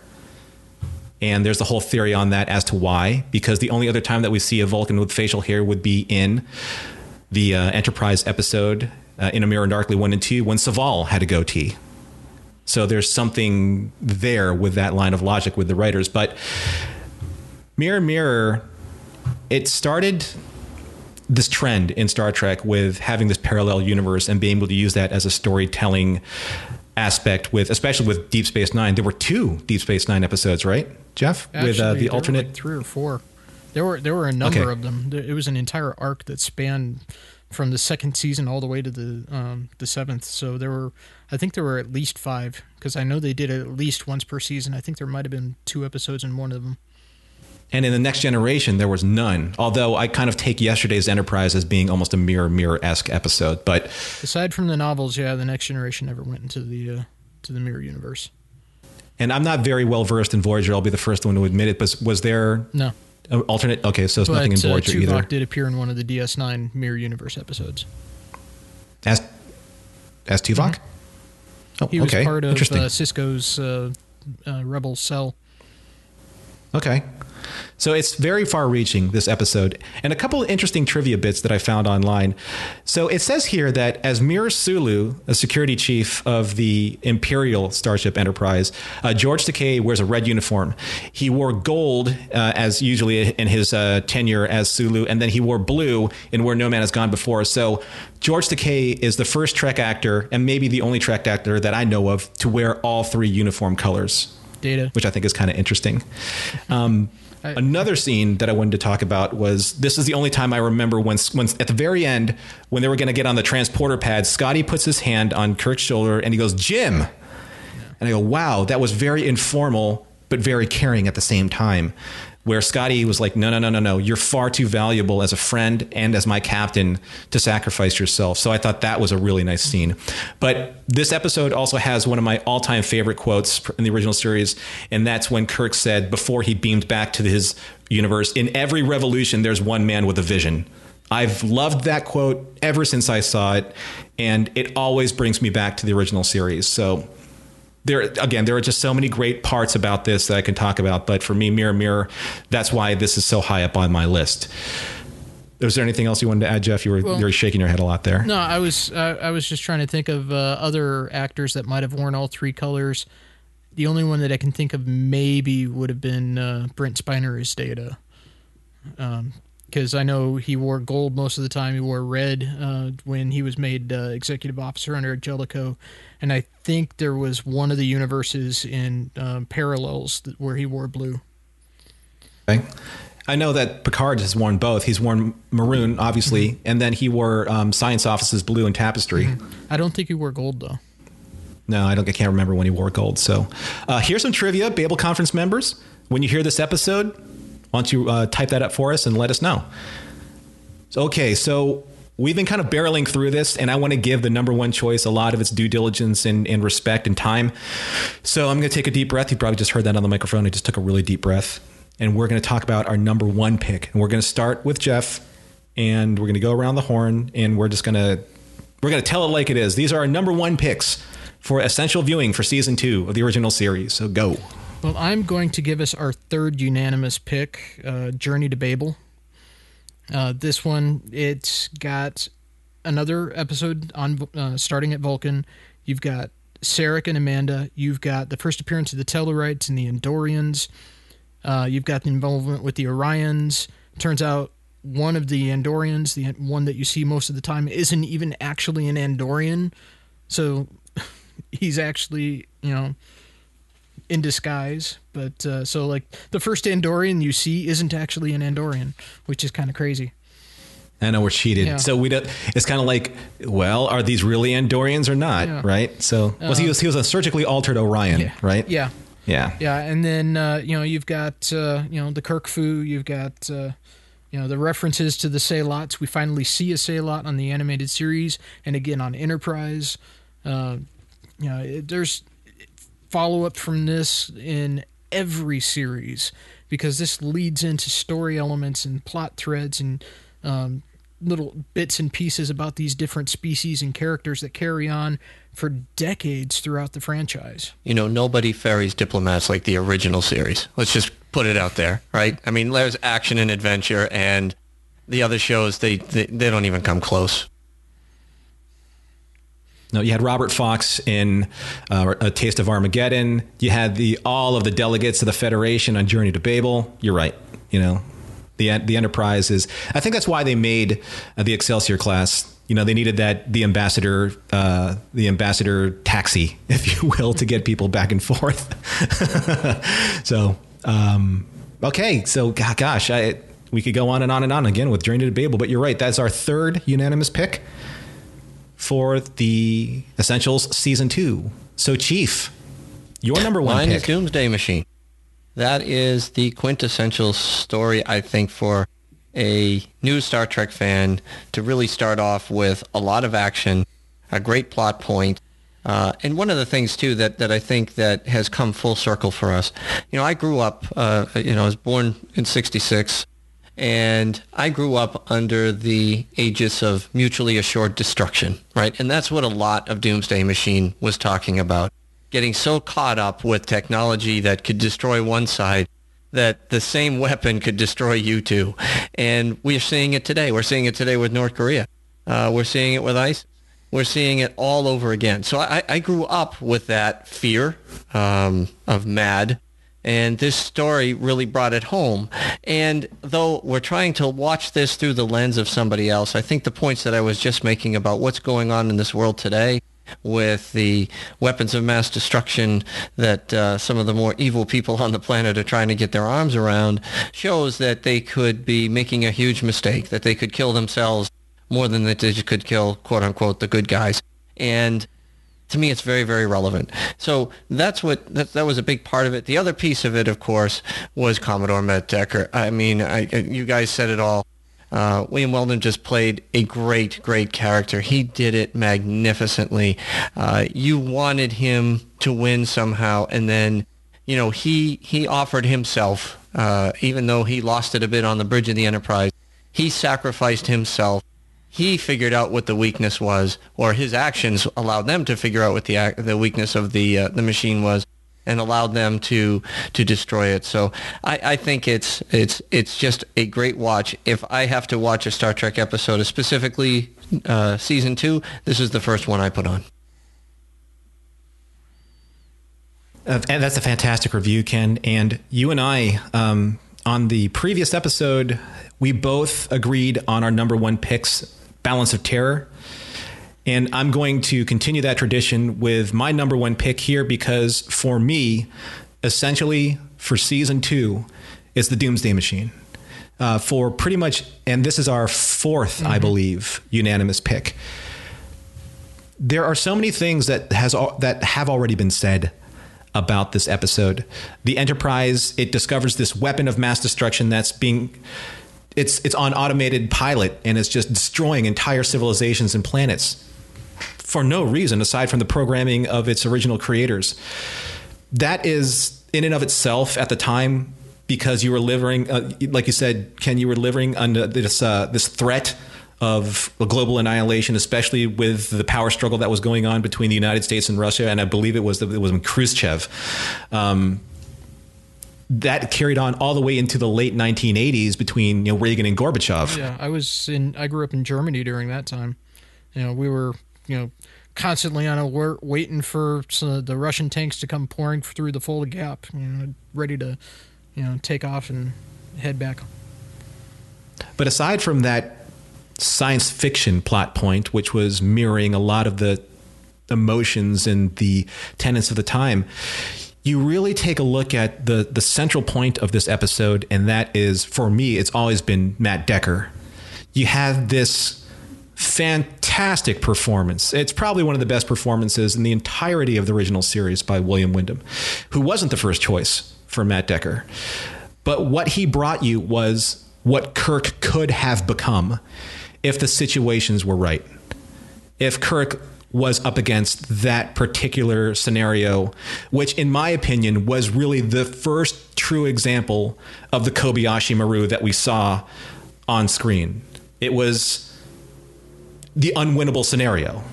[1.22, 4.22] And there's the whole theory on that as to why, because the only other time
[4.22, 6.46] that we see a Vulcan with facial hair would be in
[7.32, 11.24] the uh, Enterprise episode uh, in A Mirror Darkly 1 and 2 when Soval had
[11.24, 11.76] a goatee.
[12.68, 16.08] So there's something there with that line of logic with the writers.
[16.08, 16.38] But
[17.78, 18.62] Mirror Mirror,
[19.50, 20.26] it started
[21.30, 24.94] this trend in Star Trek with having this parallel universe and being able to use
[24.94, 26.22] that as a storytelling
[26.96, 30.88] aspect with especially with Deep Space 9 there were two Deep Space 9 episodes right
[31.16, 33.22] Jeff Actually, with uh, the alternate like three or four.
[33.74, 34.72] There were there were a number Okay.
[34.72, 35.10] of them.
[35.14, 37.06] It was an entire arc that spanned
[37.52, 40.24] from the second season all the way to the um, the seventh.
[40.24, 40.92] So there were,
[41.32, 44.08] I think there were at least five because I know they did it at least
[44.08, 44.74] once per season.
[44.74, 46.78] I think there might have been two episodes in one of them.
[47.72, 51.54] and in the next generation there was none although I kind of take yesterday's Enterprise
[51.54, 53.88] as being almost a mirror mirror esque episode but
[54.24, 57.02] Aside from the novels, yeah, the next generation never went into the uh,
[57.44, 58.30] to the mirror universe.
[59.20, 61.68] and I'm not very well versed in Voyager I'll be the first one to admit
[61.68, 62.94] it but was there No,
[63.50, 65.78] alternate okay so it's but nothing in Voyager uh, Voyager Tuvok either did appear in
[65.78, 67.86] one of the DS9 mirror universe episodes.
[69.06, 69.22] as
[70.28, 70.78] as Tuvok
[71.82, 71.88] oh.
[71.88, 73.92] He was okay part of uh, Sisko's uh,
[74.46, 75.36] uh, Rebel cell.
[76.76, 77.04] Okay.
[77.78, 79.82] So it's very far reaching, this episode.
[80.04, 82.36] And a couple of interesting trivia bits that I found online.
[82.86, 88.18] So it says here that as Mir Sulu, a security chief of the Imperial Starship
[88.18, 88.72] Enterprise,
[89.04, 90.76] uh, George Takei wears a red uniform.
[91.12, 95.40] He wore gold, uh, as usually in his uh, tenure as Sulu, and then he
[95.40, 97.44] wore blue in Where No Man Has Gone Before.
[97.44, 97.84] So
[98.20, 101.84] George Takei is the first Trek actor, and maybe the only Trek actor that I
[101.84, 104.90] know of, to wear all three uniform colors Data.
[104.94, 106.04] which I think is kind of interesting.
[106.70, 107.10] Um,
[107.48, 110.54] I- another scene that I wanted to talk about was this is the only time
[110.54, 112.36] I remember when, when at the very end,
[112.70, 115.56] when they were going to get on the transporter pad, Scotty puts his hand on
[115.56, 117.06] Kirk's shoulder and he goes, Jim.
[118.00, 121.94] And I go, wow, that was very informal, but very caring at the same time.
[122.48, 125.36] Where Scotty was like, no, no, no, no, no, you're far too valuable as a
[125.36, 126.98] friend and as my captain
[127.32, 128.38] to sacrifice yourself.
[128.38, 129.98] So I thought that was a really nice scene.
[130.40, 134.14] But this episode also has one of my all time favorite quotes in the original
[134.14, 134.56] series.
[134.92, 137.54] And that's when Kirk said, before he beamed back to his
[137.90, 140.66] universe, in every revolution, there's one man with a vision.
[141.12, 143.76] I've loved that quote ever since I saw it,
[144.18, 146.66] and it always brings me back to the original series.
[146.66, 147.10] So
[147.88, 150.78] there again, there are just so many great parts about this that I can talk
[150.80, 151.08] about.
[151.08, 152.10] But for me, Mirror Mirror,
[152.50, 154.48] that's why this is so high up on my list.
[155.60, 156.86] Was there anything else you wanted to add, Jeff?
[156.86, 158.24] You were you were shaking your head a lot there.
[158.24, 161.66] No, I was uh, I was just trying to think of uh, other actors that
[161.66, 163.08] might have worn all three colors.
[163.74, 167.40] The only one that I can think of maybe would have been uh, Brent Spiner
[167.40, 167.98] as Data,
[169.66, 171.74] because I know he wore gold most of the time.
[171.74, 175.78] He wore red uh, when he was made uh, executive officer under Jellicoe,
[176.22, 180.66] and I think there was one of the universes in um, Parallels that, where he
[180.66, 181.22] wore blue.
[182.50, 182.64] Okay.
[183.28, 184.86] I know that Picard has worn both.
[184.86, 189.36] He's worn maroon, obviously, and then he wore um, Science Office's blue and tapestry.
[189.70, 190.80] I don't think he wore gold though.
[191.68, 192.08] No, I don't.
[192.08, 193.20] I can't remember when he wore gold.
[193.20, 193.48] So,
[193.90, 195.76] uh, here's some trivia, Babel Conference members.
[196.08, 197.14] When you hear this episode,
[197.72, 199.66] why don't you uh, type that up for us and let us know?
[200.90, 201.84] So, okay, so
[202.18, 204.72] we've been kind of barreling through this, and I want to give the number one
[204.72, 207.52] choice a lot of its due diligence and, and respect and time.
[208.24, 209.32] So, I'm going to take a deep breath.
[209.32, 210.46] You probably just heard that on the microphone.
[210.46, 211.60] I just took a really deep breath,
[212.00, 214.66] and we're going to talk about our number one pick, and we're going to start
[214.66, 215.26] with Jeff,
[215.76, 218.24] and we're going to go around the horn, and we're just going to
[218.84, 219.76] we're going to tell it like it is.
[219.76, 221.04] These are our number one picks
[221.40, 223.94] for essential viewing for season two of the original series.
[223.94, 224.38] So go.
[224.84, 228.96] Well, I'm going to give us our third unanimous pick, uh, Journey to Babel.
[230.14, 232.28] Uh, this one, it's got
[232.86, 235.46] another episode on uh, starting at Vulcan.
[235.86, 236.32] You've got
[236.62, 237.70] Sarek and Amanda.
[237.76, 240.70] You've got the first appearance of the Tellarites and the Andorians.
[241.44, 243.68] Uh, you've got the involvement with the Orions.
[244.00, 244.52] Turns out
[244.82, 248.36] one of the Andorians, the one that you see most of the time, isn't even
[248.40, 249.74] actually an Andorian.
[250.28, 250.68] So
[251.52, 252.96] he's actually, you know,
[254.10, 254.98] in disguise.
[255.18, 258.94] But uh, so like the first Andorian you see isn't actually an Andorian,
[259.26, 260.14] which is kind of crazy.
[261.02, 261.68] I know we're cheated.
[261.68, 261.78] Yeah.
[261.78, 262.26] So we don't.
[262.56, 263.12] It's kind of like,
[263.42, 265.48] well, are these really Andorians or not?
[265.48, 265.62] Yeah.
[265.64, 266.02] Right.
[266.02, 268.34] So was he was he was a surgically altered Orion, Yeah.
[268.42, 268.68] right?
[268.70, 268.90] Yeah.
[269.26, 269.58] Yeah.
[269.60, 273.06] Yeah, and then uh, you know you've got uh, you know the Kirk Fu, you've
[273.06, 273.72] got uh,
[274.32, 276.00] you know the references to the Sehlats.
[276.00, 279.98] We finally see a Sehlat on the animated series, and again on Enterprise.
[280.46, 280.78] Uh,
[281.40, 282.24] you know, it, there's
[283.10, 286.32] follow up from this in every series
[286.70, 290.04] because this leads into story elements and plot threads and
[290.44, 290.84] um,
[291.22, 295.20] little bits and pieces about these different species and characters that carry on
[295.54, 297.74] for decades throughout the franchise.
[297.84, 300.68] You know, nobody ferries diplomats like the original series.
[300.76, 302.40] Let's just put it out there, right?
[302.46, 304.56] I mean, there's action and adventure, and
[305.08, 307.50] the other shows they they, they don't even come close.
[309.94, 311.48] No, you had Robert Fox in
[311.90, 313.44] uh, A Taste of Armageddon.
[313.60, 316.96] You had the all of the delegates of the Federation on Journey to Babel.
[317.00, 317.34] You're right.
[317.72, 318.02] You know,
[318.58, 319.68] The the Enterprise is.
[319.94, 321.02] I think that's why they made
[321.38, 322.54] uh, the Excelsior class.
[322.68, 327.46] You know, they needed that the ambassador, uh, the ambassador taxi, if you will, to
[327.46, 328.76] get people back and forth.
[330.26, 331.48] so, um,
[331.82, 333.40] okay, so gosh, I,
[333.72, 335.80] we could go on and on and on again with Journey to Babel, but you're
[335.80, 335.98] right.
[335.98, 337.62] That's our third unanimous pick
[338.78, 341.52] for the Essentials season two.
[341.76, 342.52] So, Chief,
[343.22, 343.98] your number one Mine pick.
[343.98, 344.86] is Doomsday Machine.
[345.56, 348.88] That is the quintessential story, I think, for
[349.36, 351.20] a new Star Trek fan
[351.52, 353.86] to really start off with a lot of action,
[354.32, 355.42] a great plot point,
[355.86, 358.96] uh, and one of the things too that, that I think that has come full
[358.96, 359.72] circle for us.
[360.12, 360.86] You know, I grew up.
[360.96, 363.26] Uh, you know, I was born in '66.
[363.78, 369.00] And I grew up under the aegis of mutually assured destruction, right?
[369.00, 371.92] And that's what a lot of Doomsday Machine was talking about.
[372.32, 375.88] Getting so caught up with technology that could destroy one side
[376.32, 378.76] that the same weapon could destroy you too.
[379.16, 380.52] And we're seeing it today.
[380.52, 381.88] We're seeing it today with North Korea.
[382.26, 383.46] Uh, we're seeing it with ISIS.
[383.92, 385.44] We're seeing it all over again.
[385.44, 387.78] So I, I grew up with that fear
[388.14, 389.60] um, of MAD
[390.08, 392.30] and this story really brought it home.
[392.64, 396.64] And though we're trying to watch this through the lens of somebody else, I think
[396.64, 399.82] the points that I was just making about what's going on in this world today
[400.24, 401.10] with the
[401.42, 402.86] weapons of mass destruction
[403.18, 406.14] that uh, some of the more evil people on the planet are trying to get
[406.14, 407.02] their arms around
[407.34, 411.30] shows that they could be making a huge mistake, that they could kill themselves
[411.70, 414.24] more than they could kill, quote unquote, the good guys.
[414.56, 415.06] And
[415.70, 416.92] to me, it's very, very relevant.
[417.18, 419.46] So that's what that, that was a big part of it.
[419.46, 420.82] The other piece of it, of course,
[421.16, 422.50] was Commodore Matt Decker.
[422.54, 424.46] I mean, I, you guys said it all.
[424.90, 428.00] Uh, William Weldon just played a great, great character.
[428.00, 429.98] He did it magnificently.
[430.36, 433.86] Uh, you wanted him to win somehow, and then,
[434.26, 438.38] you know, he he offered himself, uh, even though he lost it a bit on
[438.38, 439.32] the bridge of the Enterprise.
[439.74, 441.22] He sacrificed himself
[441.70, 445.74] he figured out what the weakness was, or his actions allowed them to figure out
[445.74, 448.06] what the the weakness of the uh, the machine was,
[448.46, 449.62] and allowed them to
[449.94, 450.66] to destroy it.
[450.66, 450.92] So
[451.24, 454.16] I, I think it's it's it's just a great watch.
[454.26, 457.10] If I have to watch a Star Trek episode, specifically
[457.46, 459.84] uh, season two, this is the first one I put on.
[463.28, 465.00] Uh, and that's a fantastic review, Ken.
[465.04, 468.58] And you and I, um, on the previous episode,
[469.00, 471.42] we both agreed on our number one picks
[471.84, 472.68] Balance of Terror.
[473.66, 478.20] And I'm going to continue that tradition with my number one pick here because for
[478.20, 478.68] me,
[479.24, 481.26] essentially for season two,
[481.76, 482.72] it's the Doomsday Machine.
[483.40, 486.08] Uh, for pretty much, and this is our 4th mm-hmm.
[486.08, 487.76] I believe, unanimous pick.
[489.40, 492.52] There are so many things that has that have already been said
[493.14, 494.26] about this episode.
[494.64, 498.10] The Enterprise it discovers this weapon of mass destruction that's being
[498.98, 503.44] it's it's on automated pilot and it's just destroying entire civilizations and planets
[504.18, 507.40] for no reason aside from the programming of its original creators.
[508.34, 510.94] That is in and of itself at the time
[511.28, 515.06] because you were living, uh, like you said, Ken, you were living under this uh,
[515.06, 515.76] this threat
[516.20, 520.64] of global annihilation, especially with the power struggle that was going on between the United
[520.64, 523.08] States and Russia, and I believe it was it was Khrushchev.
[523.72, 524.22] Um,
[525.50, 529.18] that carried on all the way into the late 1980s between you know Reagan and
[529.18, 529.78] Gorbachev.
[529.78, 530.76] Yeah, I was in.
[530.78, 532.36] I grew up in Germany during that time.
[532.94, 533.54] You know, we were
[533.88, 534.12] you know
[534.56, 539.28] constantly on alert, waiting for the Russian tanks to come pouring through the Fulda Gap.
[539.34, 540.38] You know, ready to
[540.96, 541.94] you know take off and
[542.38, 542.82] head back.
[544.36, 545.46] But aside from that
[545.98, 549.42] science fiction plot point, which was mirroring a lot of the
[550.10, 551.46] emotions and the
[551.78, 552.66] tenets of the time
[553.48, 557.36] you really take a look at the the central point of this episode, and that
[557.36, 559.70] is for me, it's always been Matt Decker.
[560.34, 561.46] You have this
[561.96, 563.92] fantastic performance.
[563.94, 567.40] It's probably one of the best performances in the entirety of the original series by
[567.40, 568.02] William Windom,
[568.52, 570.64] who wasn't the first choice for Matt Decker.
[571.44, 575.40] But what he brought you was what Kirk could have become
[576.04, 577.44] if the situations were right.
[578.38, 582.32] If Kirk was up against that particular scenario,
[582.72, 586.38] which, in my opinion, was really the first true example
[586.72, 588.64] of the Kobayashi Maru that we saw
[589.28, 590.02] on screen.
[590.40, 591.04] It was
[592.36, 593.64] the unwinnable scenario,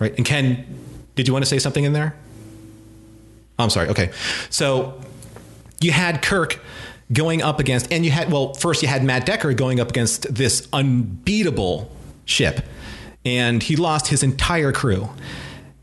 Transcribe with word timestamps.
right? 0.00 0.14
And 0.16 0.26
Ken, 0.26 0.66
did 1.14 1.26
you 1.26 1.32
want 1.32 1.44
to 1.44 1.48
say 1.48 1.58
something 1.58 1.84
in 1.84 1.92
there? 1.92 2.14
Oh, 3.58 3.64
I'm 3.64 3.70
sorry. 3.70 3.88
Okay. 3.88 4.10
So 4.50 5.00
you 5.80 5.92
had 5.92 6.22
Kirk 6.22 6.60
going 7.12 7.40
up 7.42 7.58
against, 7.58 7.90
and 7.90 8.04
you 8.04 8.10
had, 8.10 8.30
well, 8.30 8.52
first 8.54 8.82
you 8.82 8.88
had 8.88 9.02
Matt 9.02 9.24
Decker 9.24 9.54
going 9.54 9.80
up 9.80 9.88
against 9.88 10.34
this 10.34 10.68
unbeatable 10.72 11.90
ship 12.26 12.60
and 13.24 13.62
he 13.62 13.76
lost 13.76 14.08
his 14.08 14.22
entire 14.22 14.72
crew. 14.72 15.08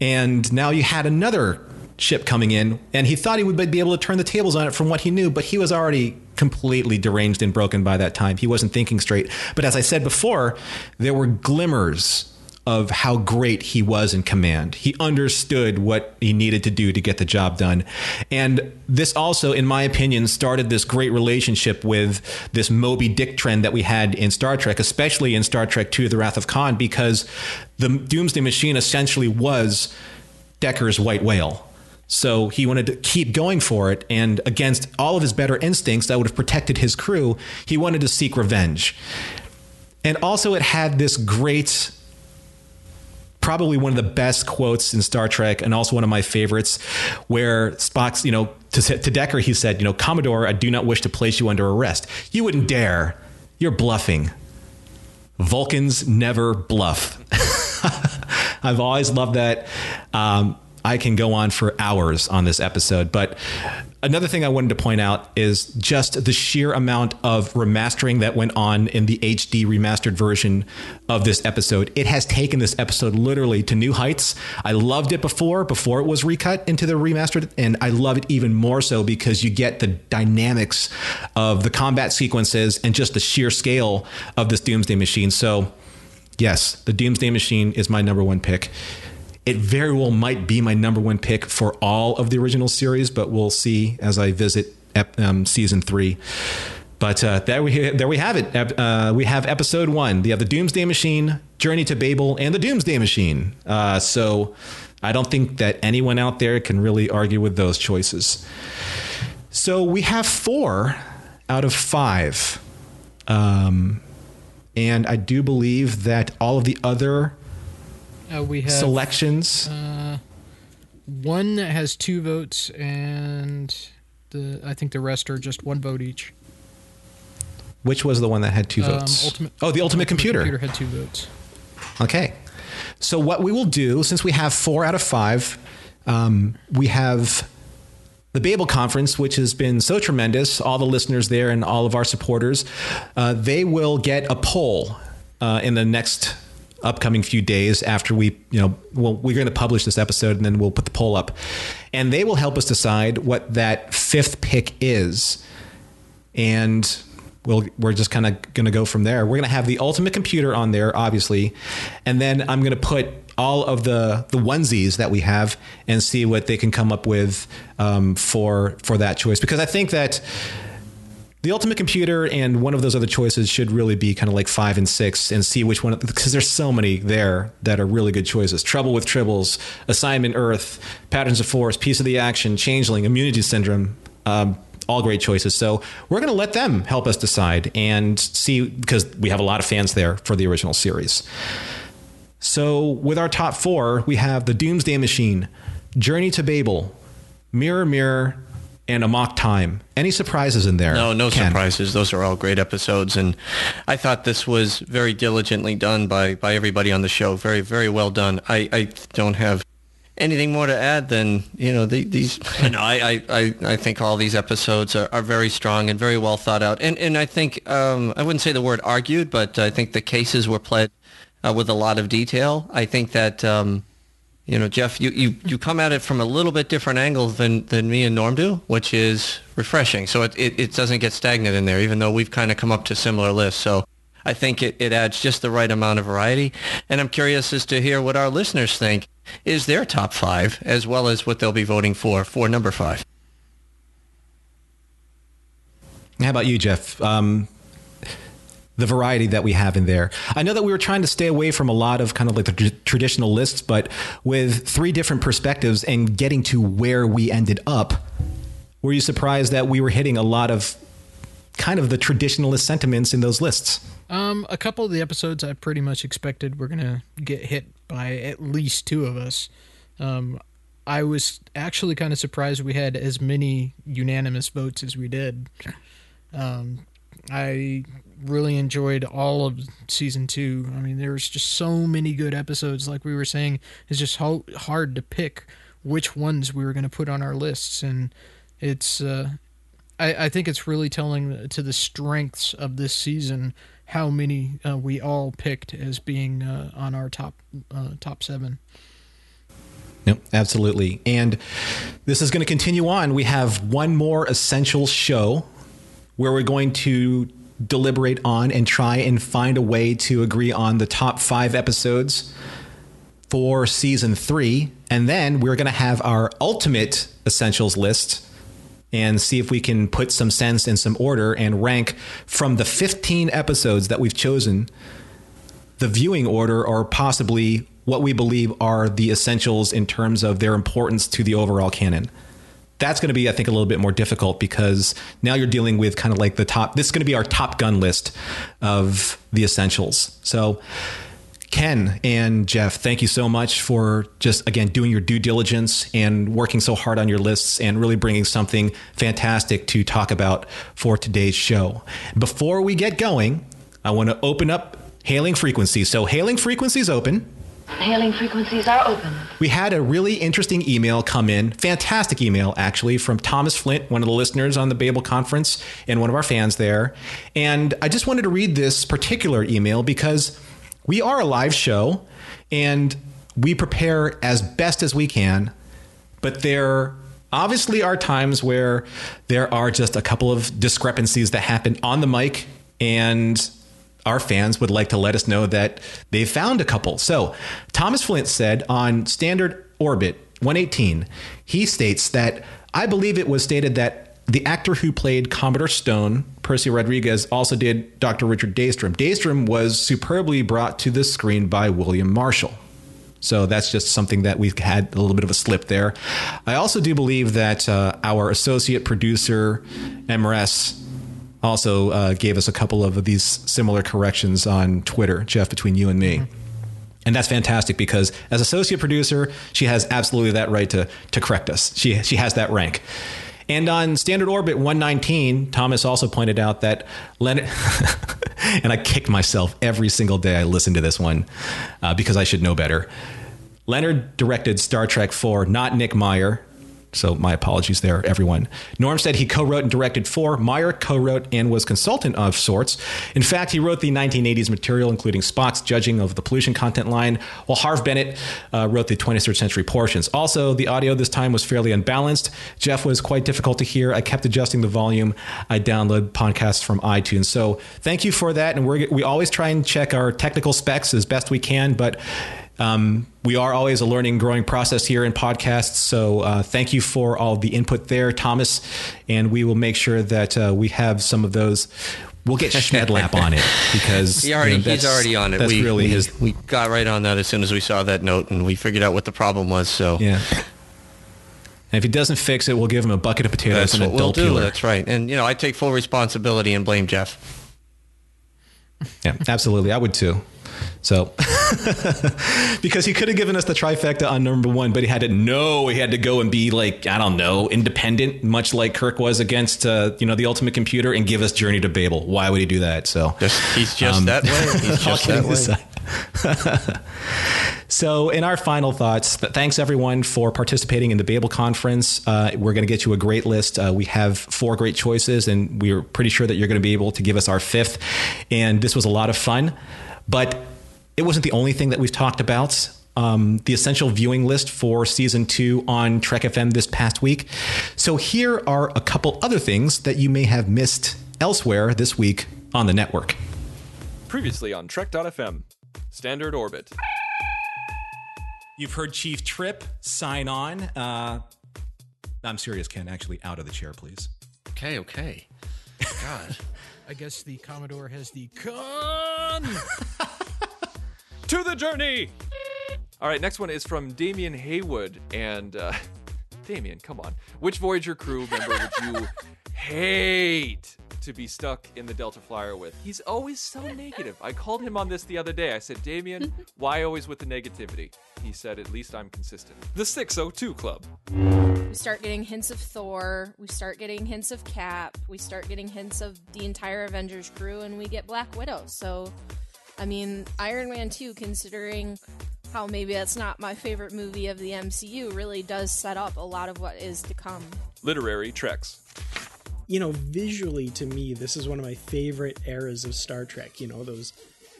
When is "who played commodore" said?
394.75-395.67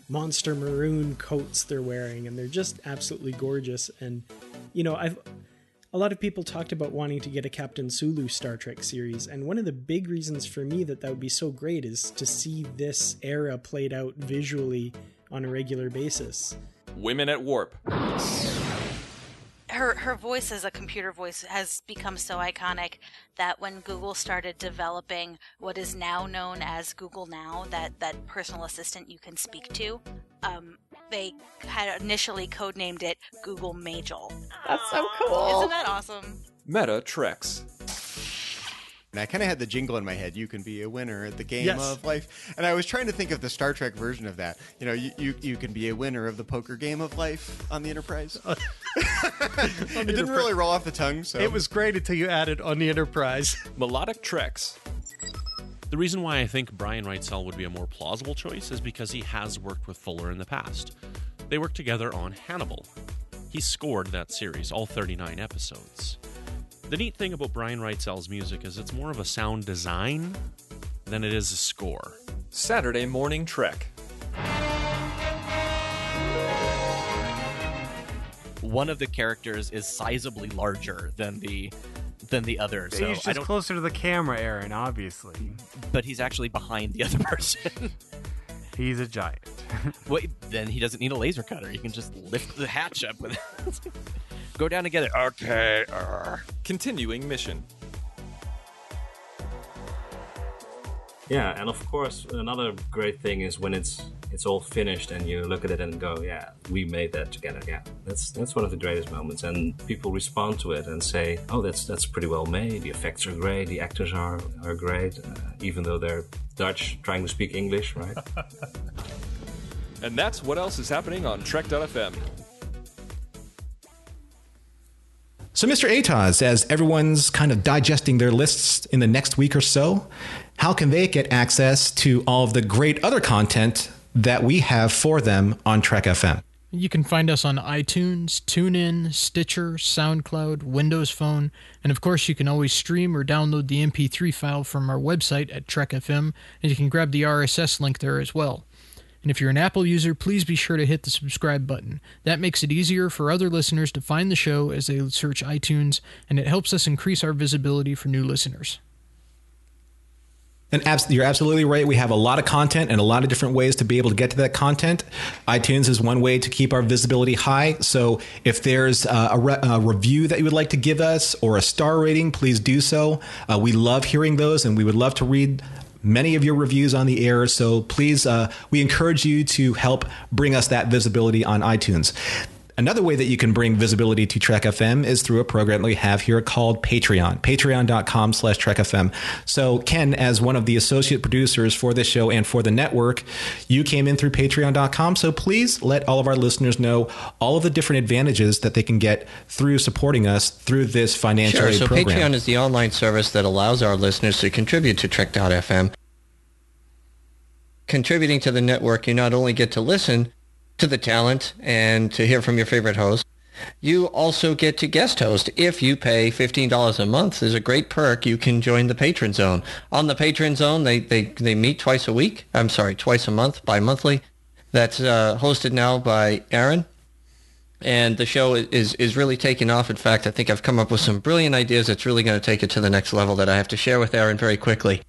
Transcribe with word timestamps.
monster 0.10 0.56
maroon 0.56 1.15
coats 1.15 1.64
they're 1.64 1.82
wearing, 1.82 2.27
and 2.27 2.38
they're 2.38 2.48
just 2.48 2.80
absolutely 2.86 3.32
gorgeous. 3.34 3.90
And, 3.99 4.23
you 4.73 4.84
know, 4.84 4.95
I've 4.95 5.18
a 5.94 5.98
lot 5.98 6.11
of 6.11 6.19
people 6.19 6.44
talked 6.44 6.73
about 6.73 6.91
wanting 6.91 7.22
to 7.22 7.30
get 7.30 7.45
a 7.45 7.49
Captain 7.49 7.90
Sulu 7.90 8.27
Star 8.27 8.57
Trek 8.57 8.84
series, 8.84 9.27
and 9.27 9.45
one 9.45 9.57
of 9.57 9.64
the 9.64 9.72
big 9.72 10.10
reasons 10.10 10.45
for 10.45 10.61
me 10.61 10.84
that 10.84 10.99
that 10.99 11.10
would 11.10 11.22
be 11.22 11.30
so 11.30 11.52
great 11.52 11.86
is 11.86 12.11
to 12.11 12.26
see 12.26 12.65
this 12.76 13.15
era 13.22 13.57
played 13.57 13.94
out 13.94 14.14
visually 14.18 14.91
on 15.32 15.45
a 15.45 15.48
regular 15.48 15.90
basis. 15.90 16.57
Women 16.98 17.30
at 17.30 17.41
Warp. 17.41 17.76
Her 19.76 19.95
her 19.95 20.15
voice 20.15 20.52
as 20.52 20.65
a 20.65 20.72
computer 20.72 21.11
voice 21.11 21.43
has 21.43 21.81
become 21.85 22.18
so 22.18 22.38
iconic 22.38 22.95
that 23.38 23.60
when 23.60 23.81
Google 23.81 24.14
started 24.14 24.57
developing 24.57 25.38
what 25.60 25.77
is 25.77 25.95
now 25.95 26.26
known 26.26 26.60
as 26.61 26.93
Google 26.93 27.26
Now, 27.26 27.65
that 27.69 27.99
that 27.99 28.26
personal 28.26 28.64
assistant 28.64 29.11
you 29.11 29.19
can 29.19 29.35
speak 29.38 29.68
to, 29.73 29.99
um, 30.43 30.77
they 31.11 31.34
had 31.60 32.02
initially 32.02 32.47
codenamed 32.47 33.03
it 33.03 33.18
Google 33.43 33.73
Majel. 33.73 34.31
That's 34.68 34.89
so 34.89 35.06
cool. 35.19 35.57
Isn't 35.60 35.69
that 35.69 35.88
awesome? 35.88 36.43
Meta 36.65 37.02
Treks. 37.02 37.65
And 39.16 39.22
I 39.22 39.26
kind 39.26 39.42
of 39.42 39.48
had 39.48 39.60
the 39.60 39.66
jingle 39.66 39.96
in 39.96 40.04
my 40.04 40.14
head. 40.14 40.36
You 40.36 40.46
can 40.46 40.62
be 40.62 40.82
a 40.82 40.90
winner 40.90 41.24
at 41.24 41.38
the 41.38 41.46
game 41.46 41.68
Yes. 41.68 41.80
of 41.80 42.04
life. 42.04 42.54
And 42.58 42.66
I 42.66 42.74
was 42.74 42.86
trying 42.86 43.06
to 43.06 43.14
think 43.14 43.32
of 43.32 43.40
the 43.40 43.50
Star 43.50 43.72
Trek 43.72 43.94
version 43.96 44.28
of 44.28 44.36
that. 44.36 44.58
You 44.78 44.88
know, 44.88 44.92
you, 44.92 45.12
you, 45.18 45.34
you 45.42 45.56
can 45.56 45.72
be 45.72 45.88
a 45.88 45.96
winner 45.96 46.28
of 46.28 46.36
the 46.36 46.44
poker 46.44 46.76
game 46.76 47.00
of 47.00 47.18
life 47.18 47.66
on 47.72 47.82
the 47.82 47.90
Enterprise. 47.90 48.38
it 48.98 50.06
didn't 50.08 50.28
really 50.30 50.54
roll 50.54 50.70
off 50.70 50.84
the 50.84 50.92
tongue. 50.92 51.24
So 51.24 51.40
It 51.40 51.50
was 51.50 51.70
great 51.70 51.96
until 51.96 52.18
you 52.18 52.28
added 52.28 52.60
on 52.60 52.78
the 52.78 52.90
Enterprise. 52.90 53.56
Melodic 53.78 54.22
Treks. 54.22 54.78
The 55.92 55.98
reason 55.98 56.22
why 56.22 56.40
I 56.40 56.48
think 56.48 56.74
Brian 56.74 57.06
Reitzell 57.06 57.46
would 57.46 57.56
be 57.56 57.64
a 57.64 57.70
more 57.70 57.88
plausible 57.88 58.36
choice 58.36 58.70
is 58.70 58.82
because 58.82 59.12
he 59.12 59.22
has 59.22 59.58
worked 59.58 59.88
with 59.88 59.96
Fuller 59.98 60.30
in 60.30 60.40
the 60.40 60.46
past. 60.46 60.94
They 61.48 61.58
worked 61.58 61.78
together 61.78 62.14
on 62.14 62.34
Hannibal. 62.34 62.86
He 63.50 63.62
scored 63.62 64.08
that 64.08 64.34
series, 64.34 64.74
all 64.74 64.86
39 64.86 65.40
episodes. 65.40 66.18
The 66.90 66.98
neat 66.98 67.16
thing 67.18 67.34
about 67.34 67.52
Brian 67.52 67.80
Reitzell's 67.80 68.30
music 68.30 68.64
is 68.64 68.78
it's 68.78 68.94
more 68.94 69.10
of 69.10 69.20
a 69.20 69.26
sound 69.26 69.66
design 69.66 70.36
than 71.06 71.24
it 71.24 71.34
is 71.34 71.52
a 71.52 71.56
score. 71.57 72.14
Saturday 72.52 73.06
Morning 73.07 73.44
Trek. 73.44 73.88
One 78.62 78.90
of 78.90 78.99
the 78.99 79.07
characters 79.07 79.72
is 79.72 79.86
sizably 79.86 80.56
larger 80.56 81.12
than 81.18 81.40
the 81.40 81.72
than 82.30 82.44
the 82.44 82.60
other. 82.60 82.90
So 82.91 83.07
he's 83.07 83.20
I 83.20 83.22
just 83.22 83.36
don't, 83.36 83.45
closer 83.45 83.76
to 83.76 83.82
the 83.82 83.91
camera, 83.91 84.40
Aaron, 84.40 84.72
obviously. 84.72 85.53
but 85.91 86.06
he's 86.06 86.20
actually 86.20 86.49
behind 86.49 86.94
the 86.94 87.03
other 87.03 87.20
person. 87.24 87.91
He's 88.78 88.99
a 88.99 89.07
giant. 89.07 89.40
Wait, 90.07 90.30
then 90.49 90.68
he 90.68 90.80
doesn't 90.80 90.99
need 90.99 91.12
a 91.12 91.18
laser 91.18 91.44
cutter. 91.44 91.70
He 91.70 91.78
can 91.78 91.91
just 91.91 92.16
lift 92.16 92.57
the 92.57 92.68
hatch 92.68 93.03
up 93.03 93.20
with 93.20 93.34
it. 93.34 93.94
Go 94.57 94.69
down 94.69 94.84
together. 94.84 95.10
Okay. 95.15 95.86
uh. 95.91 96.38
Continuing 96.64 97.27
mission. 97.27 97.64
Yeah, 101.27 101.60
and 101.60 101.69
of 101.69 101.84
course, 101.88 102.26
another 102.32 102.73
great 102.91 103.19
thing 103.19 103.41
is 103.41 103.60
when 103.60 103.73
it's 103.73 104.02
it's 104.32 104.45
all 104.45 104.60
finished 104.60 105.11
and 105.11 105.27
you 105.27 105.41
look 105.44 105.65
at 105.65 105.72
it 105.72 105.82
and 105.82 105.99
go, 105.99 106.22
"Yeah, 106.22 106.49
we 106.69 106.86
made 106.86 107.11
that 107.14 107.32
together." 107.32 107.60
Yeah, 107.68 107.82
that's 108.06 108.32
that's 108.32 108.56
one 108.56 108.64
of 108.64 108.72
the 108.72 108.77
greatest 108.77 109.11
moments, 109.11 109.44
and 109.44 109.76
people 109.88 110.11
respond 110.11 110.60
to 110.60 110.73
it 110.73 110.86
and 110.86 111.02
say, 111.02 111.40
"Oh, 111.49 111.61
that's 111.61 111.86
that's 111.86 112.06
pretty 112.06 112.27
well 112.27 112.45
made. 112.45 112.84
The 112.84 112.90
effects 112.91 113.26
are 113.26 113.36
great. 113.36 113.68
The 113.68 113.80
actors 113.80 114.14
are 114.14 114.40
are 114.64 114.76
great, 114.76 115.18
uh, 115.19 115.34
even 115.61 115.82
though 115.84 115.98
they're 115.98 116.26
Dutch 116.56 116.99
trying 117.02 117.23
to 117.23 117.30
speak 117.30 117.56
English, 117.56 117.95
right?" 117.95 118.18
And 120.03 120.15
that's 120.15 120.44
what 120.44 120.60
else 120.60 120.77
is 120.77 120.88
happening 120.88 121.26
on 121.26 121.41
Trek.fm. 121.44 122.14
So, 125.56 125.69
Mr. 125.69 125.90
Atoz, 125.90 126.41
as 126.41 126.65
everyone's 126.69 127.30
kind 127.30 127.49
of 127.49 127.64
digesting 127.64 128.18
their 128.18 128.30
lists 128.30 128.86
in 128.88 128.99
the 128.99 129.07
next 129.07 129.38
week 129.38 129.56
or 129.56 129.61
so, 129.61 130.06
how 130.57 130.73
can 130.73 130.90
they 130.90 131.07
get 131.07 131.32
access 131.32 131.91
to 131.91 132.26
all 132.27 132.44
of 132.44 132.52
the 132.52 132.61
great 132.61 133.02
other 133.06 133.22
content 133.22 133.90
that 134.14 134.44
we 134.44 134.60
have 134.60 134.91
for 134.91 135.22
them 135.22 135.57
on 135.65 135.80
Trek 135.80 136.03
FM? 136.03 136.44
You 136.72 136.90
can 136.90 137.06
find 137.06 137.30
us 137.30 137.45
on 137.45 137.56
iTunes, 137.56 138.41
TuneIn, 138.41 139.14
Stitcher, 139.14 139.76
SoundCloud, 139.76 140.64
Windows 140.64 141.10
Phone, 141.10 141.53
and 141.86 141.90
of 141.90 142.02
course, 142.02 142.27
you 142.27 142.36
can 142.36 142.49
always 142.49 142.73
stream 142.73 143.15
or 143.15 143.23
download 143.23 143.69
the 143.69 143.82
MP3 143.82 144.34
file 144.34 144.65
from 144.65 144.90
our 144.90 144.99
website 144.99 145.56
at 145.56 145.69
Trek 145.69 145.91
FM, 145.91 146.34
and 146.61 146.69
you 146.69 146.76
can 146.76 146.90
grab 146.90 147.14
the 147.14 147.22
RSS 147.22 147.80
link 147.80 147.99
there 147.99 148.19
as 148.19 148.36
well. 148.36 148.65
And 149.26 149.31
if 149.31 149.41
you're 149.41 149.49
an 149.49 149.57
Apple 149.57 149.88
user, 149.88 150.14
please 150.14 150.43
be 150.43 150.53
sure 150.53 150.77
to 150.77 150.85
hit 150.85 151.02
the 151.02 151.10
subscribe 151.10 151.65
button. 151.65 151.99
That 152.26 152.39
makes 152.39 152.61
it 152.61 152.72
easier 152.72 153.10
for 153.10 153.31
other 153.31 153.49
listeners 153.49 153.91
to 153.93 154.02
find 154.02 154.30
the 154.30 154.35
show 154.35 154.69
as 154.69 154.85
they 154.85 154.99
search 155.10 155.43
iTunes, 155.43 155.99
and 156.30 156.38
it 156.38 156.45
helps 156.45 156.73
us 156.73 156.85
increase 156.85 157.23
our 157.23 157.34
visibility 157.34 157.95
for 157.95 158.07
new 158.07 158.23
listeners. 158.23 158.77
And 160.72 160.88
abs- 160.88 161.10
you're 161.10 161.26
absolutely 161.26 161.65
right. 161.65 161.88
We 161.88 161.95
have 161.95 162.11
a 162.11 162.15
lot 162.15 162.38
of 162.38 162.45
content 162.45 162.91
and 162.91 162.99
a 162.99 163.03
lot 163.03 163.23
of 163.23 163.30
different 163.30 163.56
ways 163.56 163.77
to 163.77 163.84
be 163.84 163.97
able 163.97 164.11
to 164.11 164.15
get 164.15 164.30
to 164.31 164.38
that 164.38 164.53
content. 164.53 165.03
iTunes 165.47 165.89
is 165.89 165.99
one 165.99 166.22
way 166.22 166.38
to 166.38 166.49
keep 166.52 166.72
our 166.72 166.84
visibility 166.84 167.34
high. 167.34 167.77
So 167.80 168.22
if 168.43 168.61
there's 168.61 169.07
uh, 169.07 169.30
a, 169.31 169.39
re- 169.39 169.57
a 169.64 169.80
review 169.80 170.27
that 170.27 170.38
you 170.38 170.43
would 170.43 170.53
like 170.53 170.69
to 170.69 170.77
give 170.77 171.02
us 171.02 171.35
or 171.41 171.57
a 171.57 171.64
star 171.64 171.97
rating, 171.97 172.31
please 172.31 172.60
do 172.60 172.80
so. 172.80 173.22
Uh, 173.52 173.57
we 173.57 173.72
love 173.72 174.03
hearing 174.03 174.35
those 174.35 174.65
and 174.65 174.77
we 174.77 174.84
would 174.84 174.93
love 174.93 175.15
to 175.15 175.26
read 175.26 175.64
many 176.06 176.36
of 176.36 176.44
your 176.44 176.56
reviews 176.56 176.94
on 176.94 177.07
the 177.07 177.27
air. 177.27 177.48
So 177.48 177.82
please, 177.82 178.26
uh, 178.26 178.52
we 178.69 178.80
encourage 178.82 179.26
you 179.26 179.44
to 179.44 179.73
help 179.73 180.06
bring 180.32 180.56
us 180.56 180.68
that 180.69 180.88
visibility 180.88 181.44
on 181.44 181.61
iTunes. 181.61 182.14
Another 182.77 183.02
way 183.02 183.15
that 183.15 183.26
you 183.26 183.38
can 183.38 183.53
bring 183.53 183.77
visibility 183.77 184.27
to 184.27 184.38
Trek 184.38 184.64
FM 184.64 185.06
is 185.06 185.22
through 185.22 185.39
a 185.39 185.45
program 185.45 185.81
that 185.81 185.85
we 185.85 185.95
have 185.95 186.22
here 186.22 186.41
called 186.41 186.84
Patreon, 186.84 187.41
patreon.com 187.41 188.34
slash 188.34 188.57
Trek 188.57 188.77
FM. 188.77 189.14
So 189.45 189.80
Ken, 189.80 190.14
as 190.14 190.41
one 190.41 190.57
of 190.57 190.65
the 190.65 190.76
associate 190.76 191.22
producers 191.22 191.73
for 191.73 191.93
this 191.93 192.06
show 192.06 192.30
and 192.30 192.45
for 192.45 192.61
the 192.61 192.72
network, 192.72 193.23
you 193.69 193.85
came 193.85 194.10
in 194.10 194.18
through 194.18 194.31
patreon.com. 194.31 195.15
So 195.15 195.31
please 195.31 195.81
let 195.84 196.06
all 196.07 196.19
of 196.19 196.27
our 196.27 196.35
listeners 196.35 196.77
know 196.77 197.10
all 197.39 197.56
of 197.56 197.64
the 197.64 197.69
different 197.69 198.03
advantages 198.03 198.60
that 198.60 198.73
they 198.73 198.84
can 198.84 198.99
get 198.99 199.26
through 199.47 199.80
supporting 199.80 200.27
us 200.27 200.49
through 200.49 200.85
this 200.85 201.15
financial 201.15 201.61
Sure. 201.61 201.72
So 201.72 201.88
program. 201.88 202.18
Patreon 202.18 202.34
is 202.34 202.43
the 202.43 202.57
online 202.57 202.91
service 202.91 203.31
that 203.31 203.45
allows 203.45 203.81
our 203.81 203.95
listeners 203.95 204.39
to 204.39 204.49
contribute 204.49 204.97
to 204.97 205.07
Trek.fm. 205.07 205.93
Contributing 207.88 208.41
to 208.41 208.52
the 208.52 208.61
network, 208.61 209.07
you 209.07 209.14
not 209.14 209.34
only 209.34 209.53
get 209.53 209.72
to 209.72 209.80
listen 209.80 210.34
to 210.77 210.88
the 210.88 210.97
talent 210.97 211.53
and 211.60 212.11
to 212.14 212.27
hear 212.27 212.41
from 212.41 212.57
your 212.57 212.65
favorite 212.65 212.95
host, 212.95 213.26
you 213.80 214.07
also 214.07 214.53
get 214.53 214.77
to 214.80 214.88
guest 214.88 215.19
host. 215.19 215.49
If 215.56 215.81
you 215.81 215.95
pay 215.95 216.30
$15 216.30 216.99
a 216.99 217.06
month, 217.06 217.39
there's 217.39 217.53
a 217.53 217.60
great 217.60 217.89
perk. 217.89 218.26
You 218.26 218.38
can 218.38 218.61
join 218.61 218.88
the 218.88 218.95
Patron 218.95 219.34
Zone. 219.34 219.64
On 219.91 220.07
the 220.07 220.15
Patron 220.15 220.56
Zone, 220.56 220.84
they, 220.84 220.99
they, 220.99 221.26
they 221.26 221.56
meet 221.56 221.80
twice 221.80 222.07
a 222.07 222.14
week. 222.14 222.45
I'm 222.53 222.69
sorry, 222.69 222.95
twice 222.95 223.27
a 223.27 223.31
month, 223.31 223.64
bi-monthly. 223.64 224.22
That's 224.72 224.99
uh, 224.99 225.38
hosted 225.39 225.72
now 225.72 225.97
by 225.97 226.43
Aaron 226.52 226.85
and 227.81 228.18
the 228.18 228.26
show 228.26 228.56
is 228.56 228.93
is 228.95 229.15
really 229.15 229.38
taking 229.38 229.69
off. 229.69 229.89
In 229.89 229.95
fact, 229.95 230.26
I 230.27 230.31
think 230.31 230.49
I've 230.49 230.64
come 230.64 230.80
up 230.80 230.91
with 230.91 231.02
some 231.02 231.19
brilliant 231.19 231.56
ideas 231.56 231.88
that's 231.88 232.06
really 232.06 232.23
going 232.23 232.39
to 232.39 232.43
take 232.45 232.64
it 232.64 232.69
to 232.72 232.81
the 232.81 232.89
next 232.89 233.14
level 233.14 233.35
that 233.35 233.49
I 233.49 233.57
have 233.57 233.68
to 233.69 233.77
share 233.77 233.99
with 233.99 234.14
Aaron 234.14 234.38
very 234.38 234.57
quickly. 234.57 235.02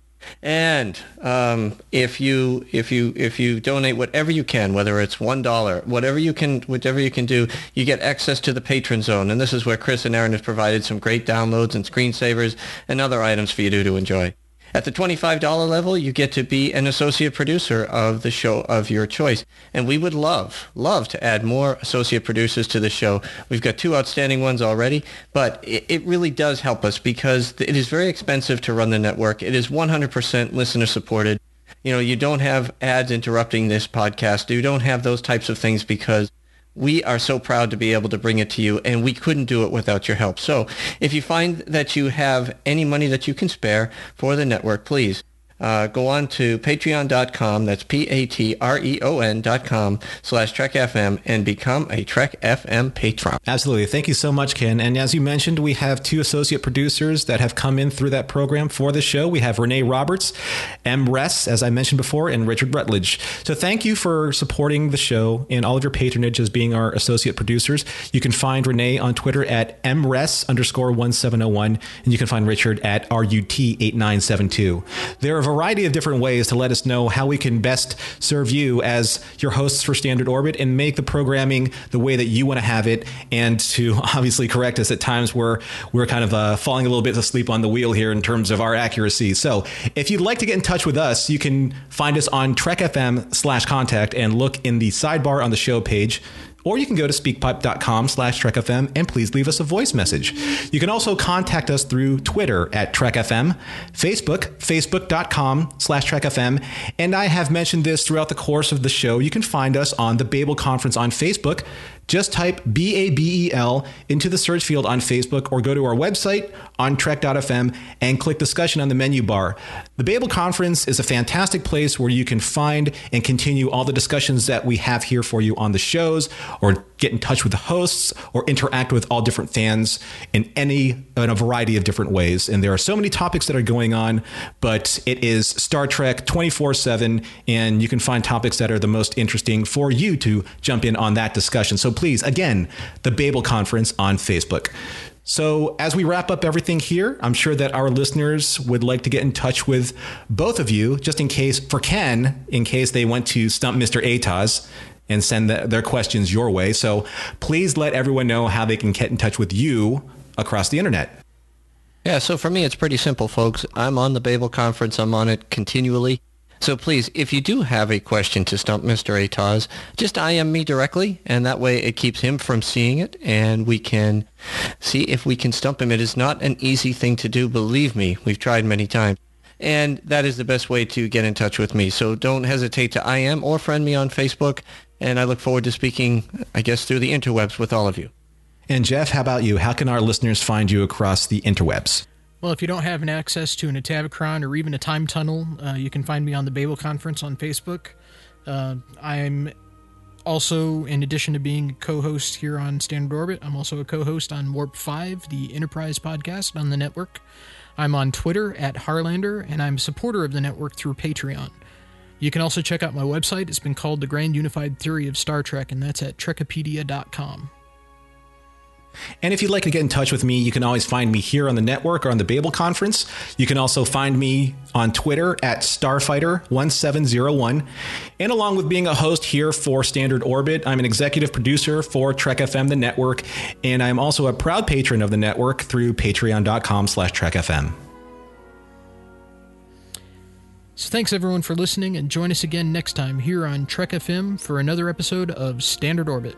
And 0.43 0.99
um, 1.21 1.79
if 1.93 2.21
you 2.21 2.67
if 2.73 2.93
you 2.93 3.13
if 3.17 3.39
you 3.39 3.61
donate 3.61 3.97
whatever 3.97 4.31
you 4.31 4.45
can, 4.45 4.75
whether 4.75 5.01
it's 5.01 5.21
one 5.21 5.43
dollar, 5.43 5.83
whatever 5.85 6.19
you 6.19 6.33
can, 6.33 6.63
whatever 6.63 7.01
you 7.01 7.11
can 7.11 7.27
do, 7.27 7.47
you 7.75 7.85
get 7.85 8.01
access 8.01 8.41
to 8.41 8.53
the 8.53 8.61
patron 8.61 9.03
zone. 9.03 9.31
And 9.31 9.41
this 9.41 9.53
is 9.53 9.67
where 9.67 9.77
Chris 9.77 10.05
and 10.05 10.15
Aaron 10.15 10.33
have 10.33 10.43
provided 10.43 10.85
some 10.85 10.99
great 10.99 11.27
downloads 11.27 11.75
and 11.75 11.85
screensavers 11.85 12.57
and 12.89 13.01
other 13.01 13.23
items 13.23 13.51
for 13.51 13.63
you 13.63 13.71
to, 13.71 13.85
to 13.85 13.97
enjoy. 13.97 14.35
At 14.77 14.85
the 14.85 14.93
$25 14.93 15.67
level, 15.71 15.97
you 15.97 16.13
get 16.13 16.33
to 16.33 16.43
be 16.43 16.71
an 16.75 16.87
associate 16.87 17.33
producer 17.33 17.83
of 17.83 18.21
the 18.21 18.31
show 18.31 18.61
of 18.69 18.91
your 18.91 19.07
choice. 19.07 19.47
And 19.73 19.89
we 19.89 19.97
would 19.97 20.13
love, 20.13 20.69
love 20.75 21.09
to 21.09 21.25
add 21.25 21.43
more 21.43 21.79
associate 21.81 22.25
producers 22.25 22.69
to 22.69 22.79
the 22.79 22.91
show. 22.91 23.23
We've 23.49 23.63
got 23.63 23.79
two 23.79 23.97
outstanding 23.97 24.43
ones 24.43 24.61
already, 24.61 25.03
but 25.33 25.65
it, 25.67 25.87
it 25.89 26.05
really 26.05 26.31
does 26.31 26.61
help 26.61 26.85
us 26.85 26.99
because 26.99 27.55
it 27.59 27.75
is 27.75 27.89
very 27.89 28.09
expensive 28.09 28.61
to 28.61 28.75
run 28.75 28.91
the 28.91 28.99
network. 28.99 29.43
It 29.43 29.55
is 29.55 29.69
100% 29.69 30.53
listener 30.53 30.85
supported. 30.85 31.41
You 31.83 31.93
know, 31.93 31.99
you 31.99 32.15
don't 32.15 32.41
have 32.41 32.71
ads 32.83 33.11
interrupting 33.11 33.69
this 33.69 33.89
podcast. 33.89 34.51
You 34.51 34.61
don't 34.61 34.81
have 34.81 35.05
those 35.05 35.23
types 35.23 35.49
of 35.49 35.57
things 35.57 35.85
because 35.85 36.31
we 36.77 37.03
are 37.05 37.19
so 37.19 37.39
proud 37.39 37.71
to 37.71 37.77
be 37.77 37.93
able 37.93 38.09
to 38.11 38.19
bring 38.19 38.39
it 38.39 38.51
to 38.51 38.63
you, 38.63 38.81
and 38.85 39.03
we 39.03 39.15
couldn't 39.15 39.47
do 39.47 39.65
it 39.65 39.73
without 39.73 40.07
your 40.07 40.17
help. 40.17 40.39
So 40.39 40.67
if 41.01 41.13
you 41.13 41.23
find 41.23 41.59
that 41.61 41.97
you 41.97 42.09
have 42.09 42.57
any 42.65 42.85
money 42.85 43.07
that 43.09 43.27
you 43.27 43.35
can 43.35 43.49
spare 43.49 43.91
for 44.15 44.37
the 44.37 44.45
network, 44.45 44.85
please 44.85 45.25
uh, 45.61 45.87
go 45.87 46.07
on 46.07 46.29
to 46.29 46.59
patreon.com, 46.59 47.65
that's 47.65 47.83
P-A-T-R-E-O-N 47.85 49.41
dot 49.41 49.65
com 49.65 49.99
slash 50.23 50.53
Trek 50.53 50.73
FM 50.73 51.21
and 51.25 51.45
become 51.45 51.87
a 51.91 52.05
Trek 52.05 52.41
FM 52.41 52.95
patron. 52.95 53.39
Absolutely. 53.47 53.87
Thank 53.87 54.09
you 54.09 54.15
so 54.15 54.33
much, 54.33 54.55
Ken. 54.55 54.81
And 54.81 54.99
as 54.99 55.15
you 55.15 55.21
mentioned, 55.21 55.59
we 55.59 55.75
have 55.75 56.03
two 56.03 56.21
associate 56.21 56.63
producers 56.63 57.25
that 57.27 57.41
have 57.41 57.55
come 57.55 57.79
in 57.79 57.91
through 57.91 58.11
that 58.11 58.29
program 58.29 58.69
for 58.69 58.93
the 58.93 59.01
show. 59.01 59.29
We 59.29 59.41
have 59.41 59.59
Renee 59.59 59.83
Roberts, 59.83 60.33
M. 60.85 61.09
Ress, 61.09 61.49
as 61.49 61.63
I 61.63 61.71
mentioned 61.71 61.97
before, 61.97 62.29
and 62.29 62.47
Richard 62.47 62.75
Rutledge. 62.75 63.19
So 63.45 63.55
thank 63.55 63.85
you 63.85 63.97
for 63.97 64.33
supporting 64.33 64.91
the 64.91 64.97
show 64.97 65.47
and 65.49 65.65
all 65.65 65.77
of 65.77 65.85
your 65.85 65.91
patronage 65.91 66.39
as 66.41 66.51
being 66.51 66.75
our 66.75 66.93
associate 66.93 67.37
producers. 67.37 67.85
You 68.13 68.21
can 68.21 68.33
find 68.33 68.67
Renee 68.67 68.99
on 68.99 69.15
Twitter 69.15 69.45
at 69.45 69.83
mress 69.83 70.47
underscore 70.49 70.93
1701, 70.93 71.79
and 72.05 72.13
you 72.13 72.19
can 72.19 72.27
find 72.27 72.47
Richard 72.47 72.81
at 72.81 73.09
RUT8972. 73.11 74.83
There 75.21 75.37
are 75.37 75.46
variety 75.47 75.85
of 75.85 75.93
different 75.93 76.21
ways 76.21 76.49
to 76.49 76.57
let 76.57 76.73
us 76.73 76.85
know 76.85 77.09
how 77.09 77.25
we 77.25 77.39
can 77.39 77.61
best 77.61 77.97
serve 78.19 78.51
you 78.51 78.83
as 78.83 79.25
your 79.39 79.53
hosts 79.53 79.83
for 79.83 79.95
Standard 79.95 80.27
Orbit 80.27 80.57
and 80.59 80.77
make 80.77 80.97
the 80.97 81.05
programming 81.05 81.73
the 81.93 82.01
way 82.01 82.17
that 82.17 82.25
you 82.25 82.45
want 82.47 82.59
to 82.59 82.65
have 82.65 82.89
it, 82.89 83.07
and 83.31 83.61
to 83.61 83.95
obviously 84.15 84.49
correct 84.49 84.79
us 84.79 84.91
at 84.91 85.01
times 85.01 85.35
where 85.35 85.61
we're 85.93 86.07
kind 86.07 86.25
of 86.25 86.35
uh, 86.35 86.57
falling 86.57 86.85
a 86.85 86.89
little 86.89 87.03
bit 87.03 87.17
asleep 87.17 87.49
on 87.49 87.63
the 87.63 87.69
wheel 87.69 87.93
here 87.93 88.11
in 88.11 88.23
terms 88.23 88.51
of 88.51 88.61
our 88.61 88.75
accuracy. 88.75 89.35
So 89.35 89.65
if 89.95 90.11
you'd 90.11 90.21
like 90.21 90.39
to 90.39 90.47
get 90.47 90.57
in 90.57 90.63
touch 90.63 90.85
with 90.85 90.97
us, 90.97 91.31
you 91.31 91.39
can 91.39 91.75
find 91.89 92.19
us 92.19 92.27
on 92.29 92.55
Trek 92.57 92.79
FM 92.79 93.33
slash 93.35 93.65
contact 93.67 94.15
and 94.15 94.35
look 94.35 94.65
in 94.65 94.81
the 94.81 94.89
sidebar 94.89 95.45
on 95.45 95.51
the 95.51 95.57
show 95.57 95.81
page 95.81 96.21
or 96.67 96.77
you 96.77 96.85
can 96.85 96.97
go 96.97 97.07
to 97.07 97.13
speakpipe.com 97.13 98.09
slash 98.09 98.43
trekfm 98.43 98.91
and 98.97 99.07
please 99.07 99.33
leave 99.35 99.47
us 99.47 99.61
a 99.61 99.65
voice 99.65 99.95
message. 99.95 100.33
You 100.73 100.81
can 100.81 100.91
also 100.91 101.15
contact 101.15 101.71
us 101.71 101.85
through 101.85 102.19
Twitter 102.21 102.69
at 102.75 102.93
trekfm, 102.93 103.57
Facebook, 103.93 104.57
facebook.com 104.59 105.71
slash 105.79 106.11
trekfm, 106.11 106.63
and 106.99 107.15
I 107.15 107.27
have 107.27 107.53
mentioned 107.53 107.85
this 107.85 108.05
throughout 108.05 108.29
the 108.29 108.35
course 108.35 108.73
of 108.73 108.83
the 108.83 108.89
show. 108.89 109.21
You 109.21 109.31
can 109.31 109.43
find 109.43 109.77
us 109.77 109.93
on 109.93 110.17
the 110.17 110.25
Babel 110.25 110.57
Conference 110.57 110.97
on 110.97 111.11
Facebook. 111.11 111.65
Just 112.09 112.33
type 112.33 112.61
B 112.73 112.95
A 112.95 113.11
B 113.11 113.47
E 113.47 113.53
L 113.53 113.87
into 114.09 114.29
the 114.29 114.39
search 114.39 114.65
field 114.65 114.87
on 114.87 115.01
Facebook 115.01 115.51
or 115.51 115.61
go 115.61 115.75
to 115.75 115.85
our 115.85 115.95
website 115.95 116.53
on 116.79 116.97
trek.fm 116.97 117.75
and 118.01 118.21
click 118.21 118.39
discussion 118.39 118.81
on 118.81 118.89
the 118.89 118.95
menu 118.95 119.23
bar. 119.23 119.57
The 119.97 120.05
Babel 120.05 120.29
Conference 120.29 120.87
is 120.87 121.01
a 121.01 121.03
fantastic 121.03 121.65
place 121.65 121.99
where 121.99 122.11
you 122.11 122.25
can 122.25 122.39
find 122.39 122.93
and 123.13 123.25
continue 123.25 123.71
all 123.71 123.85
the 123.85 123.93
discussions 123.93 124.47
that 124.47 124.65
we 124.65 124.77
have 124.77 125.05
here 125.05 125.23
for 125.23 125.41
you 125.41 125.57
on 125.57 125.73
the 125.73 125.79
shows 125.79 126.29
or 126.61 126.85
get 126.99 127.13
in 127.13 127.19
touch 127.19 127.45
with 127.45 127.53
the 127.53 127.59
hosts 127.59 128.13
or 128.33 128.45
interact 128.47 128.93
with 128.93 129.07
all 129.11 129.21
different 129.21 129.53
fans 129.53 129.99
in 130.33 130.51
any 130.57 131.05
in 131.17 131.31
a 131.31 131.35
variety 131.35 131.77
of 131.77 131.85
different 131.85 132.13
ways. 132.13 132.49
And 132.49 132.63
there 132.63 132.73
are 132.73 132.79
so 132.79 132.95
many 132.95 133.11
topics 133.11 133.47
that 133.47 133.57
are 133.57 133.63
going 133.63 133.95
on, 133.95 134.23
but 134.61 134.99
it 135.07 135.25
is 135.25 135.49
Star 135.49 135.87
Trek 135.87 136.27
24/7 136.27 137.25
and 137.49 137.83
you 137.83 137.89
can 137.89 137.99
find 137.99 138.23
topics 138.23 138.59
that 138.59 138.71
are 138.71 138.79
the 138.79 138.87
most 138.87 139.17
interesting 139.19 139.65
for 139.65 139.91
you 139.91 140.17
to 140.19 140.45
jump 140.61 140.85
in 140.85 140.95
on 140.97 141.15
that 141.15 141.35
discussion. 141.35 141.77
So 141.77 141.91
please, 141.97 142.23
again, 142.23 142.69
the 143.03 143.11
Babel 143.11 143.43
Conference 143.43 143.93
on 143.99 144.17
Facebook. 144.17 144.69
So, 145.25 145.75
as 145.81 145.97
we 145.97 146.05
wrap 146.05 146.31
up 146.31 146.45
everything 146.45 146.79
here, 146.79 147.19
I'm 147.21 147.35
sure 147.35 147.57
that 147.57 147.75
our 147.75 147.91
listeners 147.91 148.61
would 148.61 148.85
like 148.85 149.03
to 149.03 149.11
get 149.11 149.23
in 149.23 149.33
touch 149.33 149.67
with 149.67 149.93
both 150.31 150.61
of 150.61 150.71
you, 150.71 150.99
just 150.99 151.21
in 151.21 151.27
case, 151.27 151.59
for 151.59 151.81
Ken, 151.81 152.47
in 152.47 152.65
case 152.65 152.93
they 152.93 153.05
went 153.05 153.27
to 153.29 153.49
Stump 153.49 153.77
Mr. 153.77 154.01
Atoz 154.01 154.71
and 155.09 155.25
send 155.25 155.51
the, 155.51 155.67
their 155.67 155.83
questions 155.83 156.33
your 156.33 156.49
way. 156.53 156.73
So, 156.73 157.05
please 157.41 157.77
let 157.77 157.93
everyone 157.93 158.29
know 158.29 158.47
how 158.47 158.65
they 158.65 158.77
can 158.77 158.93
get 158.93 159.11
in 159.11 159.17
touch 159.17 159.37
with 159.37 159.53
you 159.53 160.09
across 160.39 160.69
the 160.69 160.79
internet. 160.79 161.21
Yeah, 162.05 162.21
so 162.21 162.39
for 162.39 162.49
me, 162.49 162.63
it's 162.63 162.77
pretty 162.77 162.97
simple, 162.97 163.27
folks. 163.27 163.67
I'm 163.75 163.99
on 163.99 164.13
the 164.13 164.21
Babel 164.21 164.49
Conference. 164.49 165.01
I'm 165.01 165.13
on 165.13 165.29
it 165.29 165.51
continually. 165.51 166.21
So 166.61 166.77
please, 166.77 167.11
if 167.15 167.33
you 167.33 167.41
do 167.41 167.63
have 167.63 167.91
a 167.91 168.01
question 168.01 168.45
to 168.47 168.59
stump 168.59 168.83
Mr. 168.83 169.23
Atoz, 169.29 169.69
just 169.97 170.17
IM 170.17 170.53
me 170.53 170.65
directly, 170.65 171.21
and 171.27 171.45
that 171.45 171.61
way 171.61 171.83
it 171.83 171.97
keeps 171.97 172.21
him 172.21 172.39
from 172.39 172.63
seeing 172.63 172.99
it, 172.99 173.17
and 173.23 173.67
we 173.67 173.79
can 173.79 174.27
see 174.81 175.03
if 175.03 175.27
we 175.27 175.37
can 175.37 175.53
stump 175.53 175.81
him. 175.81 175.93
It 175.93 176.01
is 176.01 176.17
not 176.17 176.43
an 176.43 176.57
easy 176.61 176.93
thing 176.93 177.17
to 177.17 177.29
do, 177.29 177.49
believe 177.49 177.95
me. 177.95 178.17
We've 178.25 178.39
tried 178.39 178.65
many 178.65 178.87
times. 178.87 179.19
And 179.59 179.99
that 180.05 180.25
is 180.25 180.37
the 180.37 180.45
best 180.45 180.69
way 180.69 180.85
to 180.87 181.09
get 181.09 181.25
in 181.25 181.35
touch 181.35 181.59
with 181.59 181.75
me. 181.75 181.89
So 181.89 182.15
don't 182.15 182.45
hesitate 182.45 182.93
to 182.93 183.11
IM 183.11 183.43
or 183.43 183.59
friend 183.59 183.85
me 183.85 183.95
on 183.95 184.11
Facebook, 184.11 184.61
and 185.01 185.19
I 185.19 185.25
look 185.25 185.41
forward 185.41 185.65
to 185.65 185.73
speaking, 185.73 186.25
I 186.55 186.63
guess, 186.63 186.85
through 186.85 186.99
the 186.99 187.13
interwebs 187.13 187.59
with 187.59 187.73
all 187.73 187.89
of 187.89 187.97
you. 187.97 188.11
And 188.69 188.85
Jeff, 188.85 189.11
how 189.11 189.21
about 189.21 189.45
you? 189.45 189.59
How 189.59 189.73
can 189.73 189.89
our 189.89 190.01
listeners 190.01 190.43
find 190.43 190.71
you 190.71 190.83
across 190.83 191.27
the 191.27 191.41
interwebs? 191.43 192.07
Well, 192.41 192.53
if 192.53 192.61
you 192.61 192.69
don't 192.69 192.83
have 192.83 193.03
an 193.03 193.09
access 193.09 193.57
to 193.57 193.69
an 193.69 193.77
Atavachron 193.77 194.45
or 194.45 194.55
even 194.57 194.75
a 194.75 194.79
time 194.79 195.07
tunnel, 195.07 195.47
uh, 195.65 195.75
you 195.75 195.91
can 195.91 196.03
find 196.03 196.25
me 196.25 196.35
on 196.35 196.45
the 196.45 196.51
Babel 196.51 196.77
Conference 196.77 197.23
on 197.23 197.37
Facebook. 197.37 197.89
Uh, 198.47 198.77
I'm 199.01 199.53
also, 200.25 200.85
in 200.85 201.03
addition 201.03 201.35
to 201.35 201.41
being 201.41 201.71
a 201.71 201.75
co-host 201.75 202.37
here 202.37 202.59
on 202.59 202.81
Standard 202.81 203.17
Orbit, 203.17 203.39
I'm 203.43 203.57
also 203.57 203.81
a 203.81 203.85
co-host 203.85 204.33
on 204.33 204.53
Warp 204.53 204.77
Five, 204.77 205.29
the 205.29 205.55
Enterprise 205.55 205.99
podcast 205.99 206.61
on 206.61 206.69
the 206.71 206.77
network. 206.77 207.21
I'm 207.79 207.95
on 207.95 208.13
Twitter 208.13 208.55
at 208.57 208.75
Harlander, 208.75 209.47
and 209.49 209.63
I'm 209.63 209.77
a 209.77 209.79
supporter 209.79 210.25
of 210.25 210.33
the 210.33 210.41
network 210.41 210.77
through 210.77 210.95
Patreon. 210.95 211.51
You 212.19 212.31
can 212.31 212.43
also 212.43 212.63
check 212.63 212.83
out 212.83 212.95
my 212.95 213.03
website. 213.03 213.49
It's 213.49 213.59
been 213.59 213.75
called 213.75 214.01
The 214.01 214.07
Grand 214.07 214.35
Unified 214.35 214.79
Theory 214.79 215.07
of 215.07 215.17
Star 215.19 215.43
Trek, 215.43 215.71
and 215.71 215.83
that's 215.83 216.03
at 216.03 216.17
trekopedia.com. 216.17 217.51
And 219.23 219.35
if 219.35 219.43
you'd 219.43 219.51
like 219.51 219.65
to 219.65 219.71
get 219.71 219.81
in 219.81 219.89
touch 219.89 220.13
with 220.13 220.23
me, 220.25 220.39
you 220.39 220.53
can 220.53 220.63
always 220.63 220.85
find 220.85 221.11
me 221.13 221.21
here 221.21 221.49
on 221.49 221.55
the 221.55 221.63
network 221.63 222.05
or 222.07 222.11
on 222.11 222.19
the 222.19 222.25
Babel 222.25 222.51
Conference. 222.51 223.07
You 223.37 223.47
can 223.47 223.59
also 223.59 223.85
find 223.85 224.19
me 224.19 224.55
on 224.75 224.93
Twitter 224.93 225.37
at 225.43 225.59
Starfighter1701. 225.59 227.67
And 228.21 228.33
along 228.33 228.57
with 228.57 228.69
being 228.69 228.87
a 228.87 228.95
host 228.95 229.25
here 229.25 229.53
for 229.53 229.83
Standard 229.85 230.23
Orbit, 230.23 230.67
I'm 230.67 230.79
an 230.79 230.85
executive 230.85 231.33
producer 231.33 231.83
for 231.83 232.13
Trek 232.15 232.39
FM, 232.39 232.69
the 232.69 232.77
network, 232.77 233.23
and 233.65 233.83
I'm 233.83 233.99
also 233.99 234.27
a 234.27 234.33
proud 234.33 234.67
patron 234.67 235.03
of 235.03 235.11
the 235.11 235.17
network 235.17 235.63
through 235.63 235.95
patreon.com 235.95 236.87
slash 236.87 237.13
trekfm. 237.13 237.73
So 240.79 240.91
thanks 240.91 241.15
everyone 241.15 241.41
for 241.41 241.55
listening, 241.55 241.97
and 241.97 242.11
join 242.11 242.31
us 242.31 242.45
again 242.45 242.71
next 242.71 242.97
time 242.97 243.19
here 243.19 243.47
on 243.47 243.65
Trek 243.65 243.93
FM 243.93 244.39
for 244.39 244.61
another 244.61 244.91
episode 244.91 245.31
of 245.31 245.65
Standard 245.65 246.07
Orbit. 246.07 246.37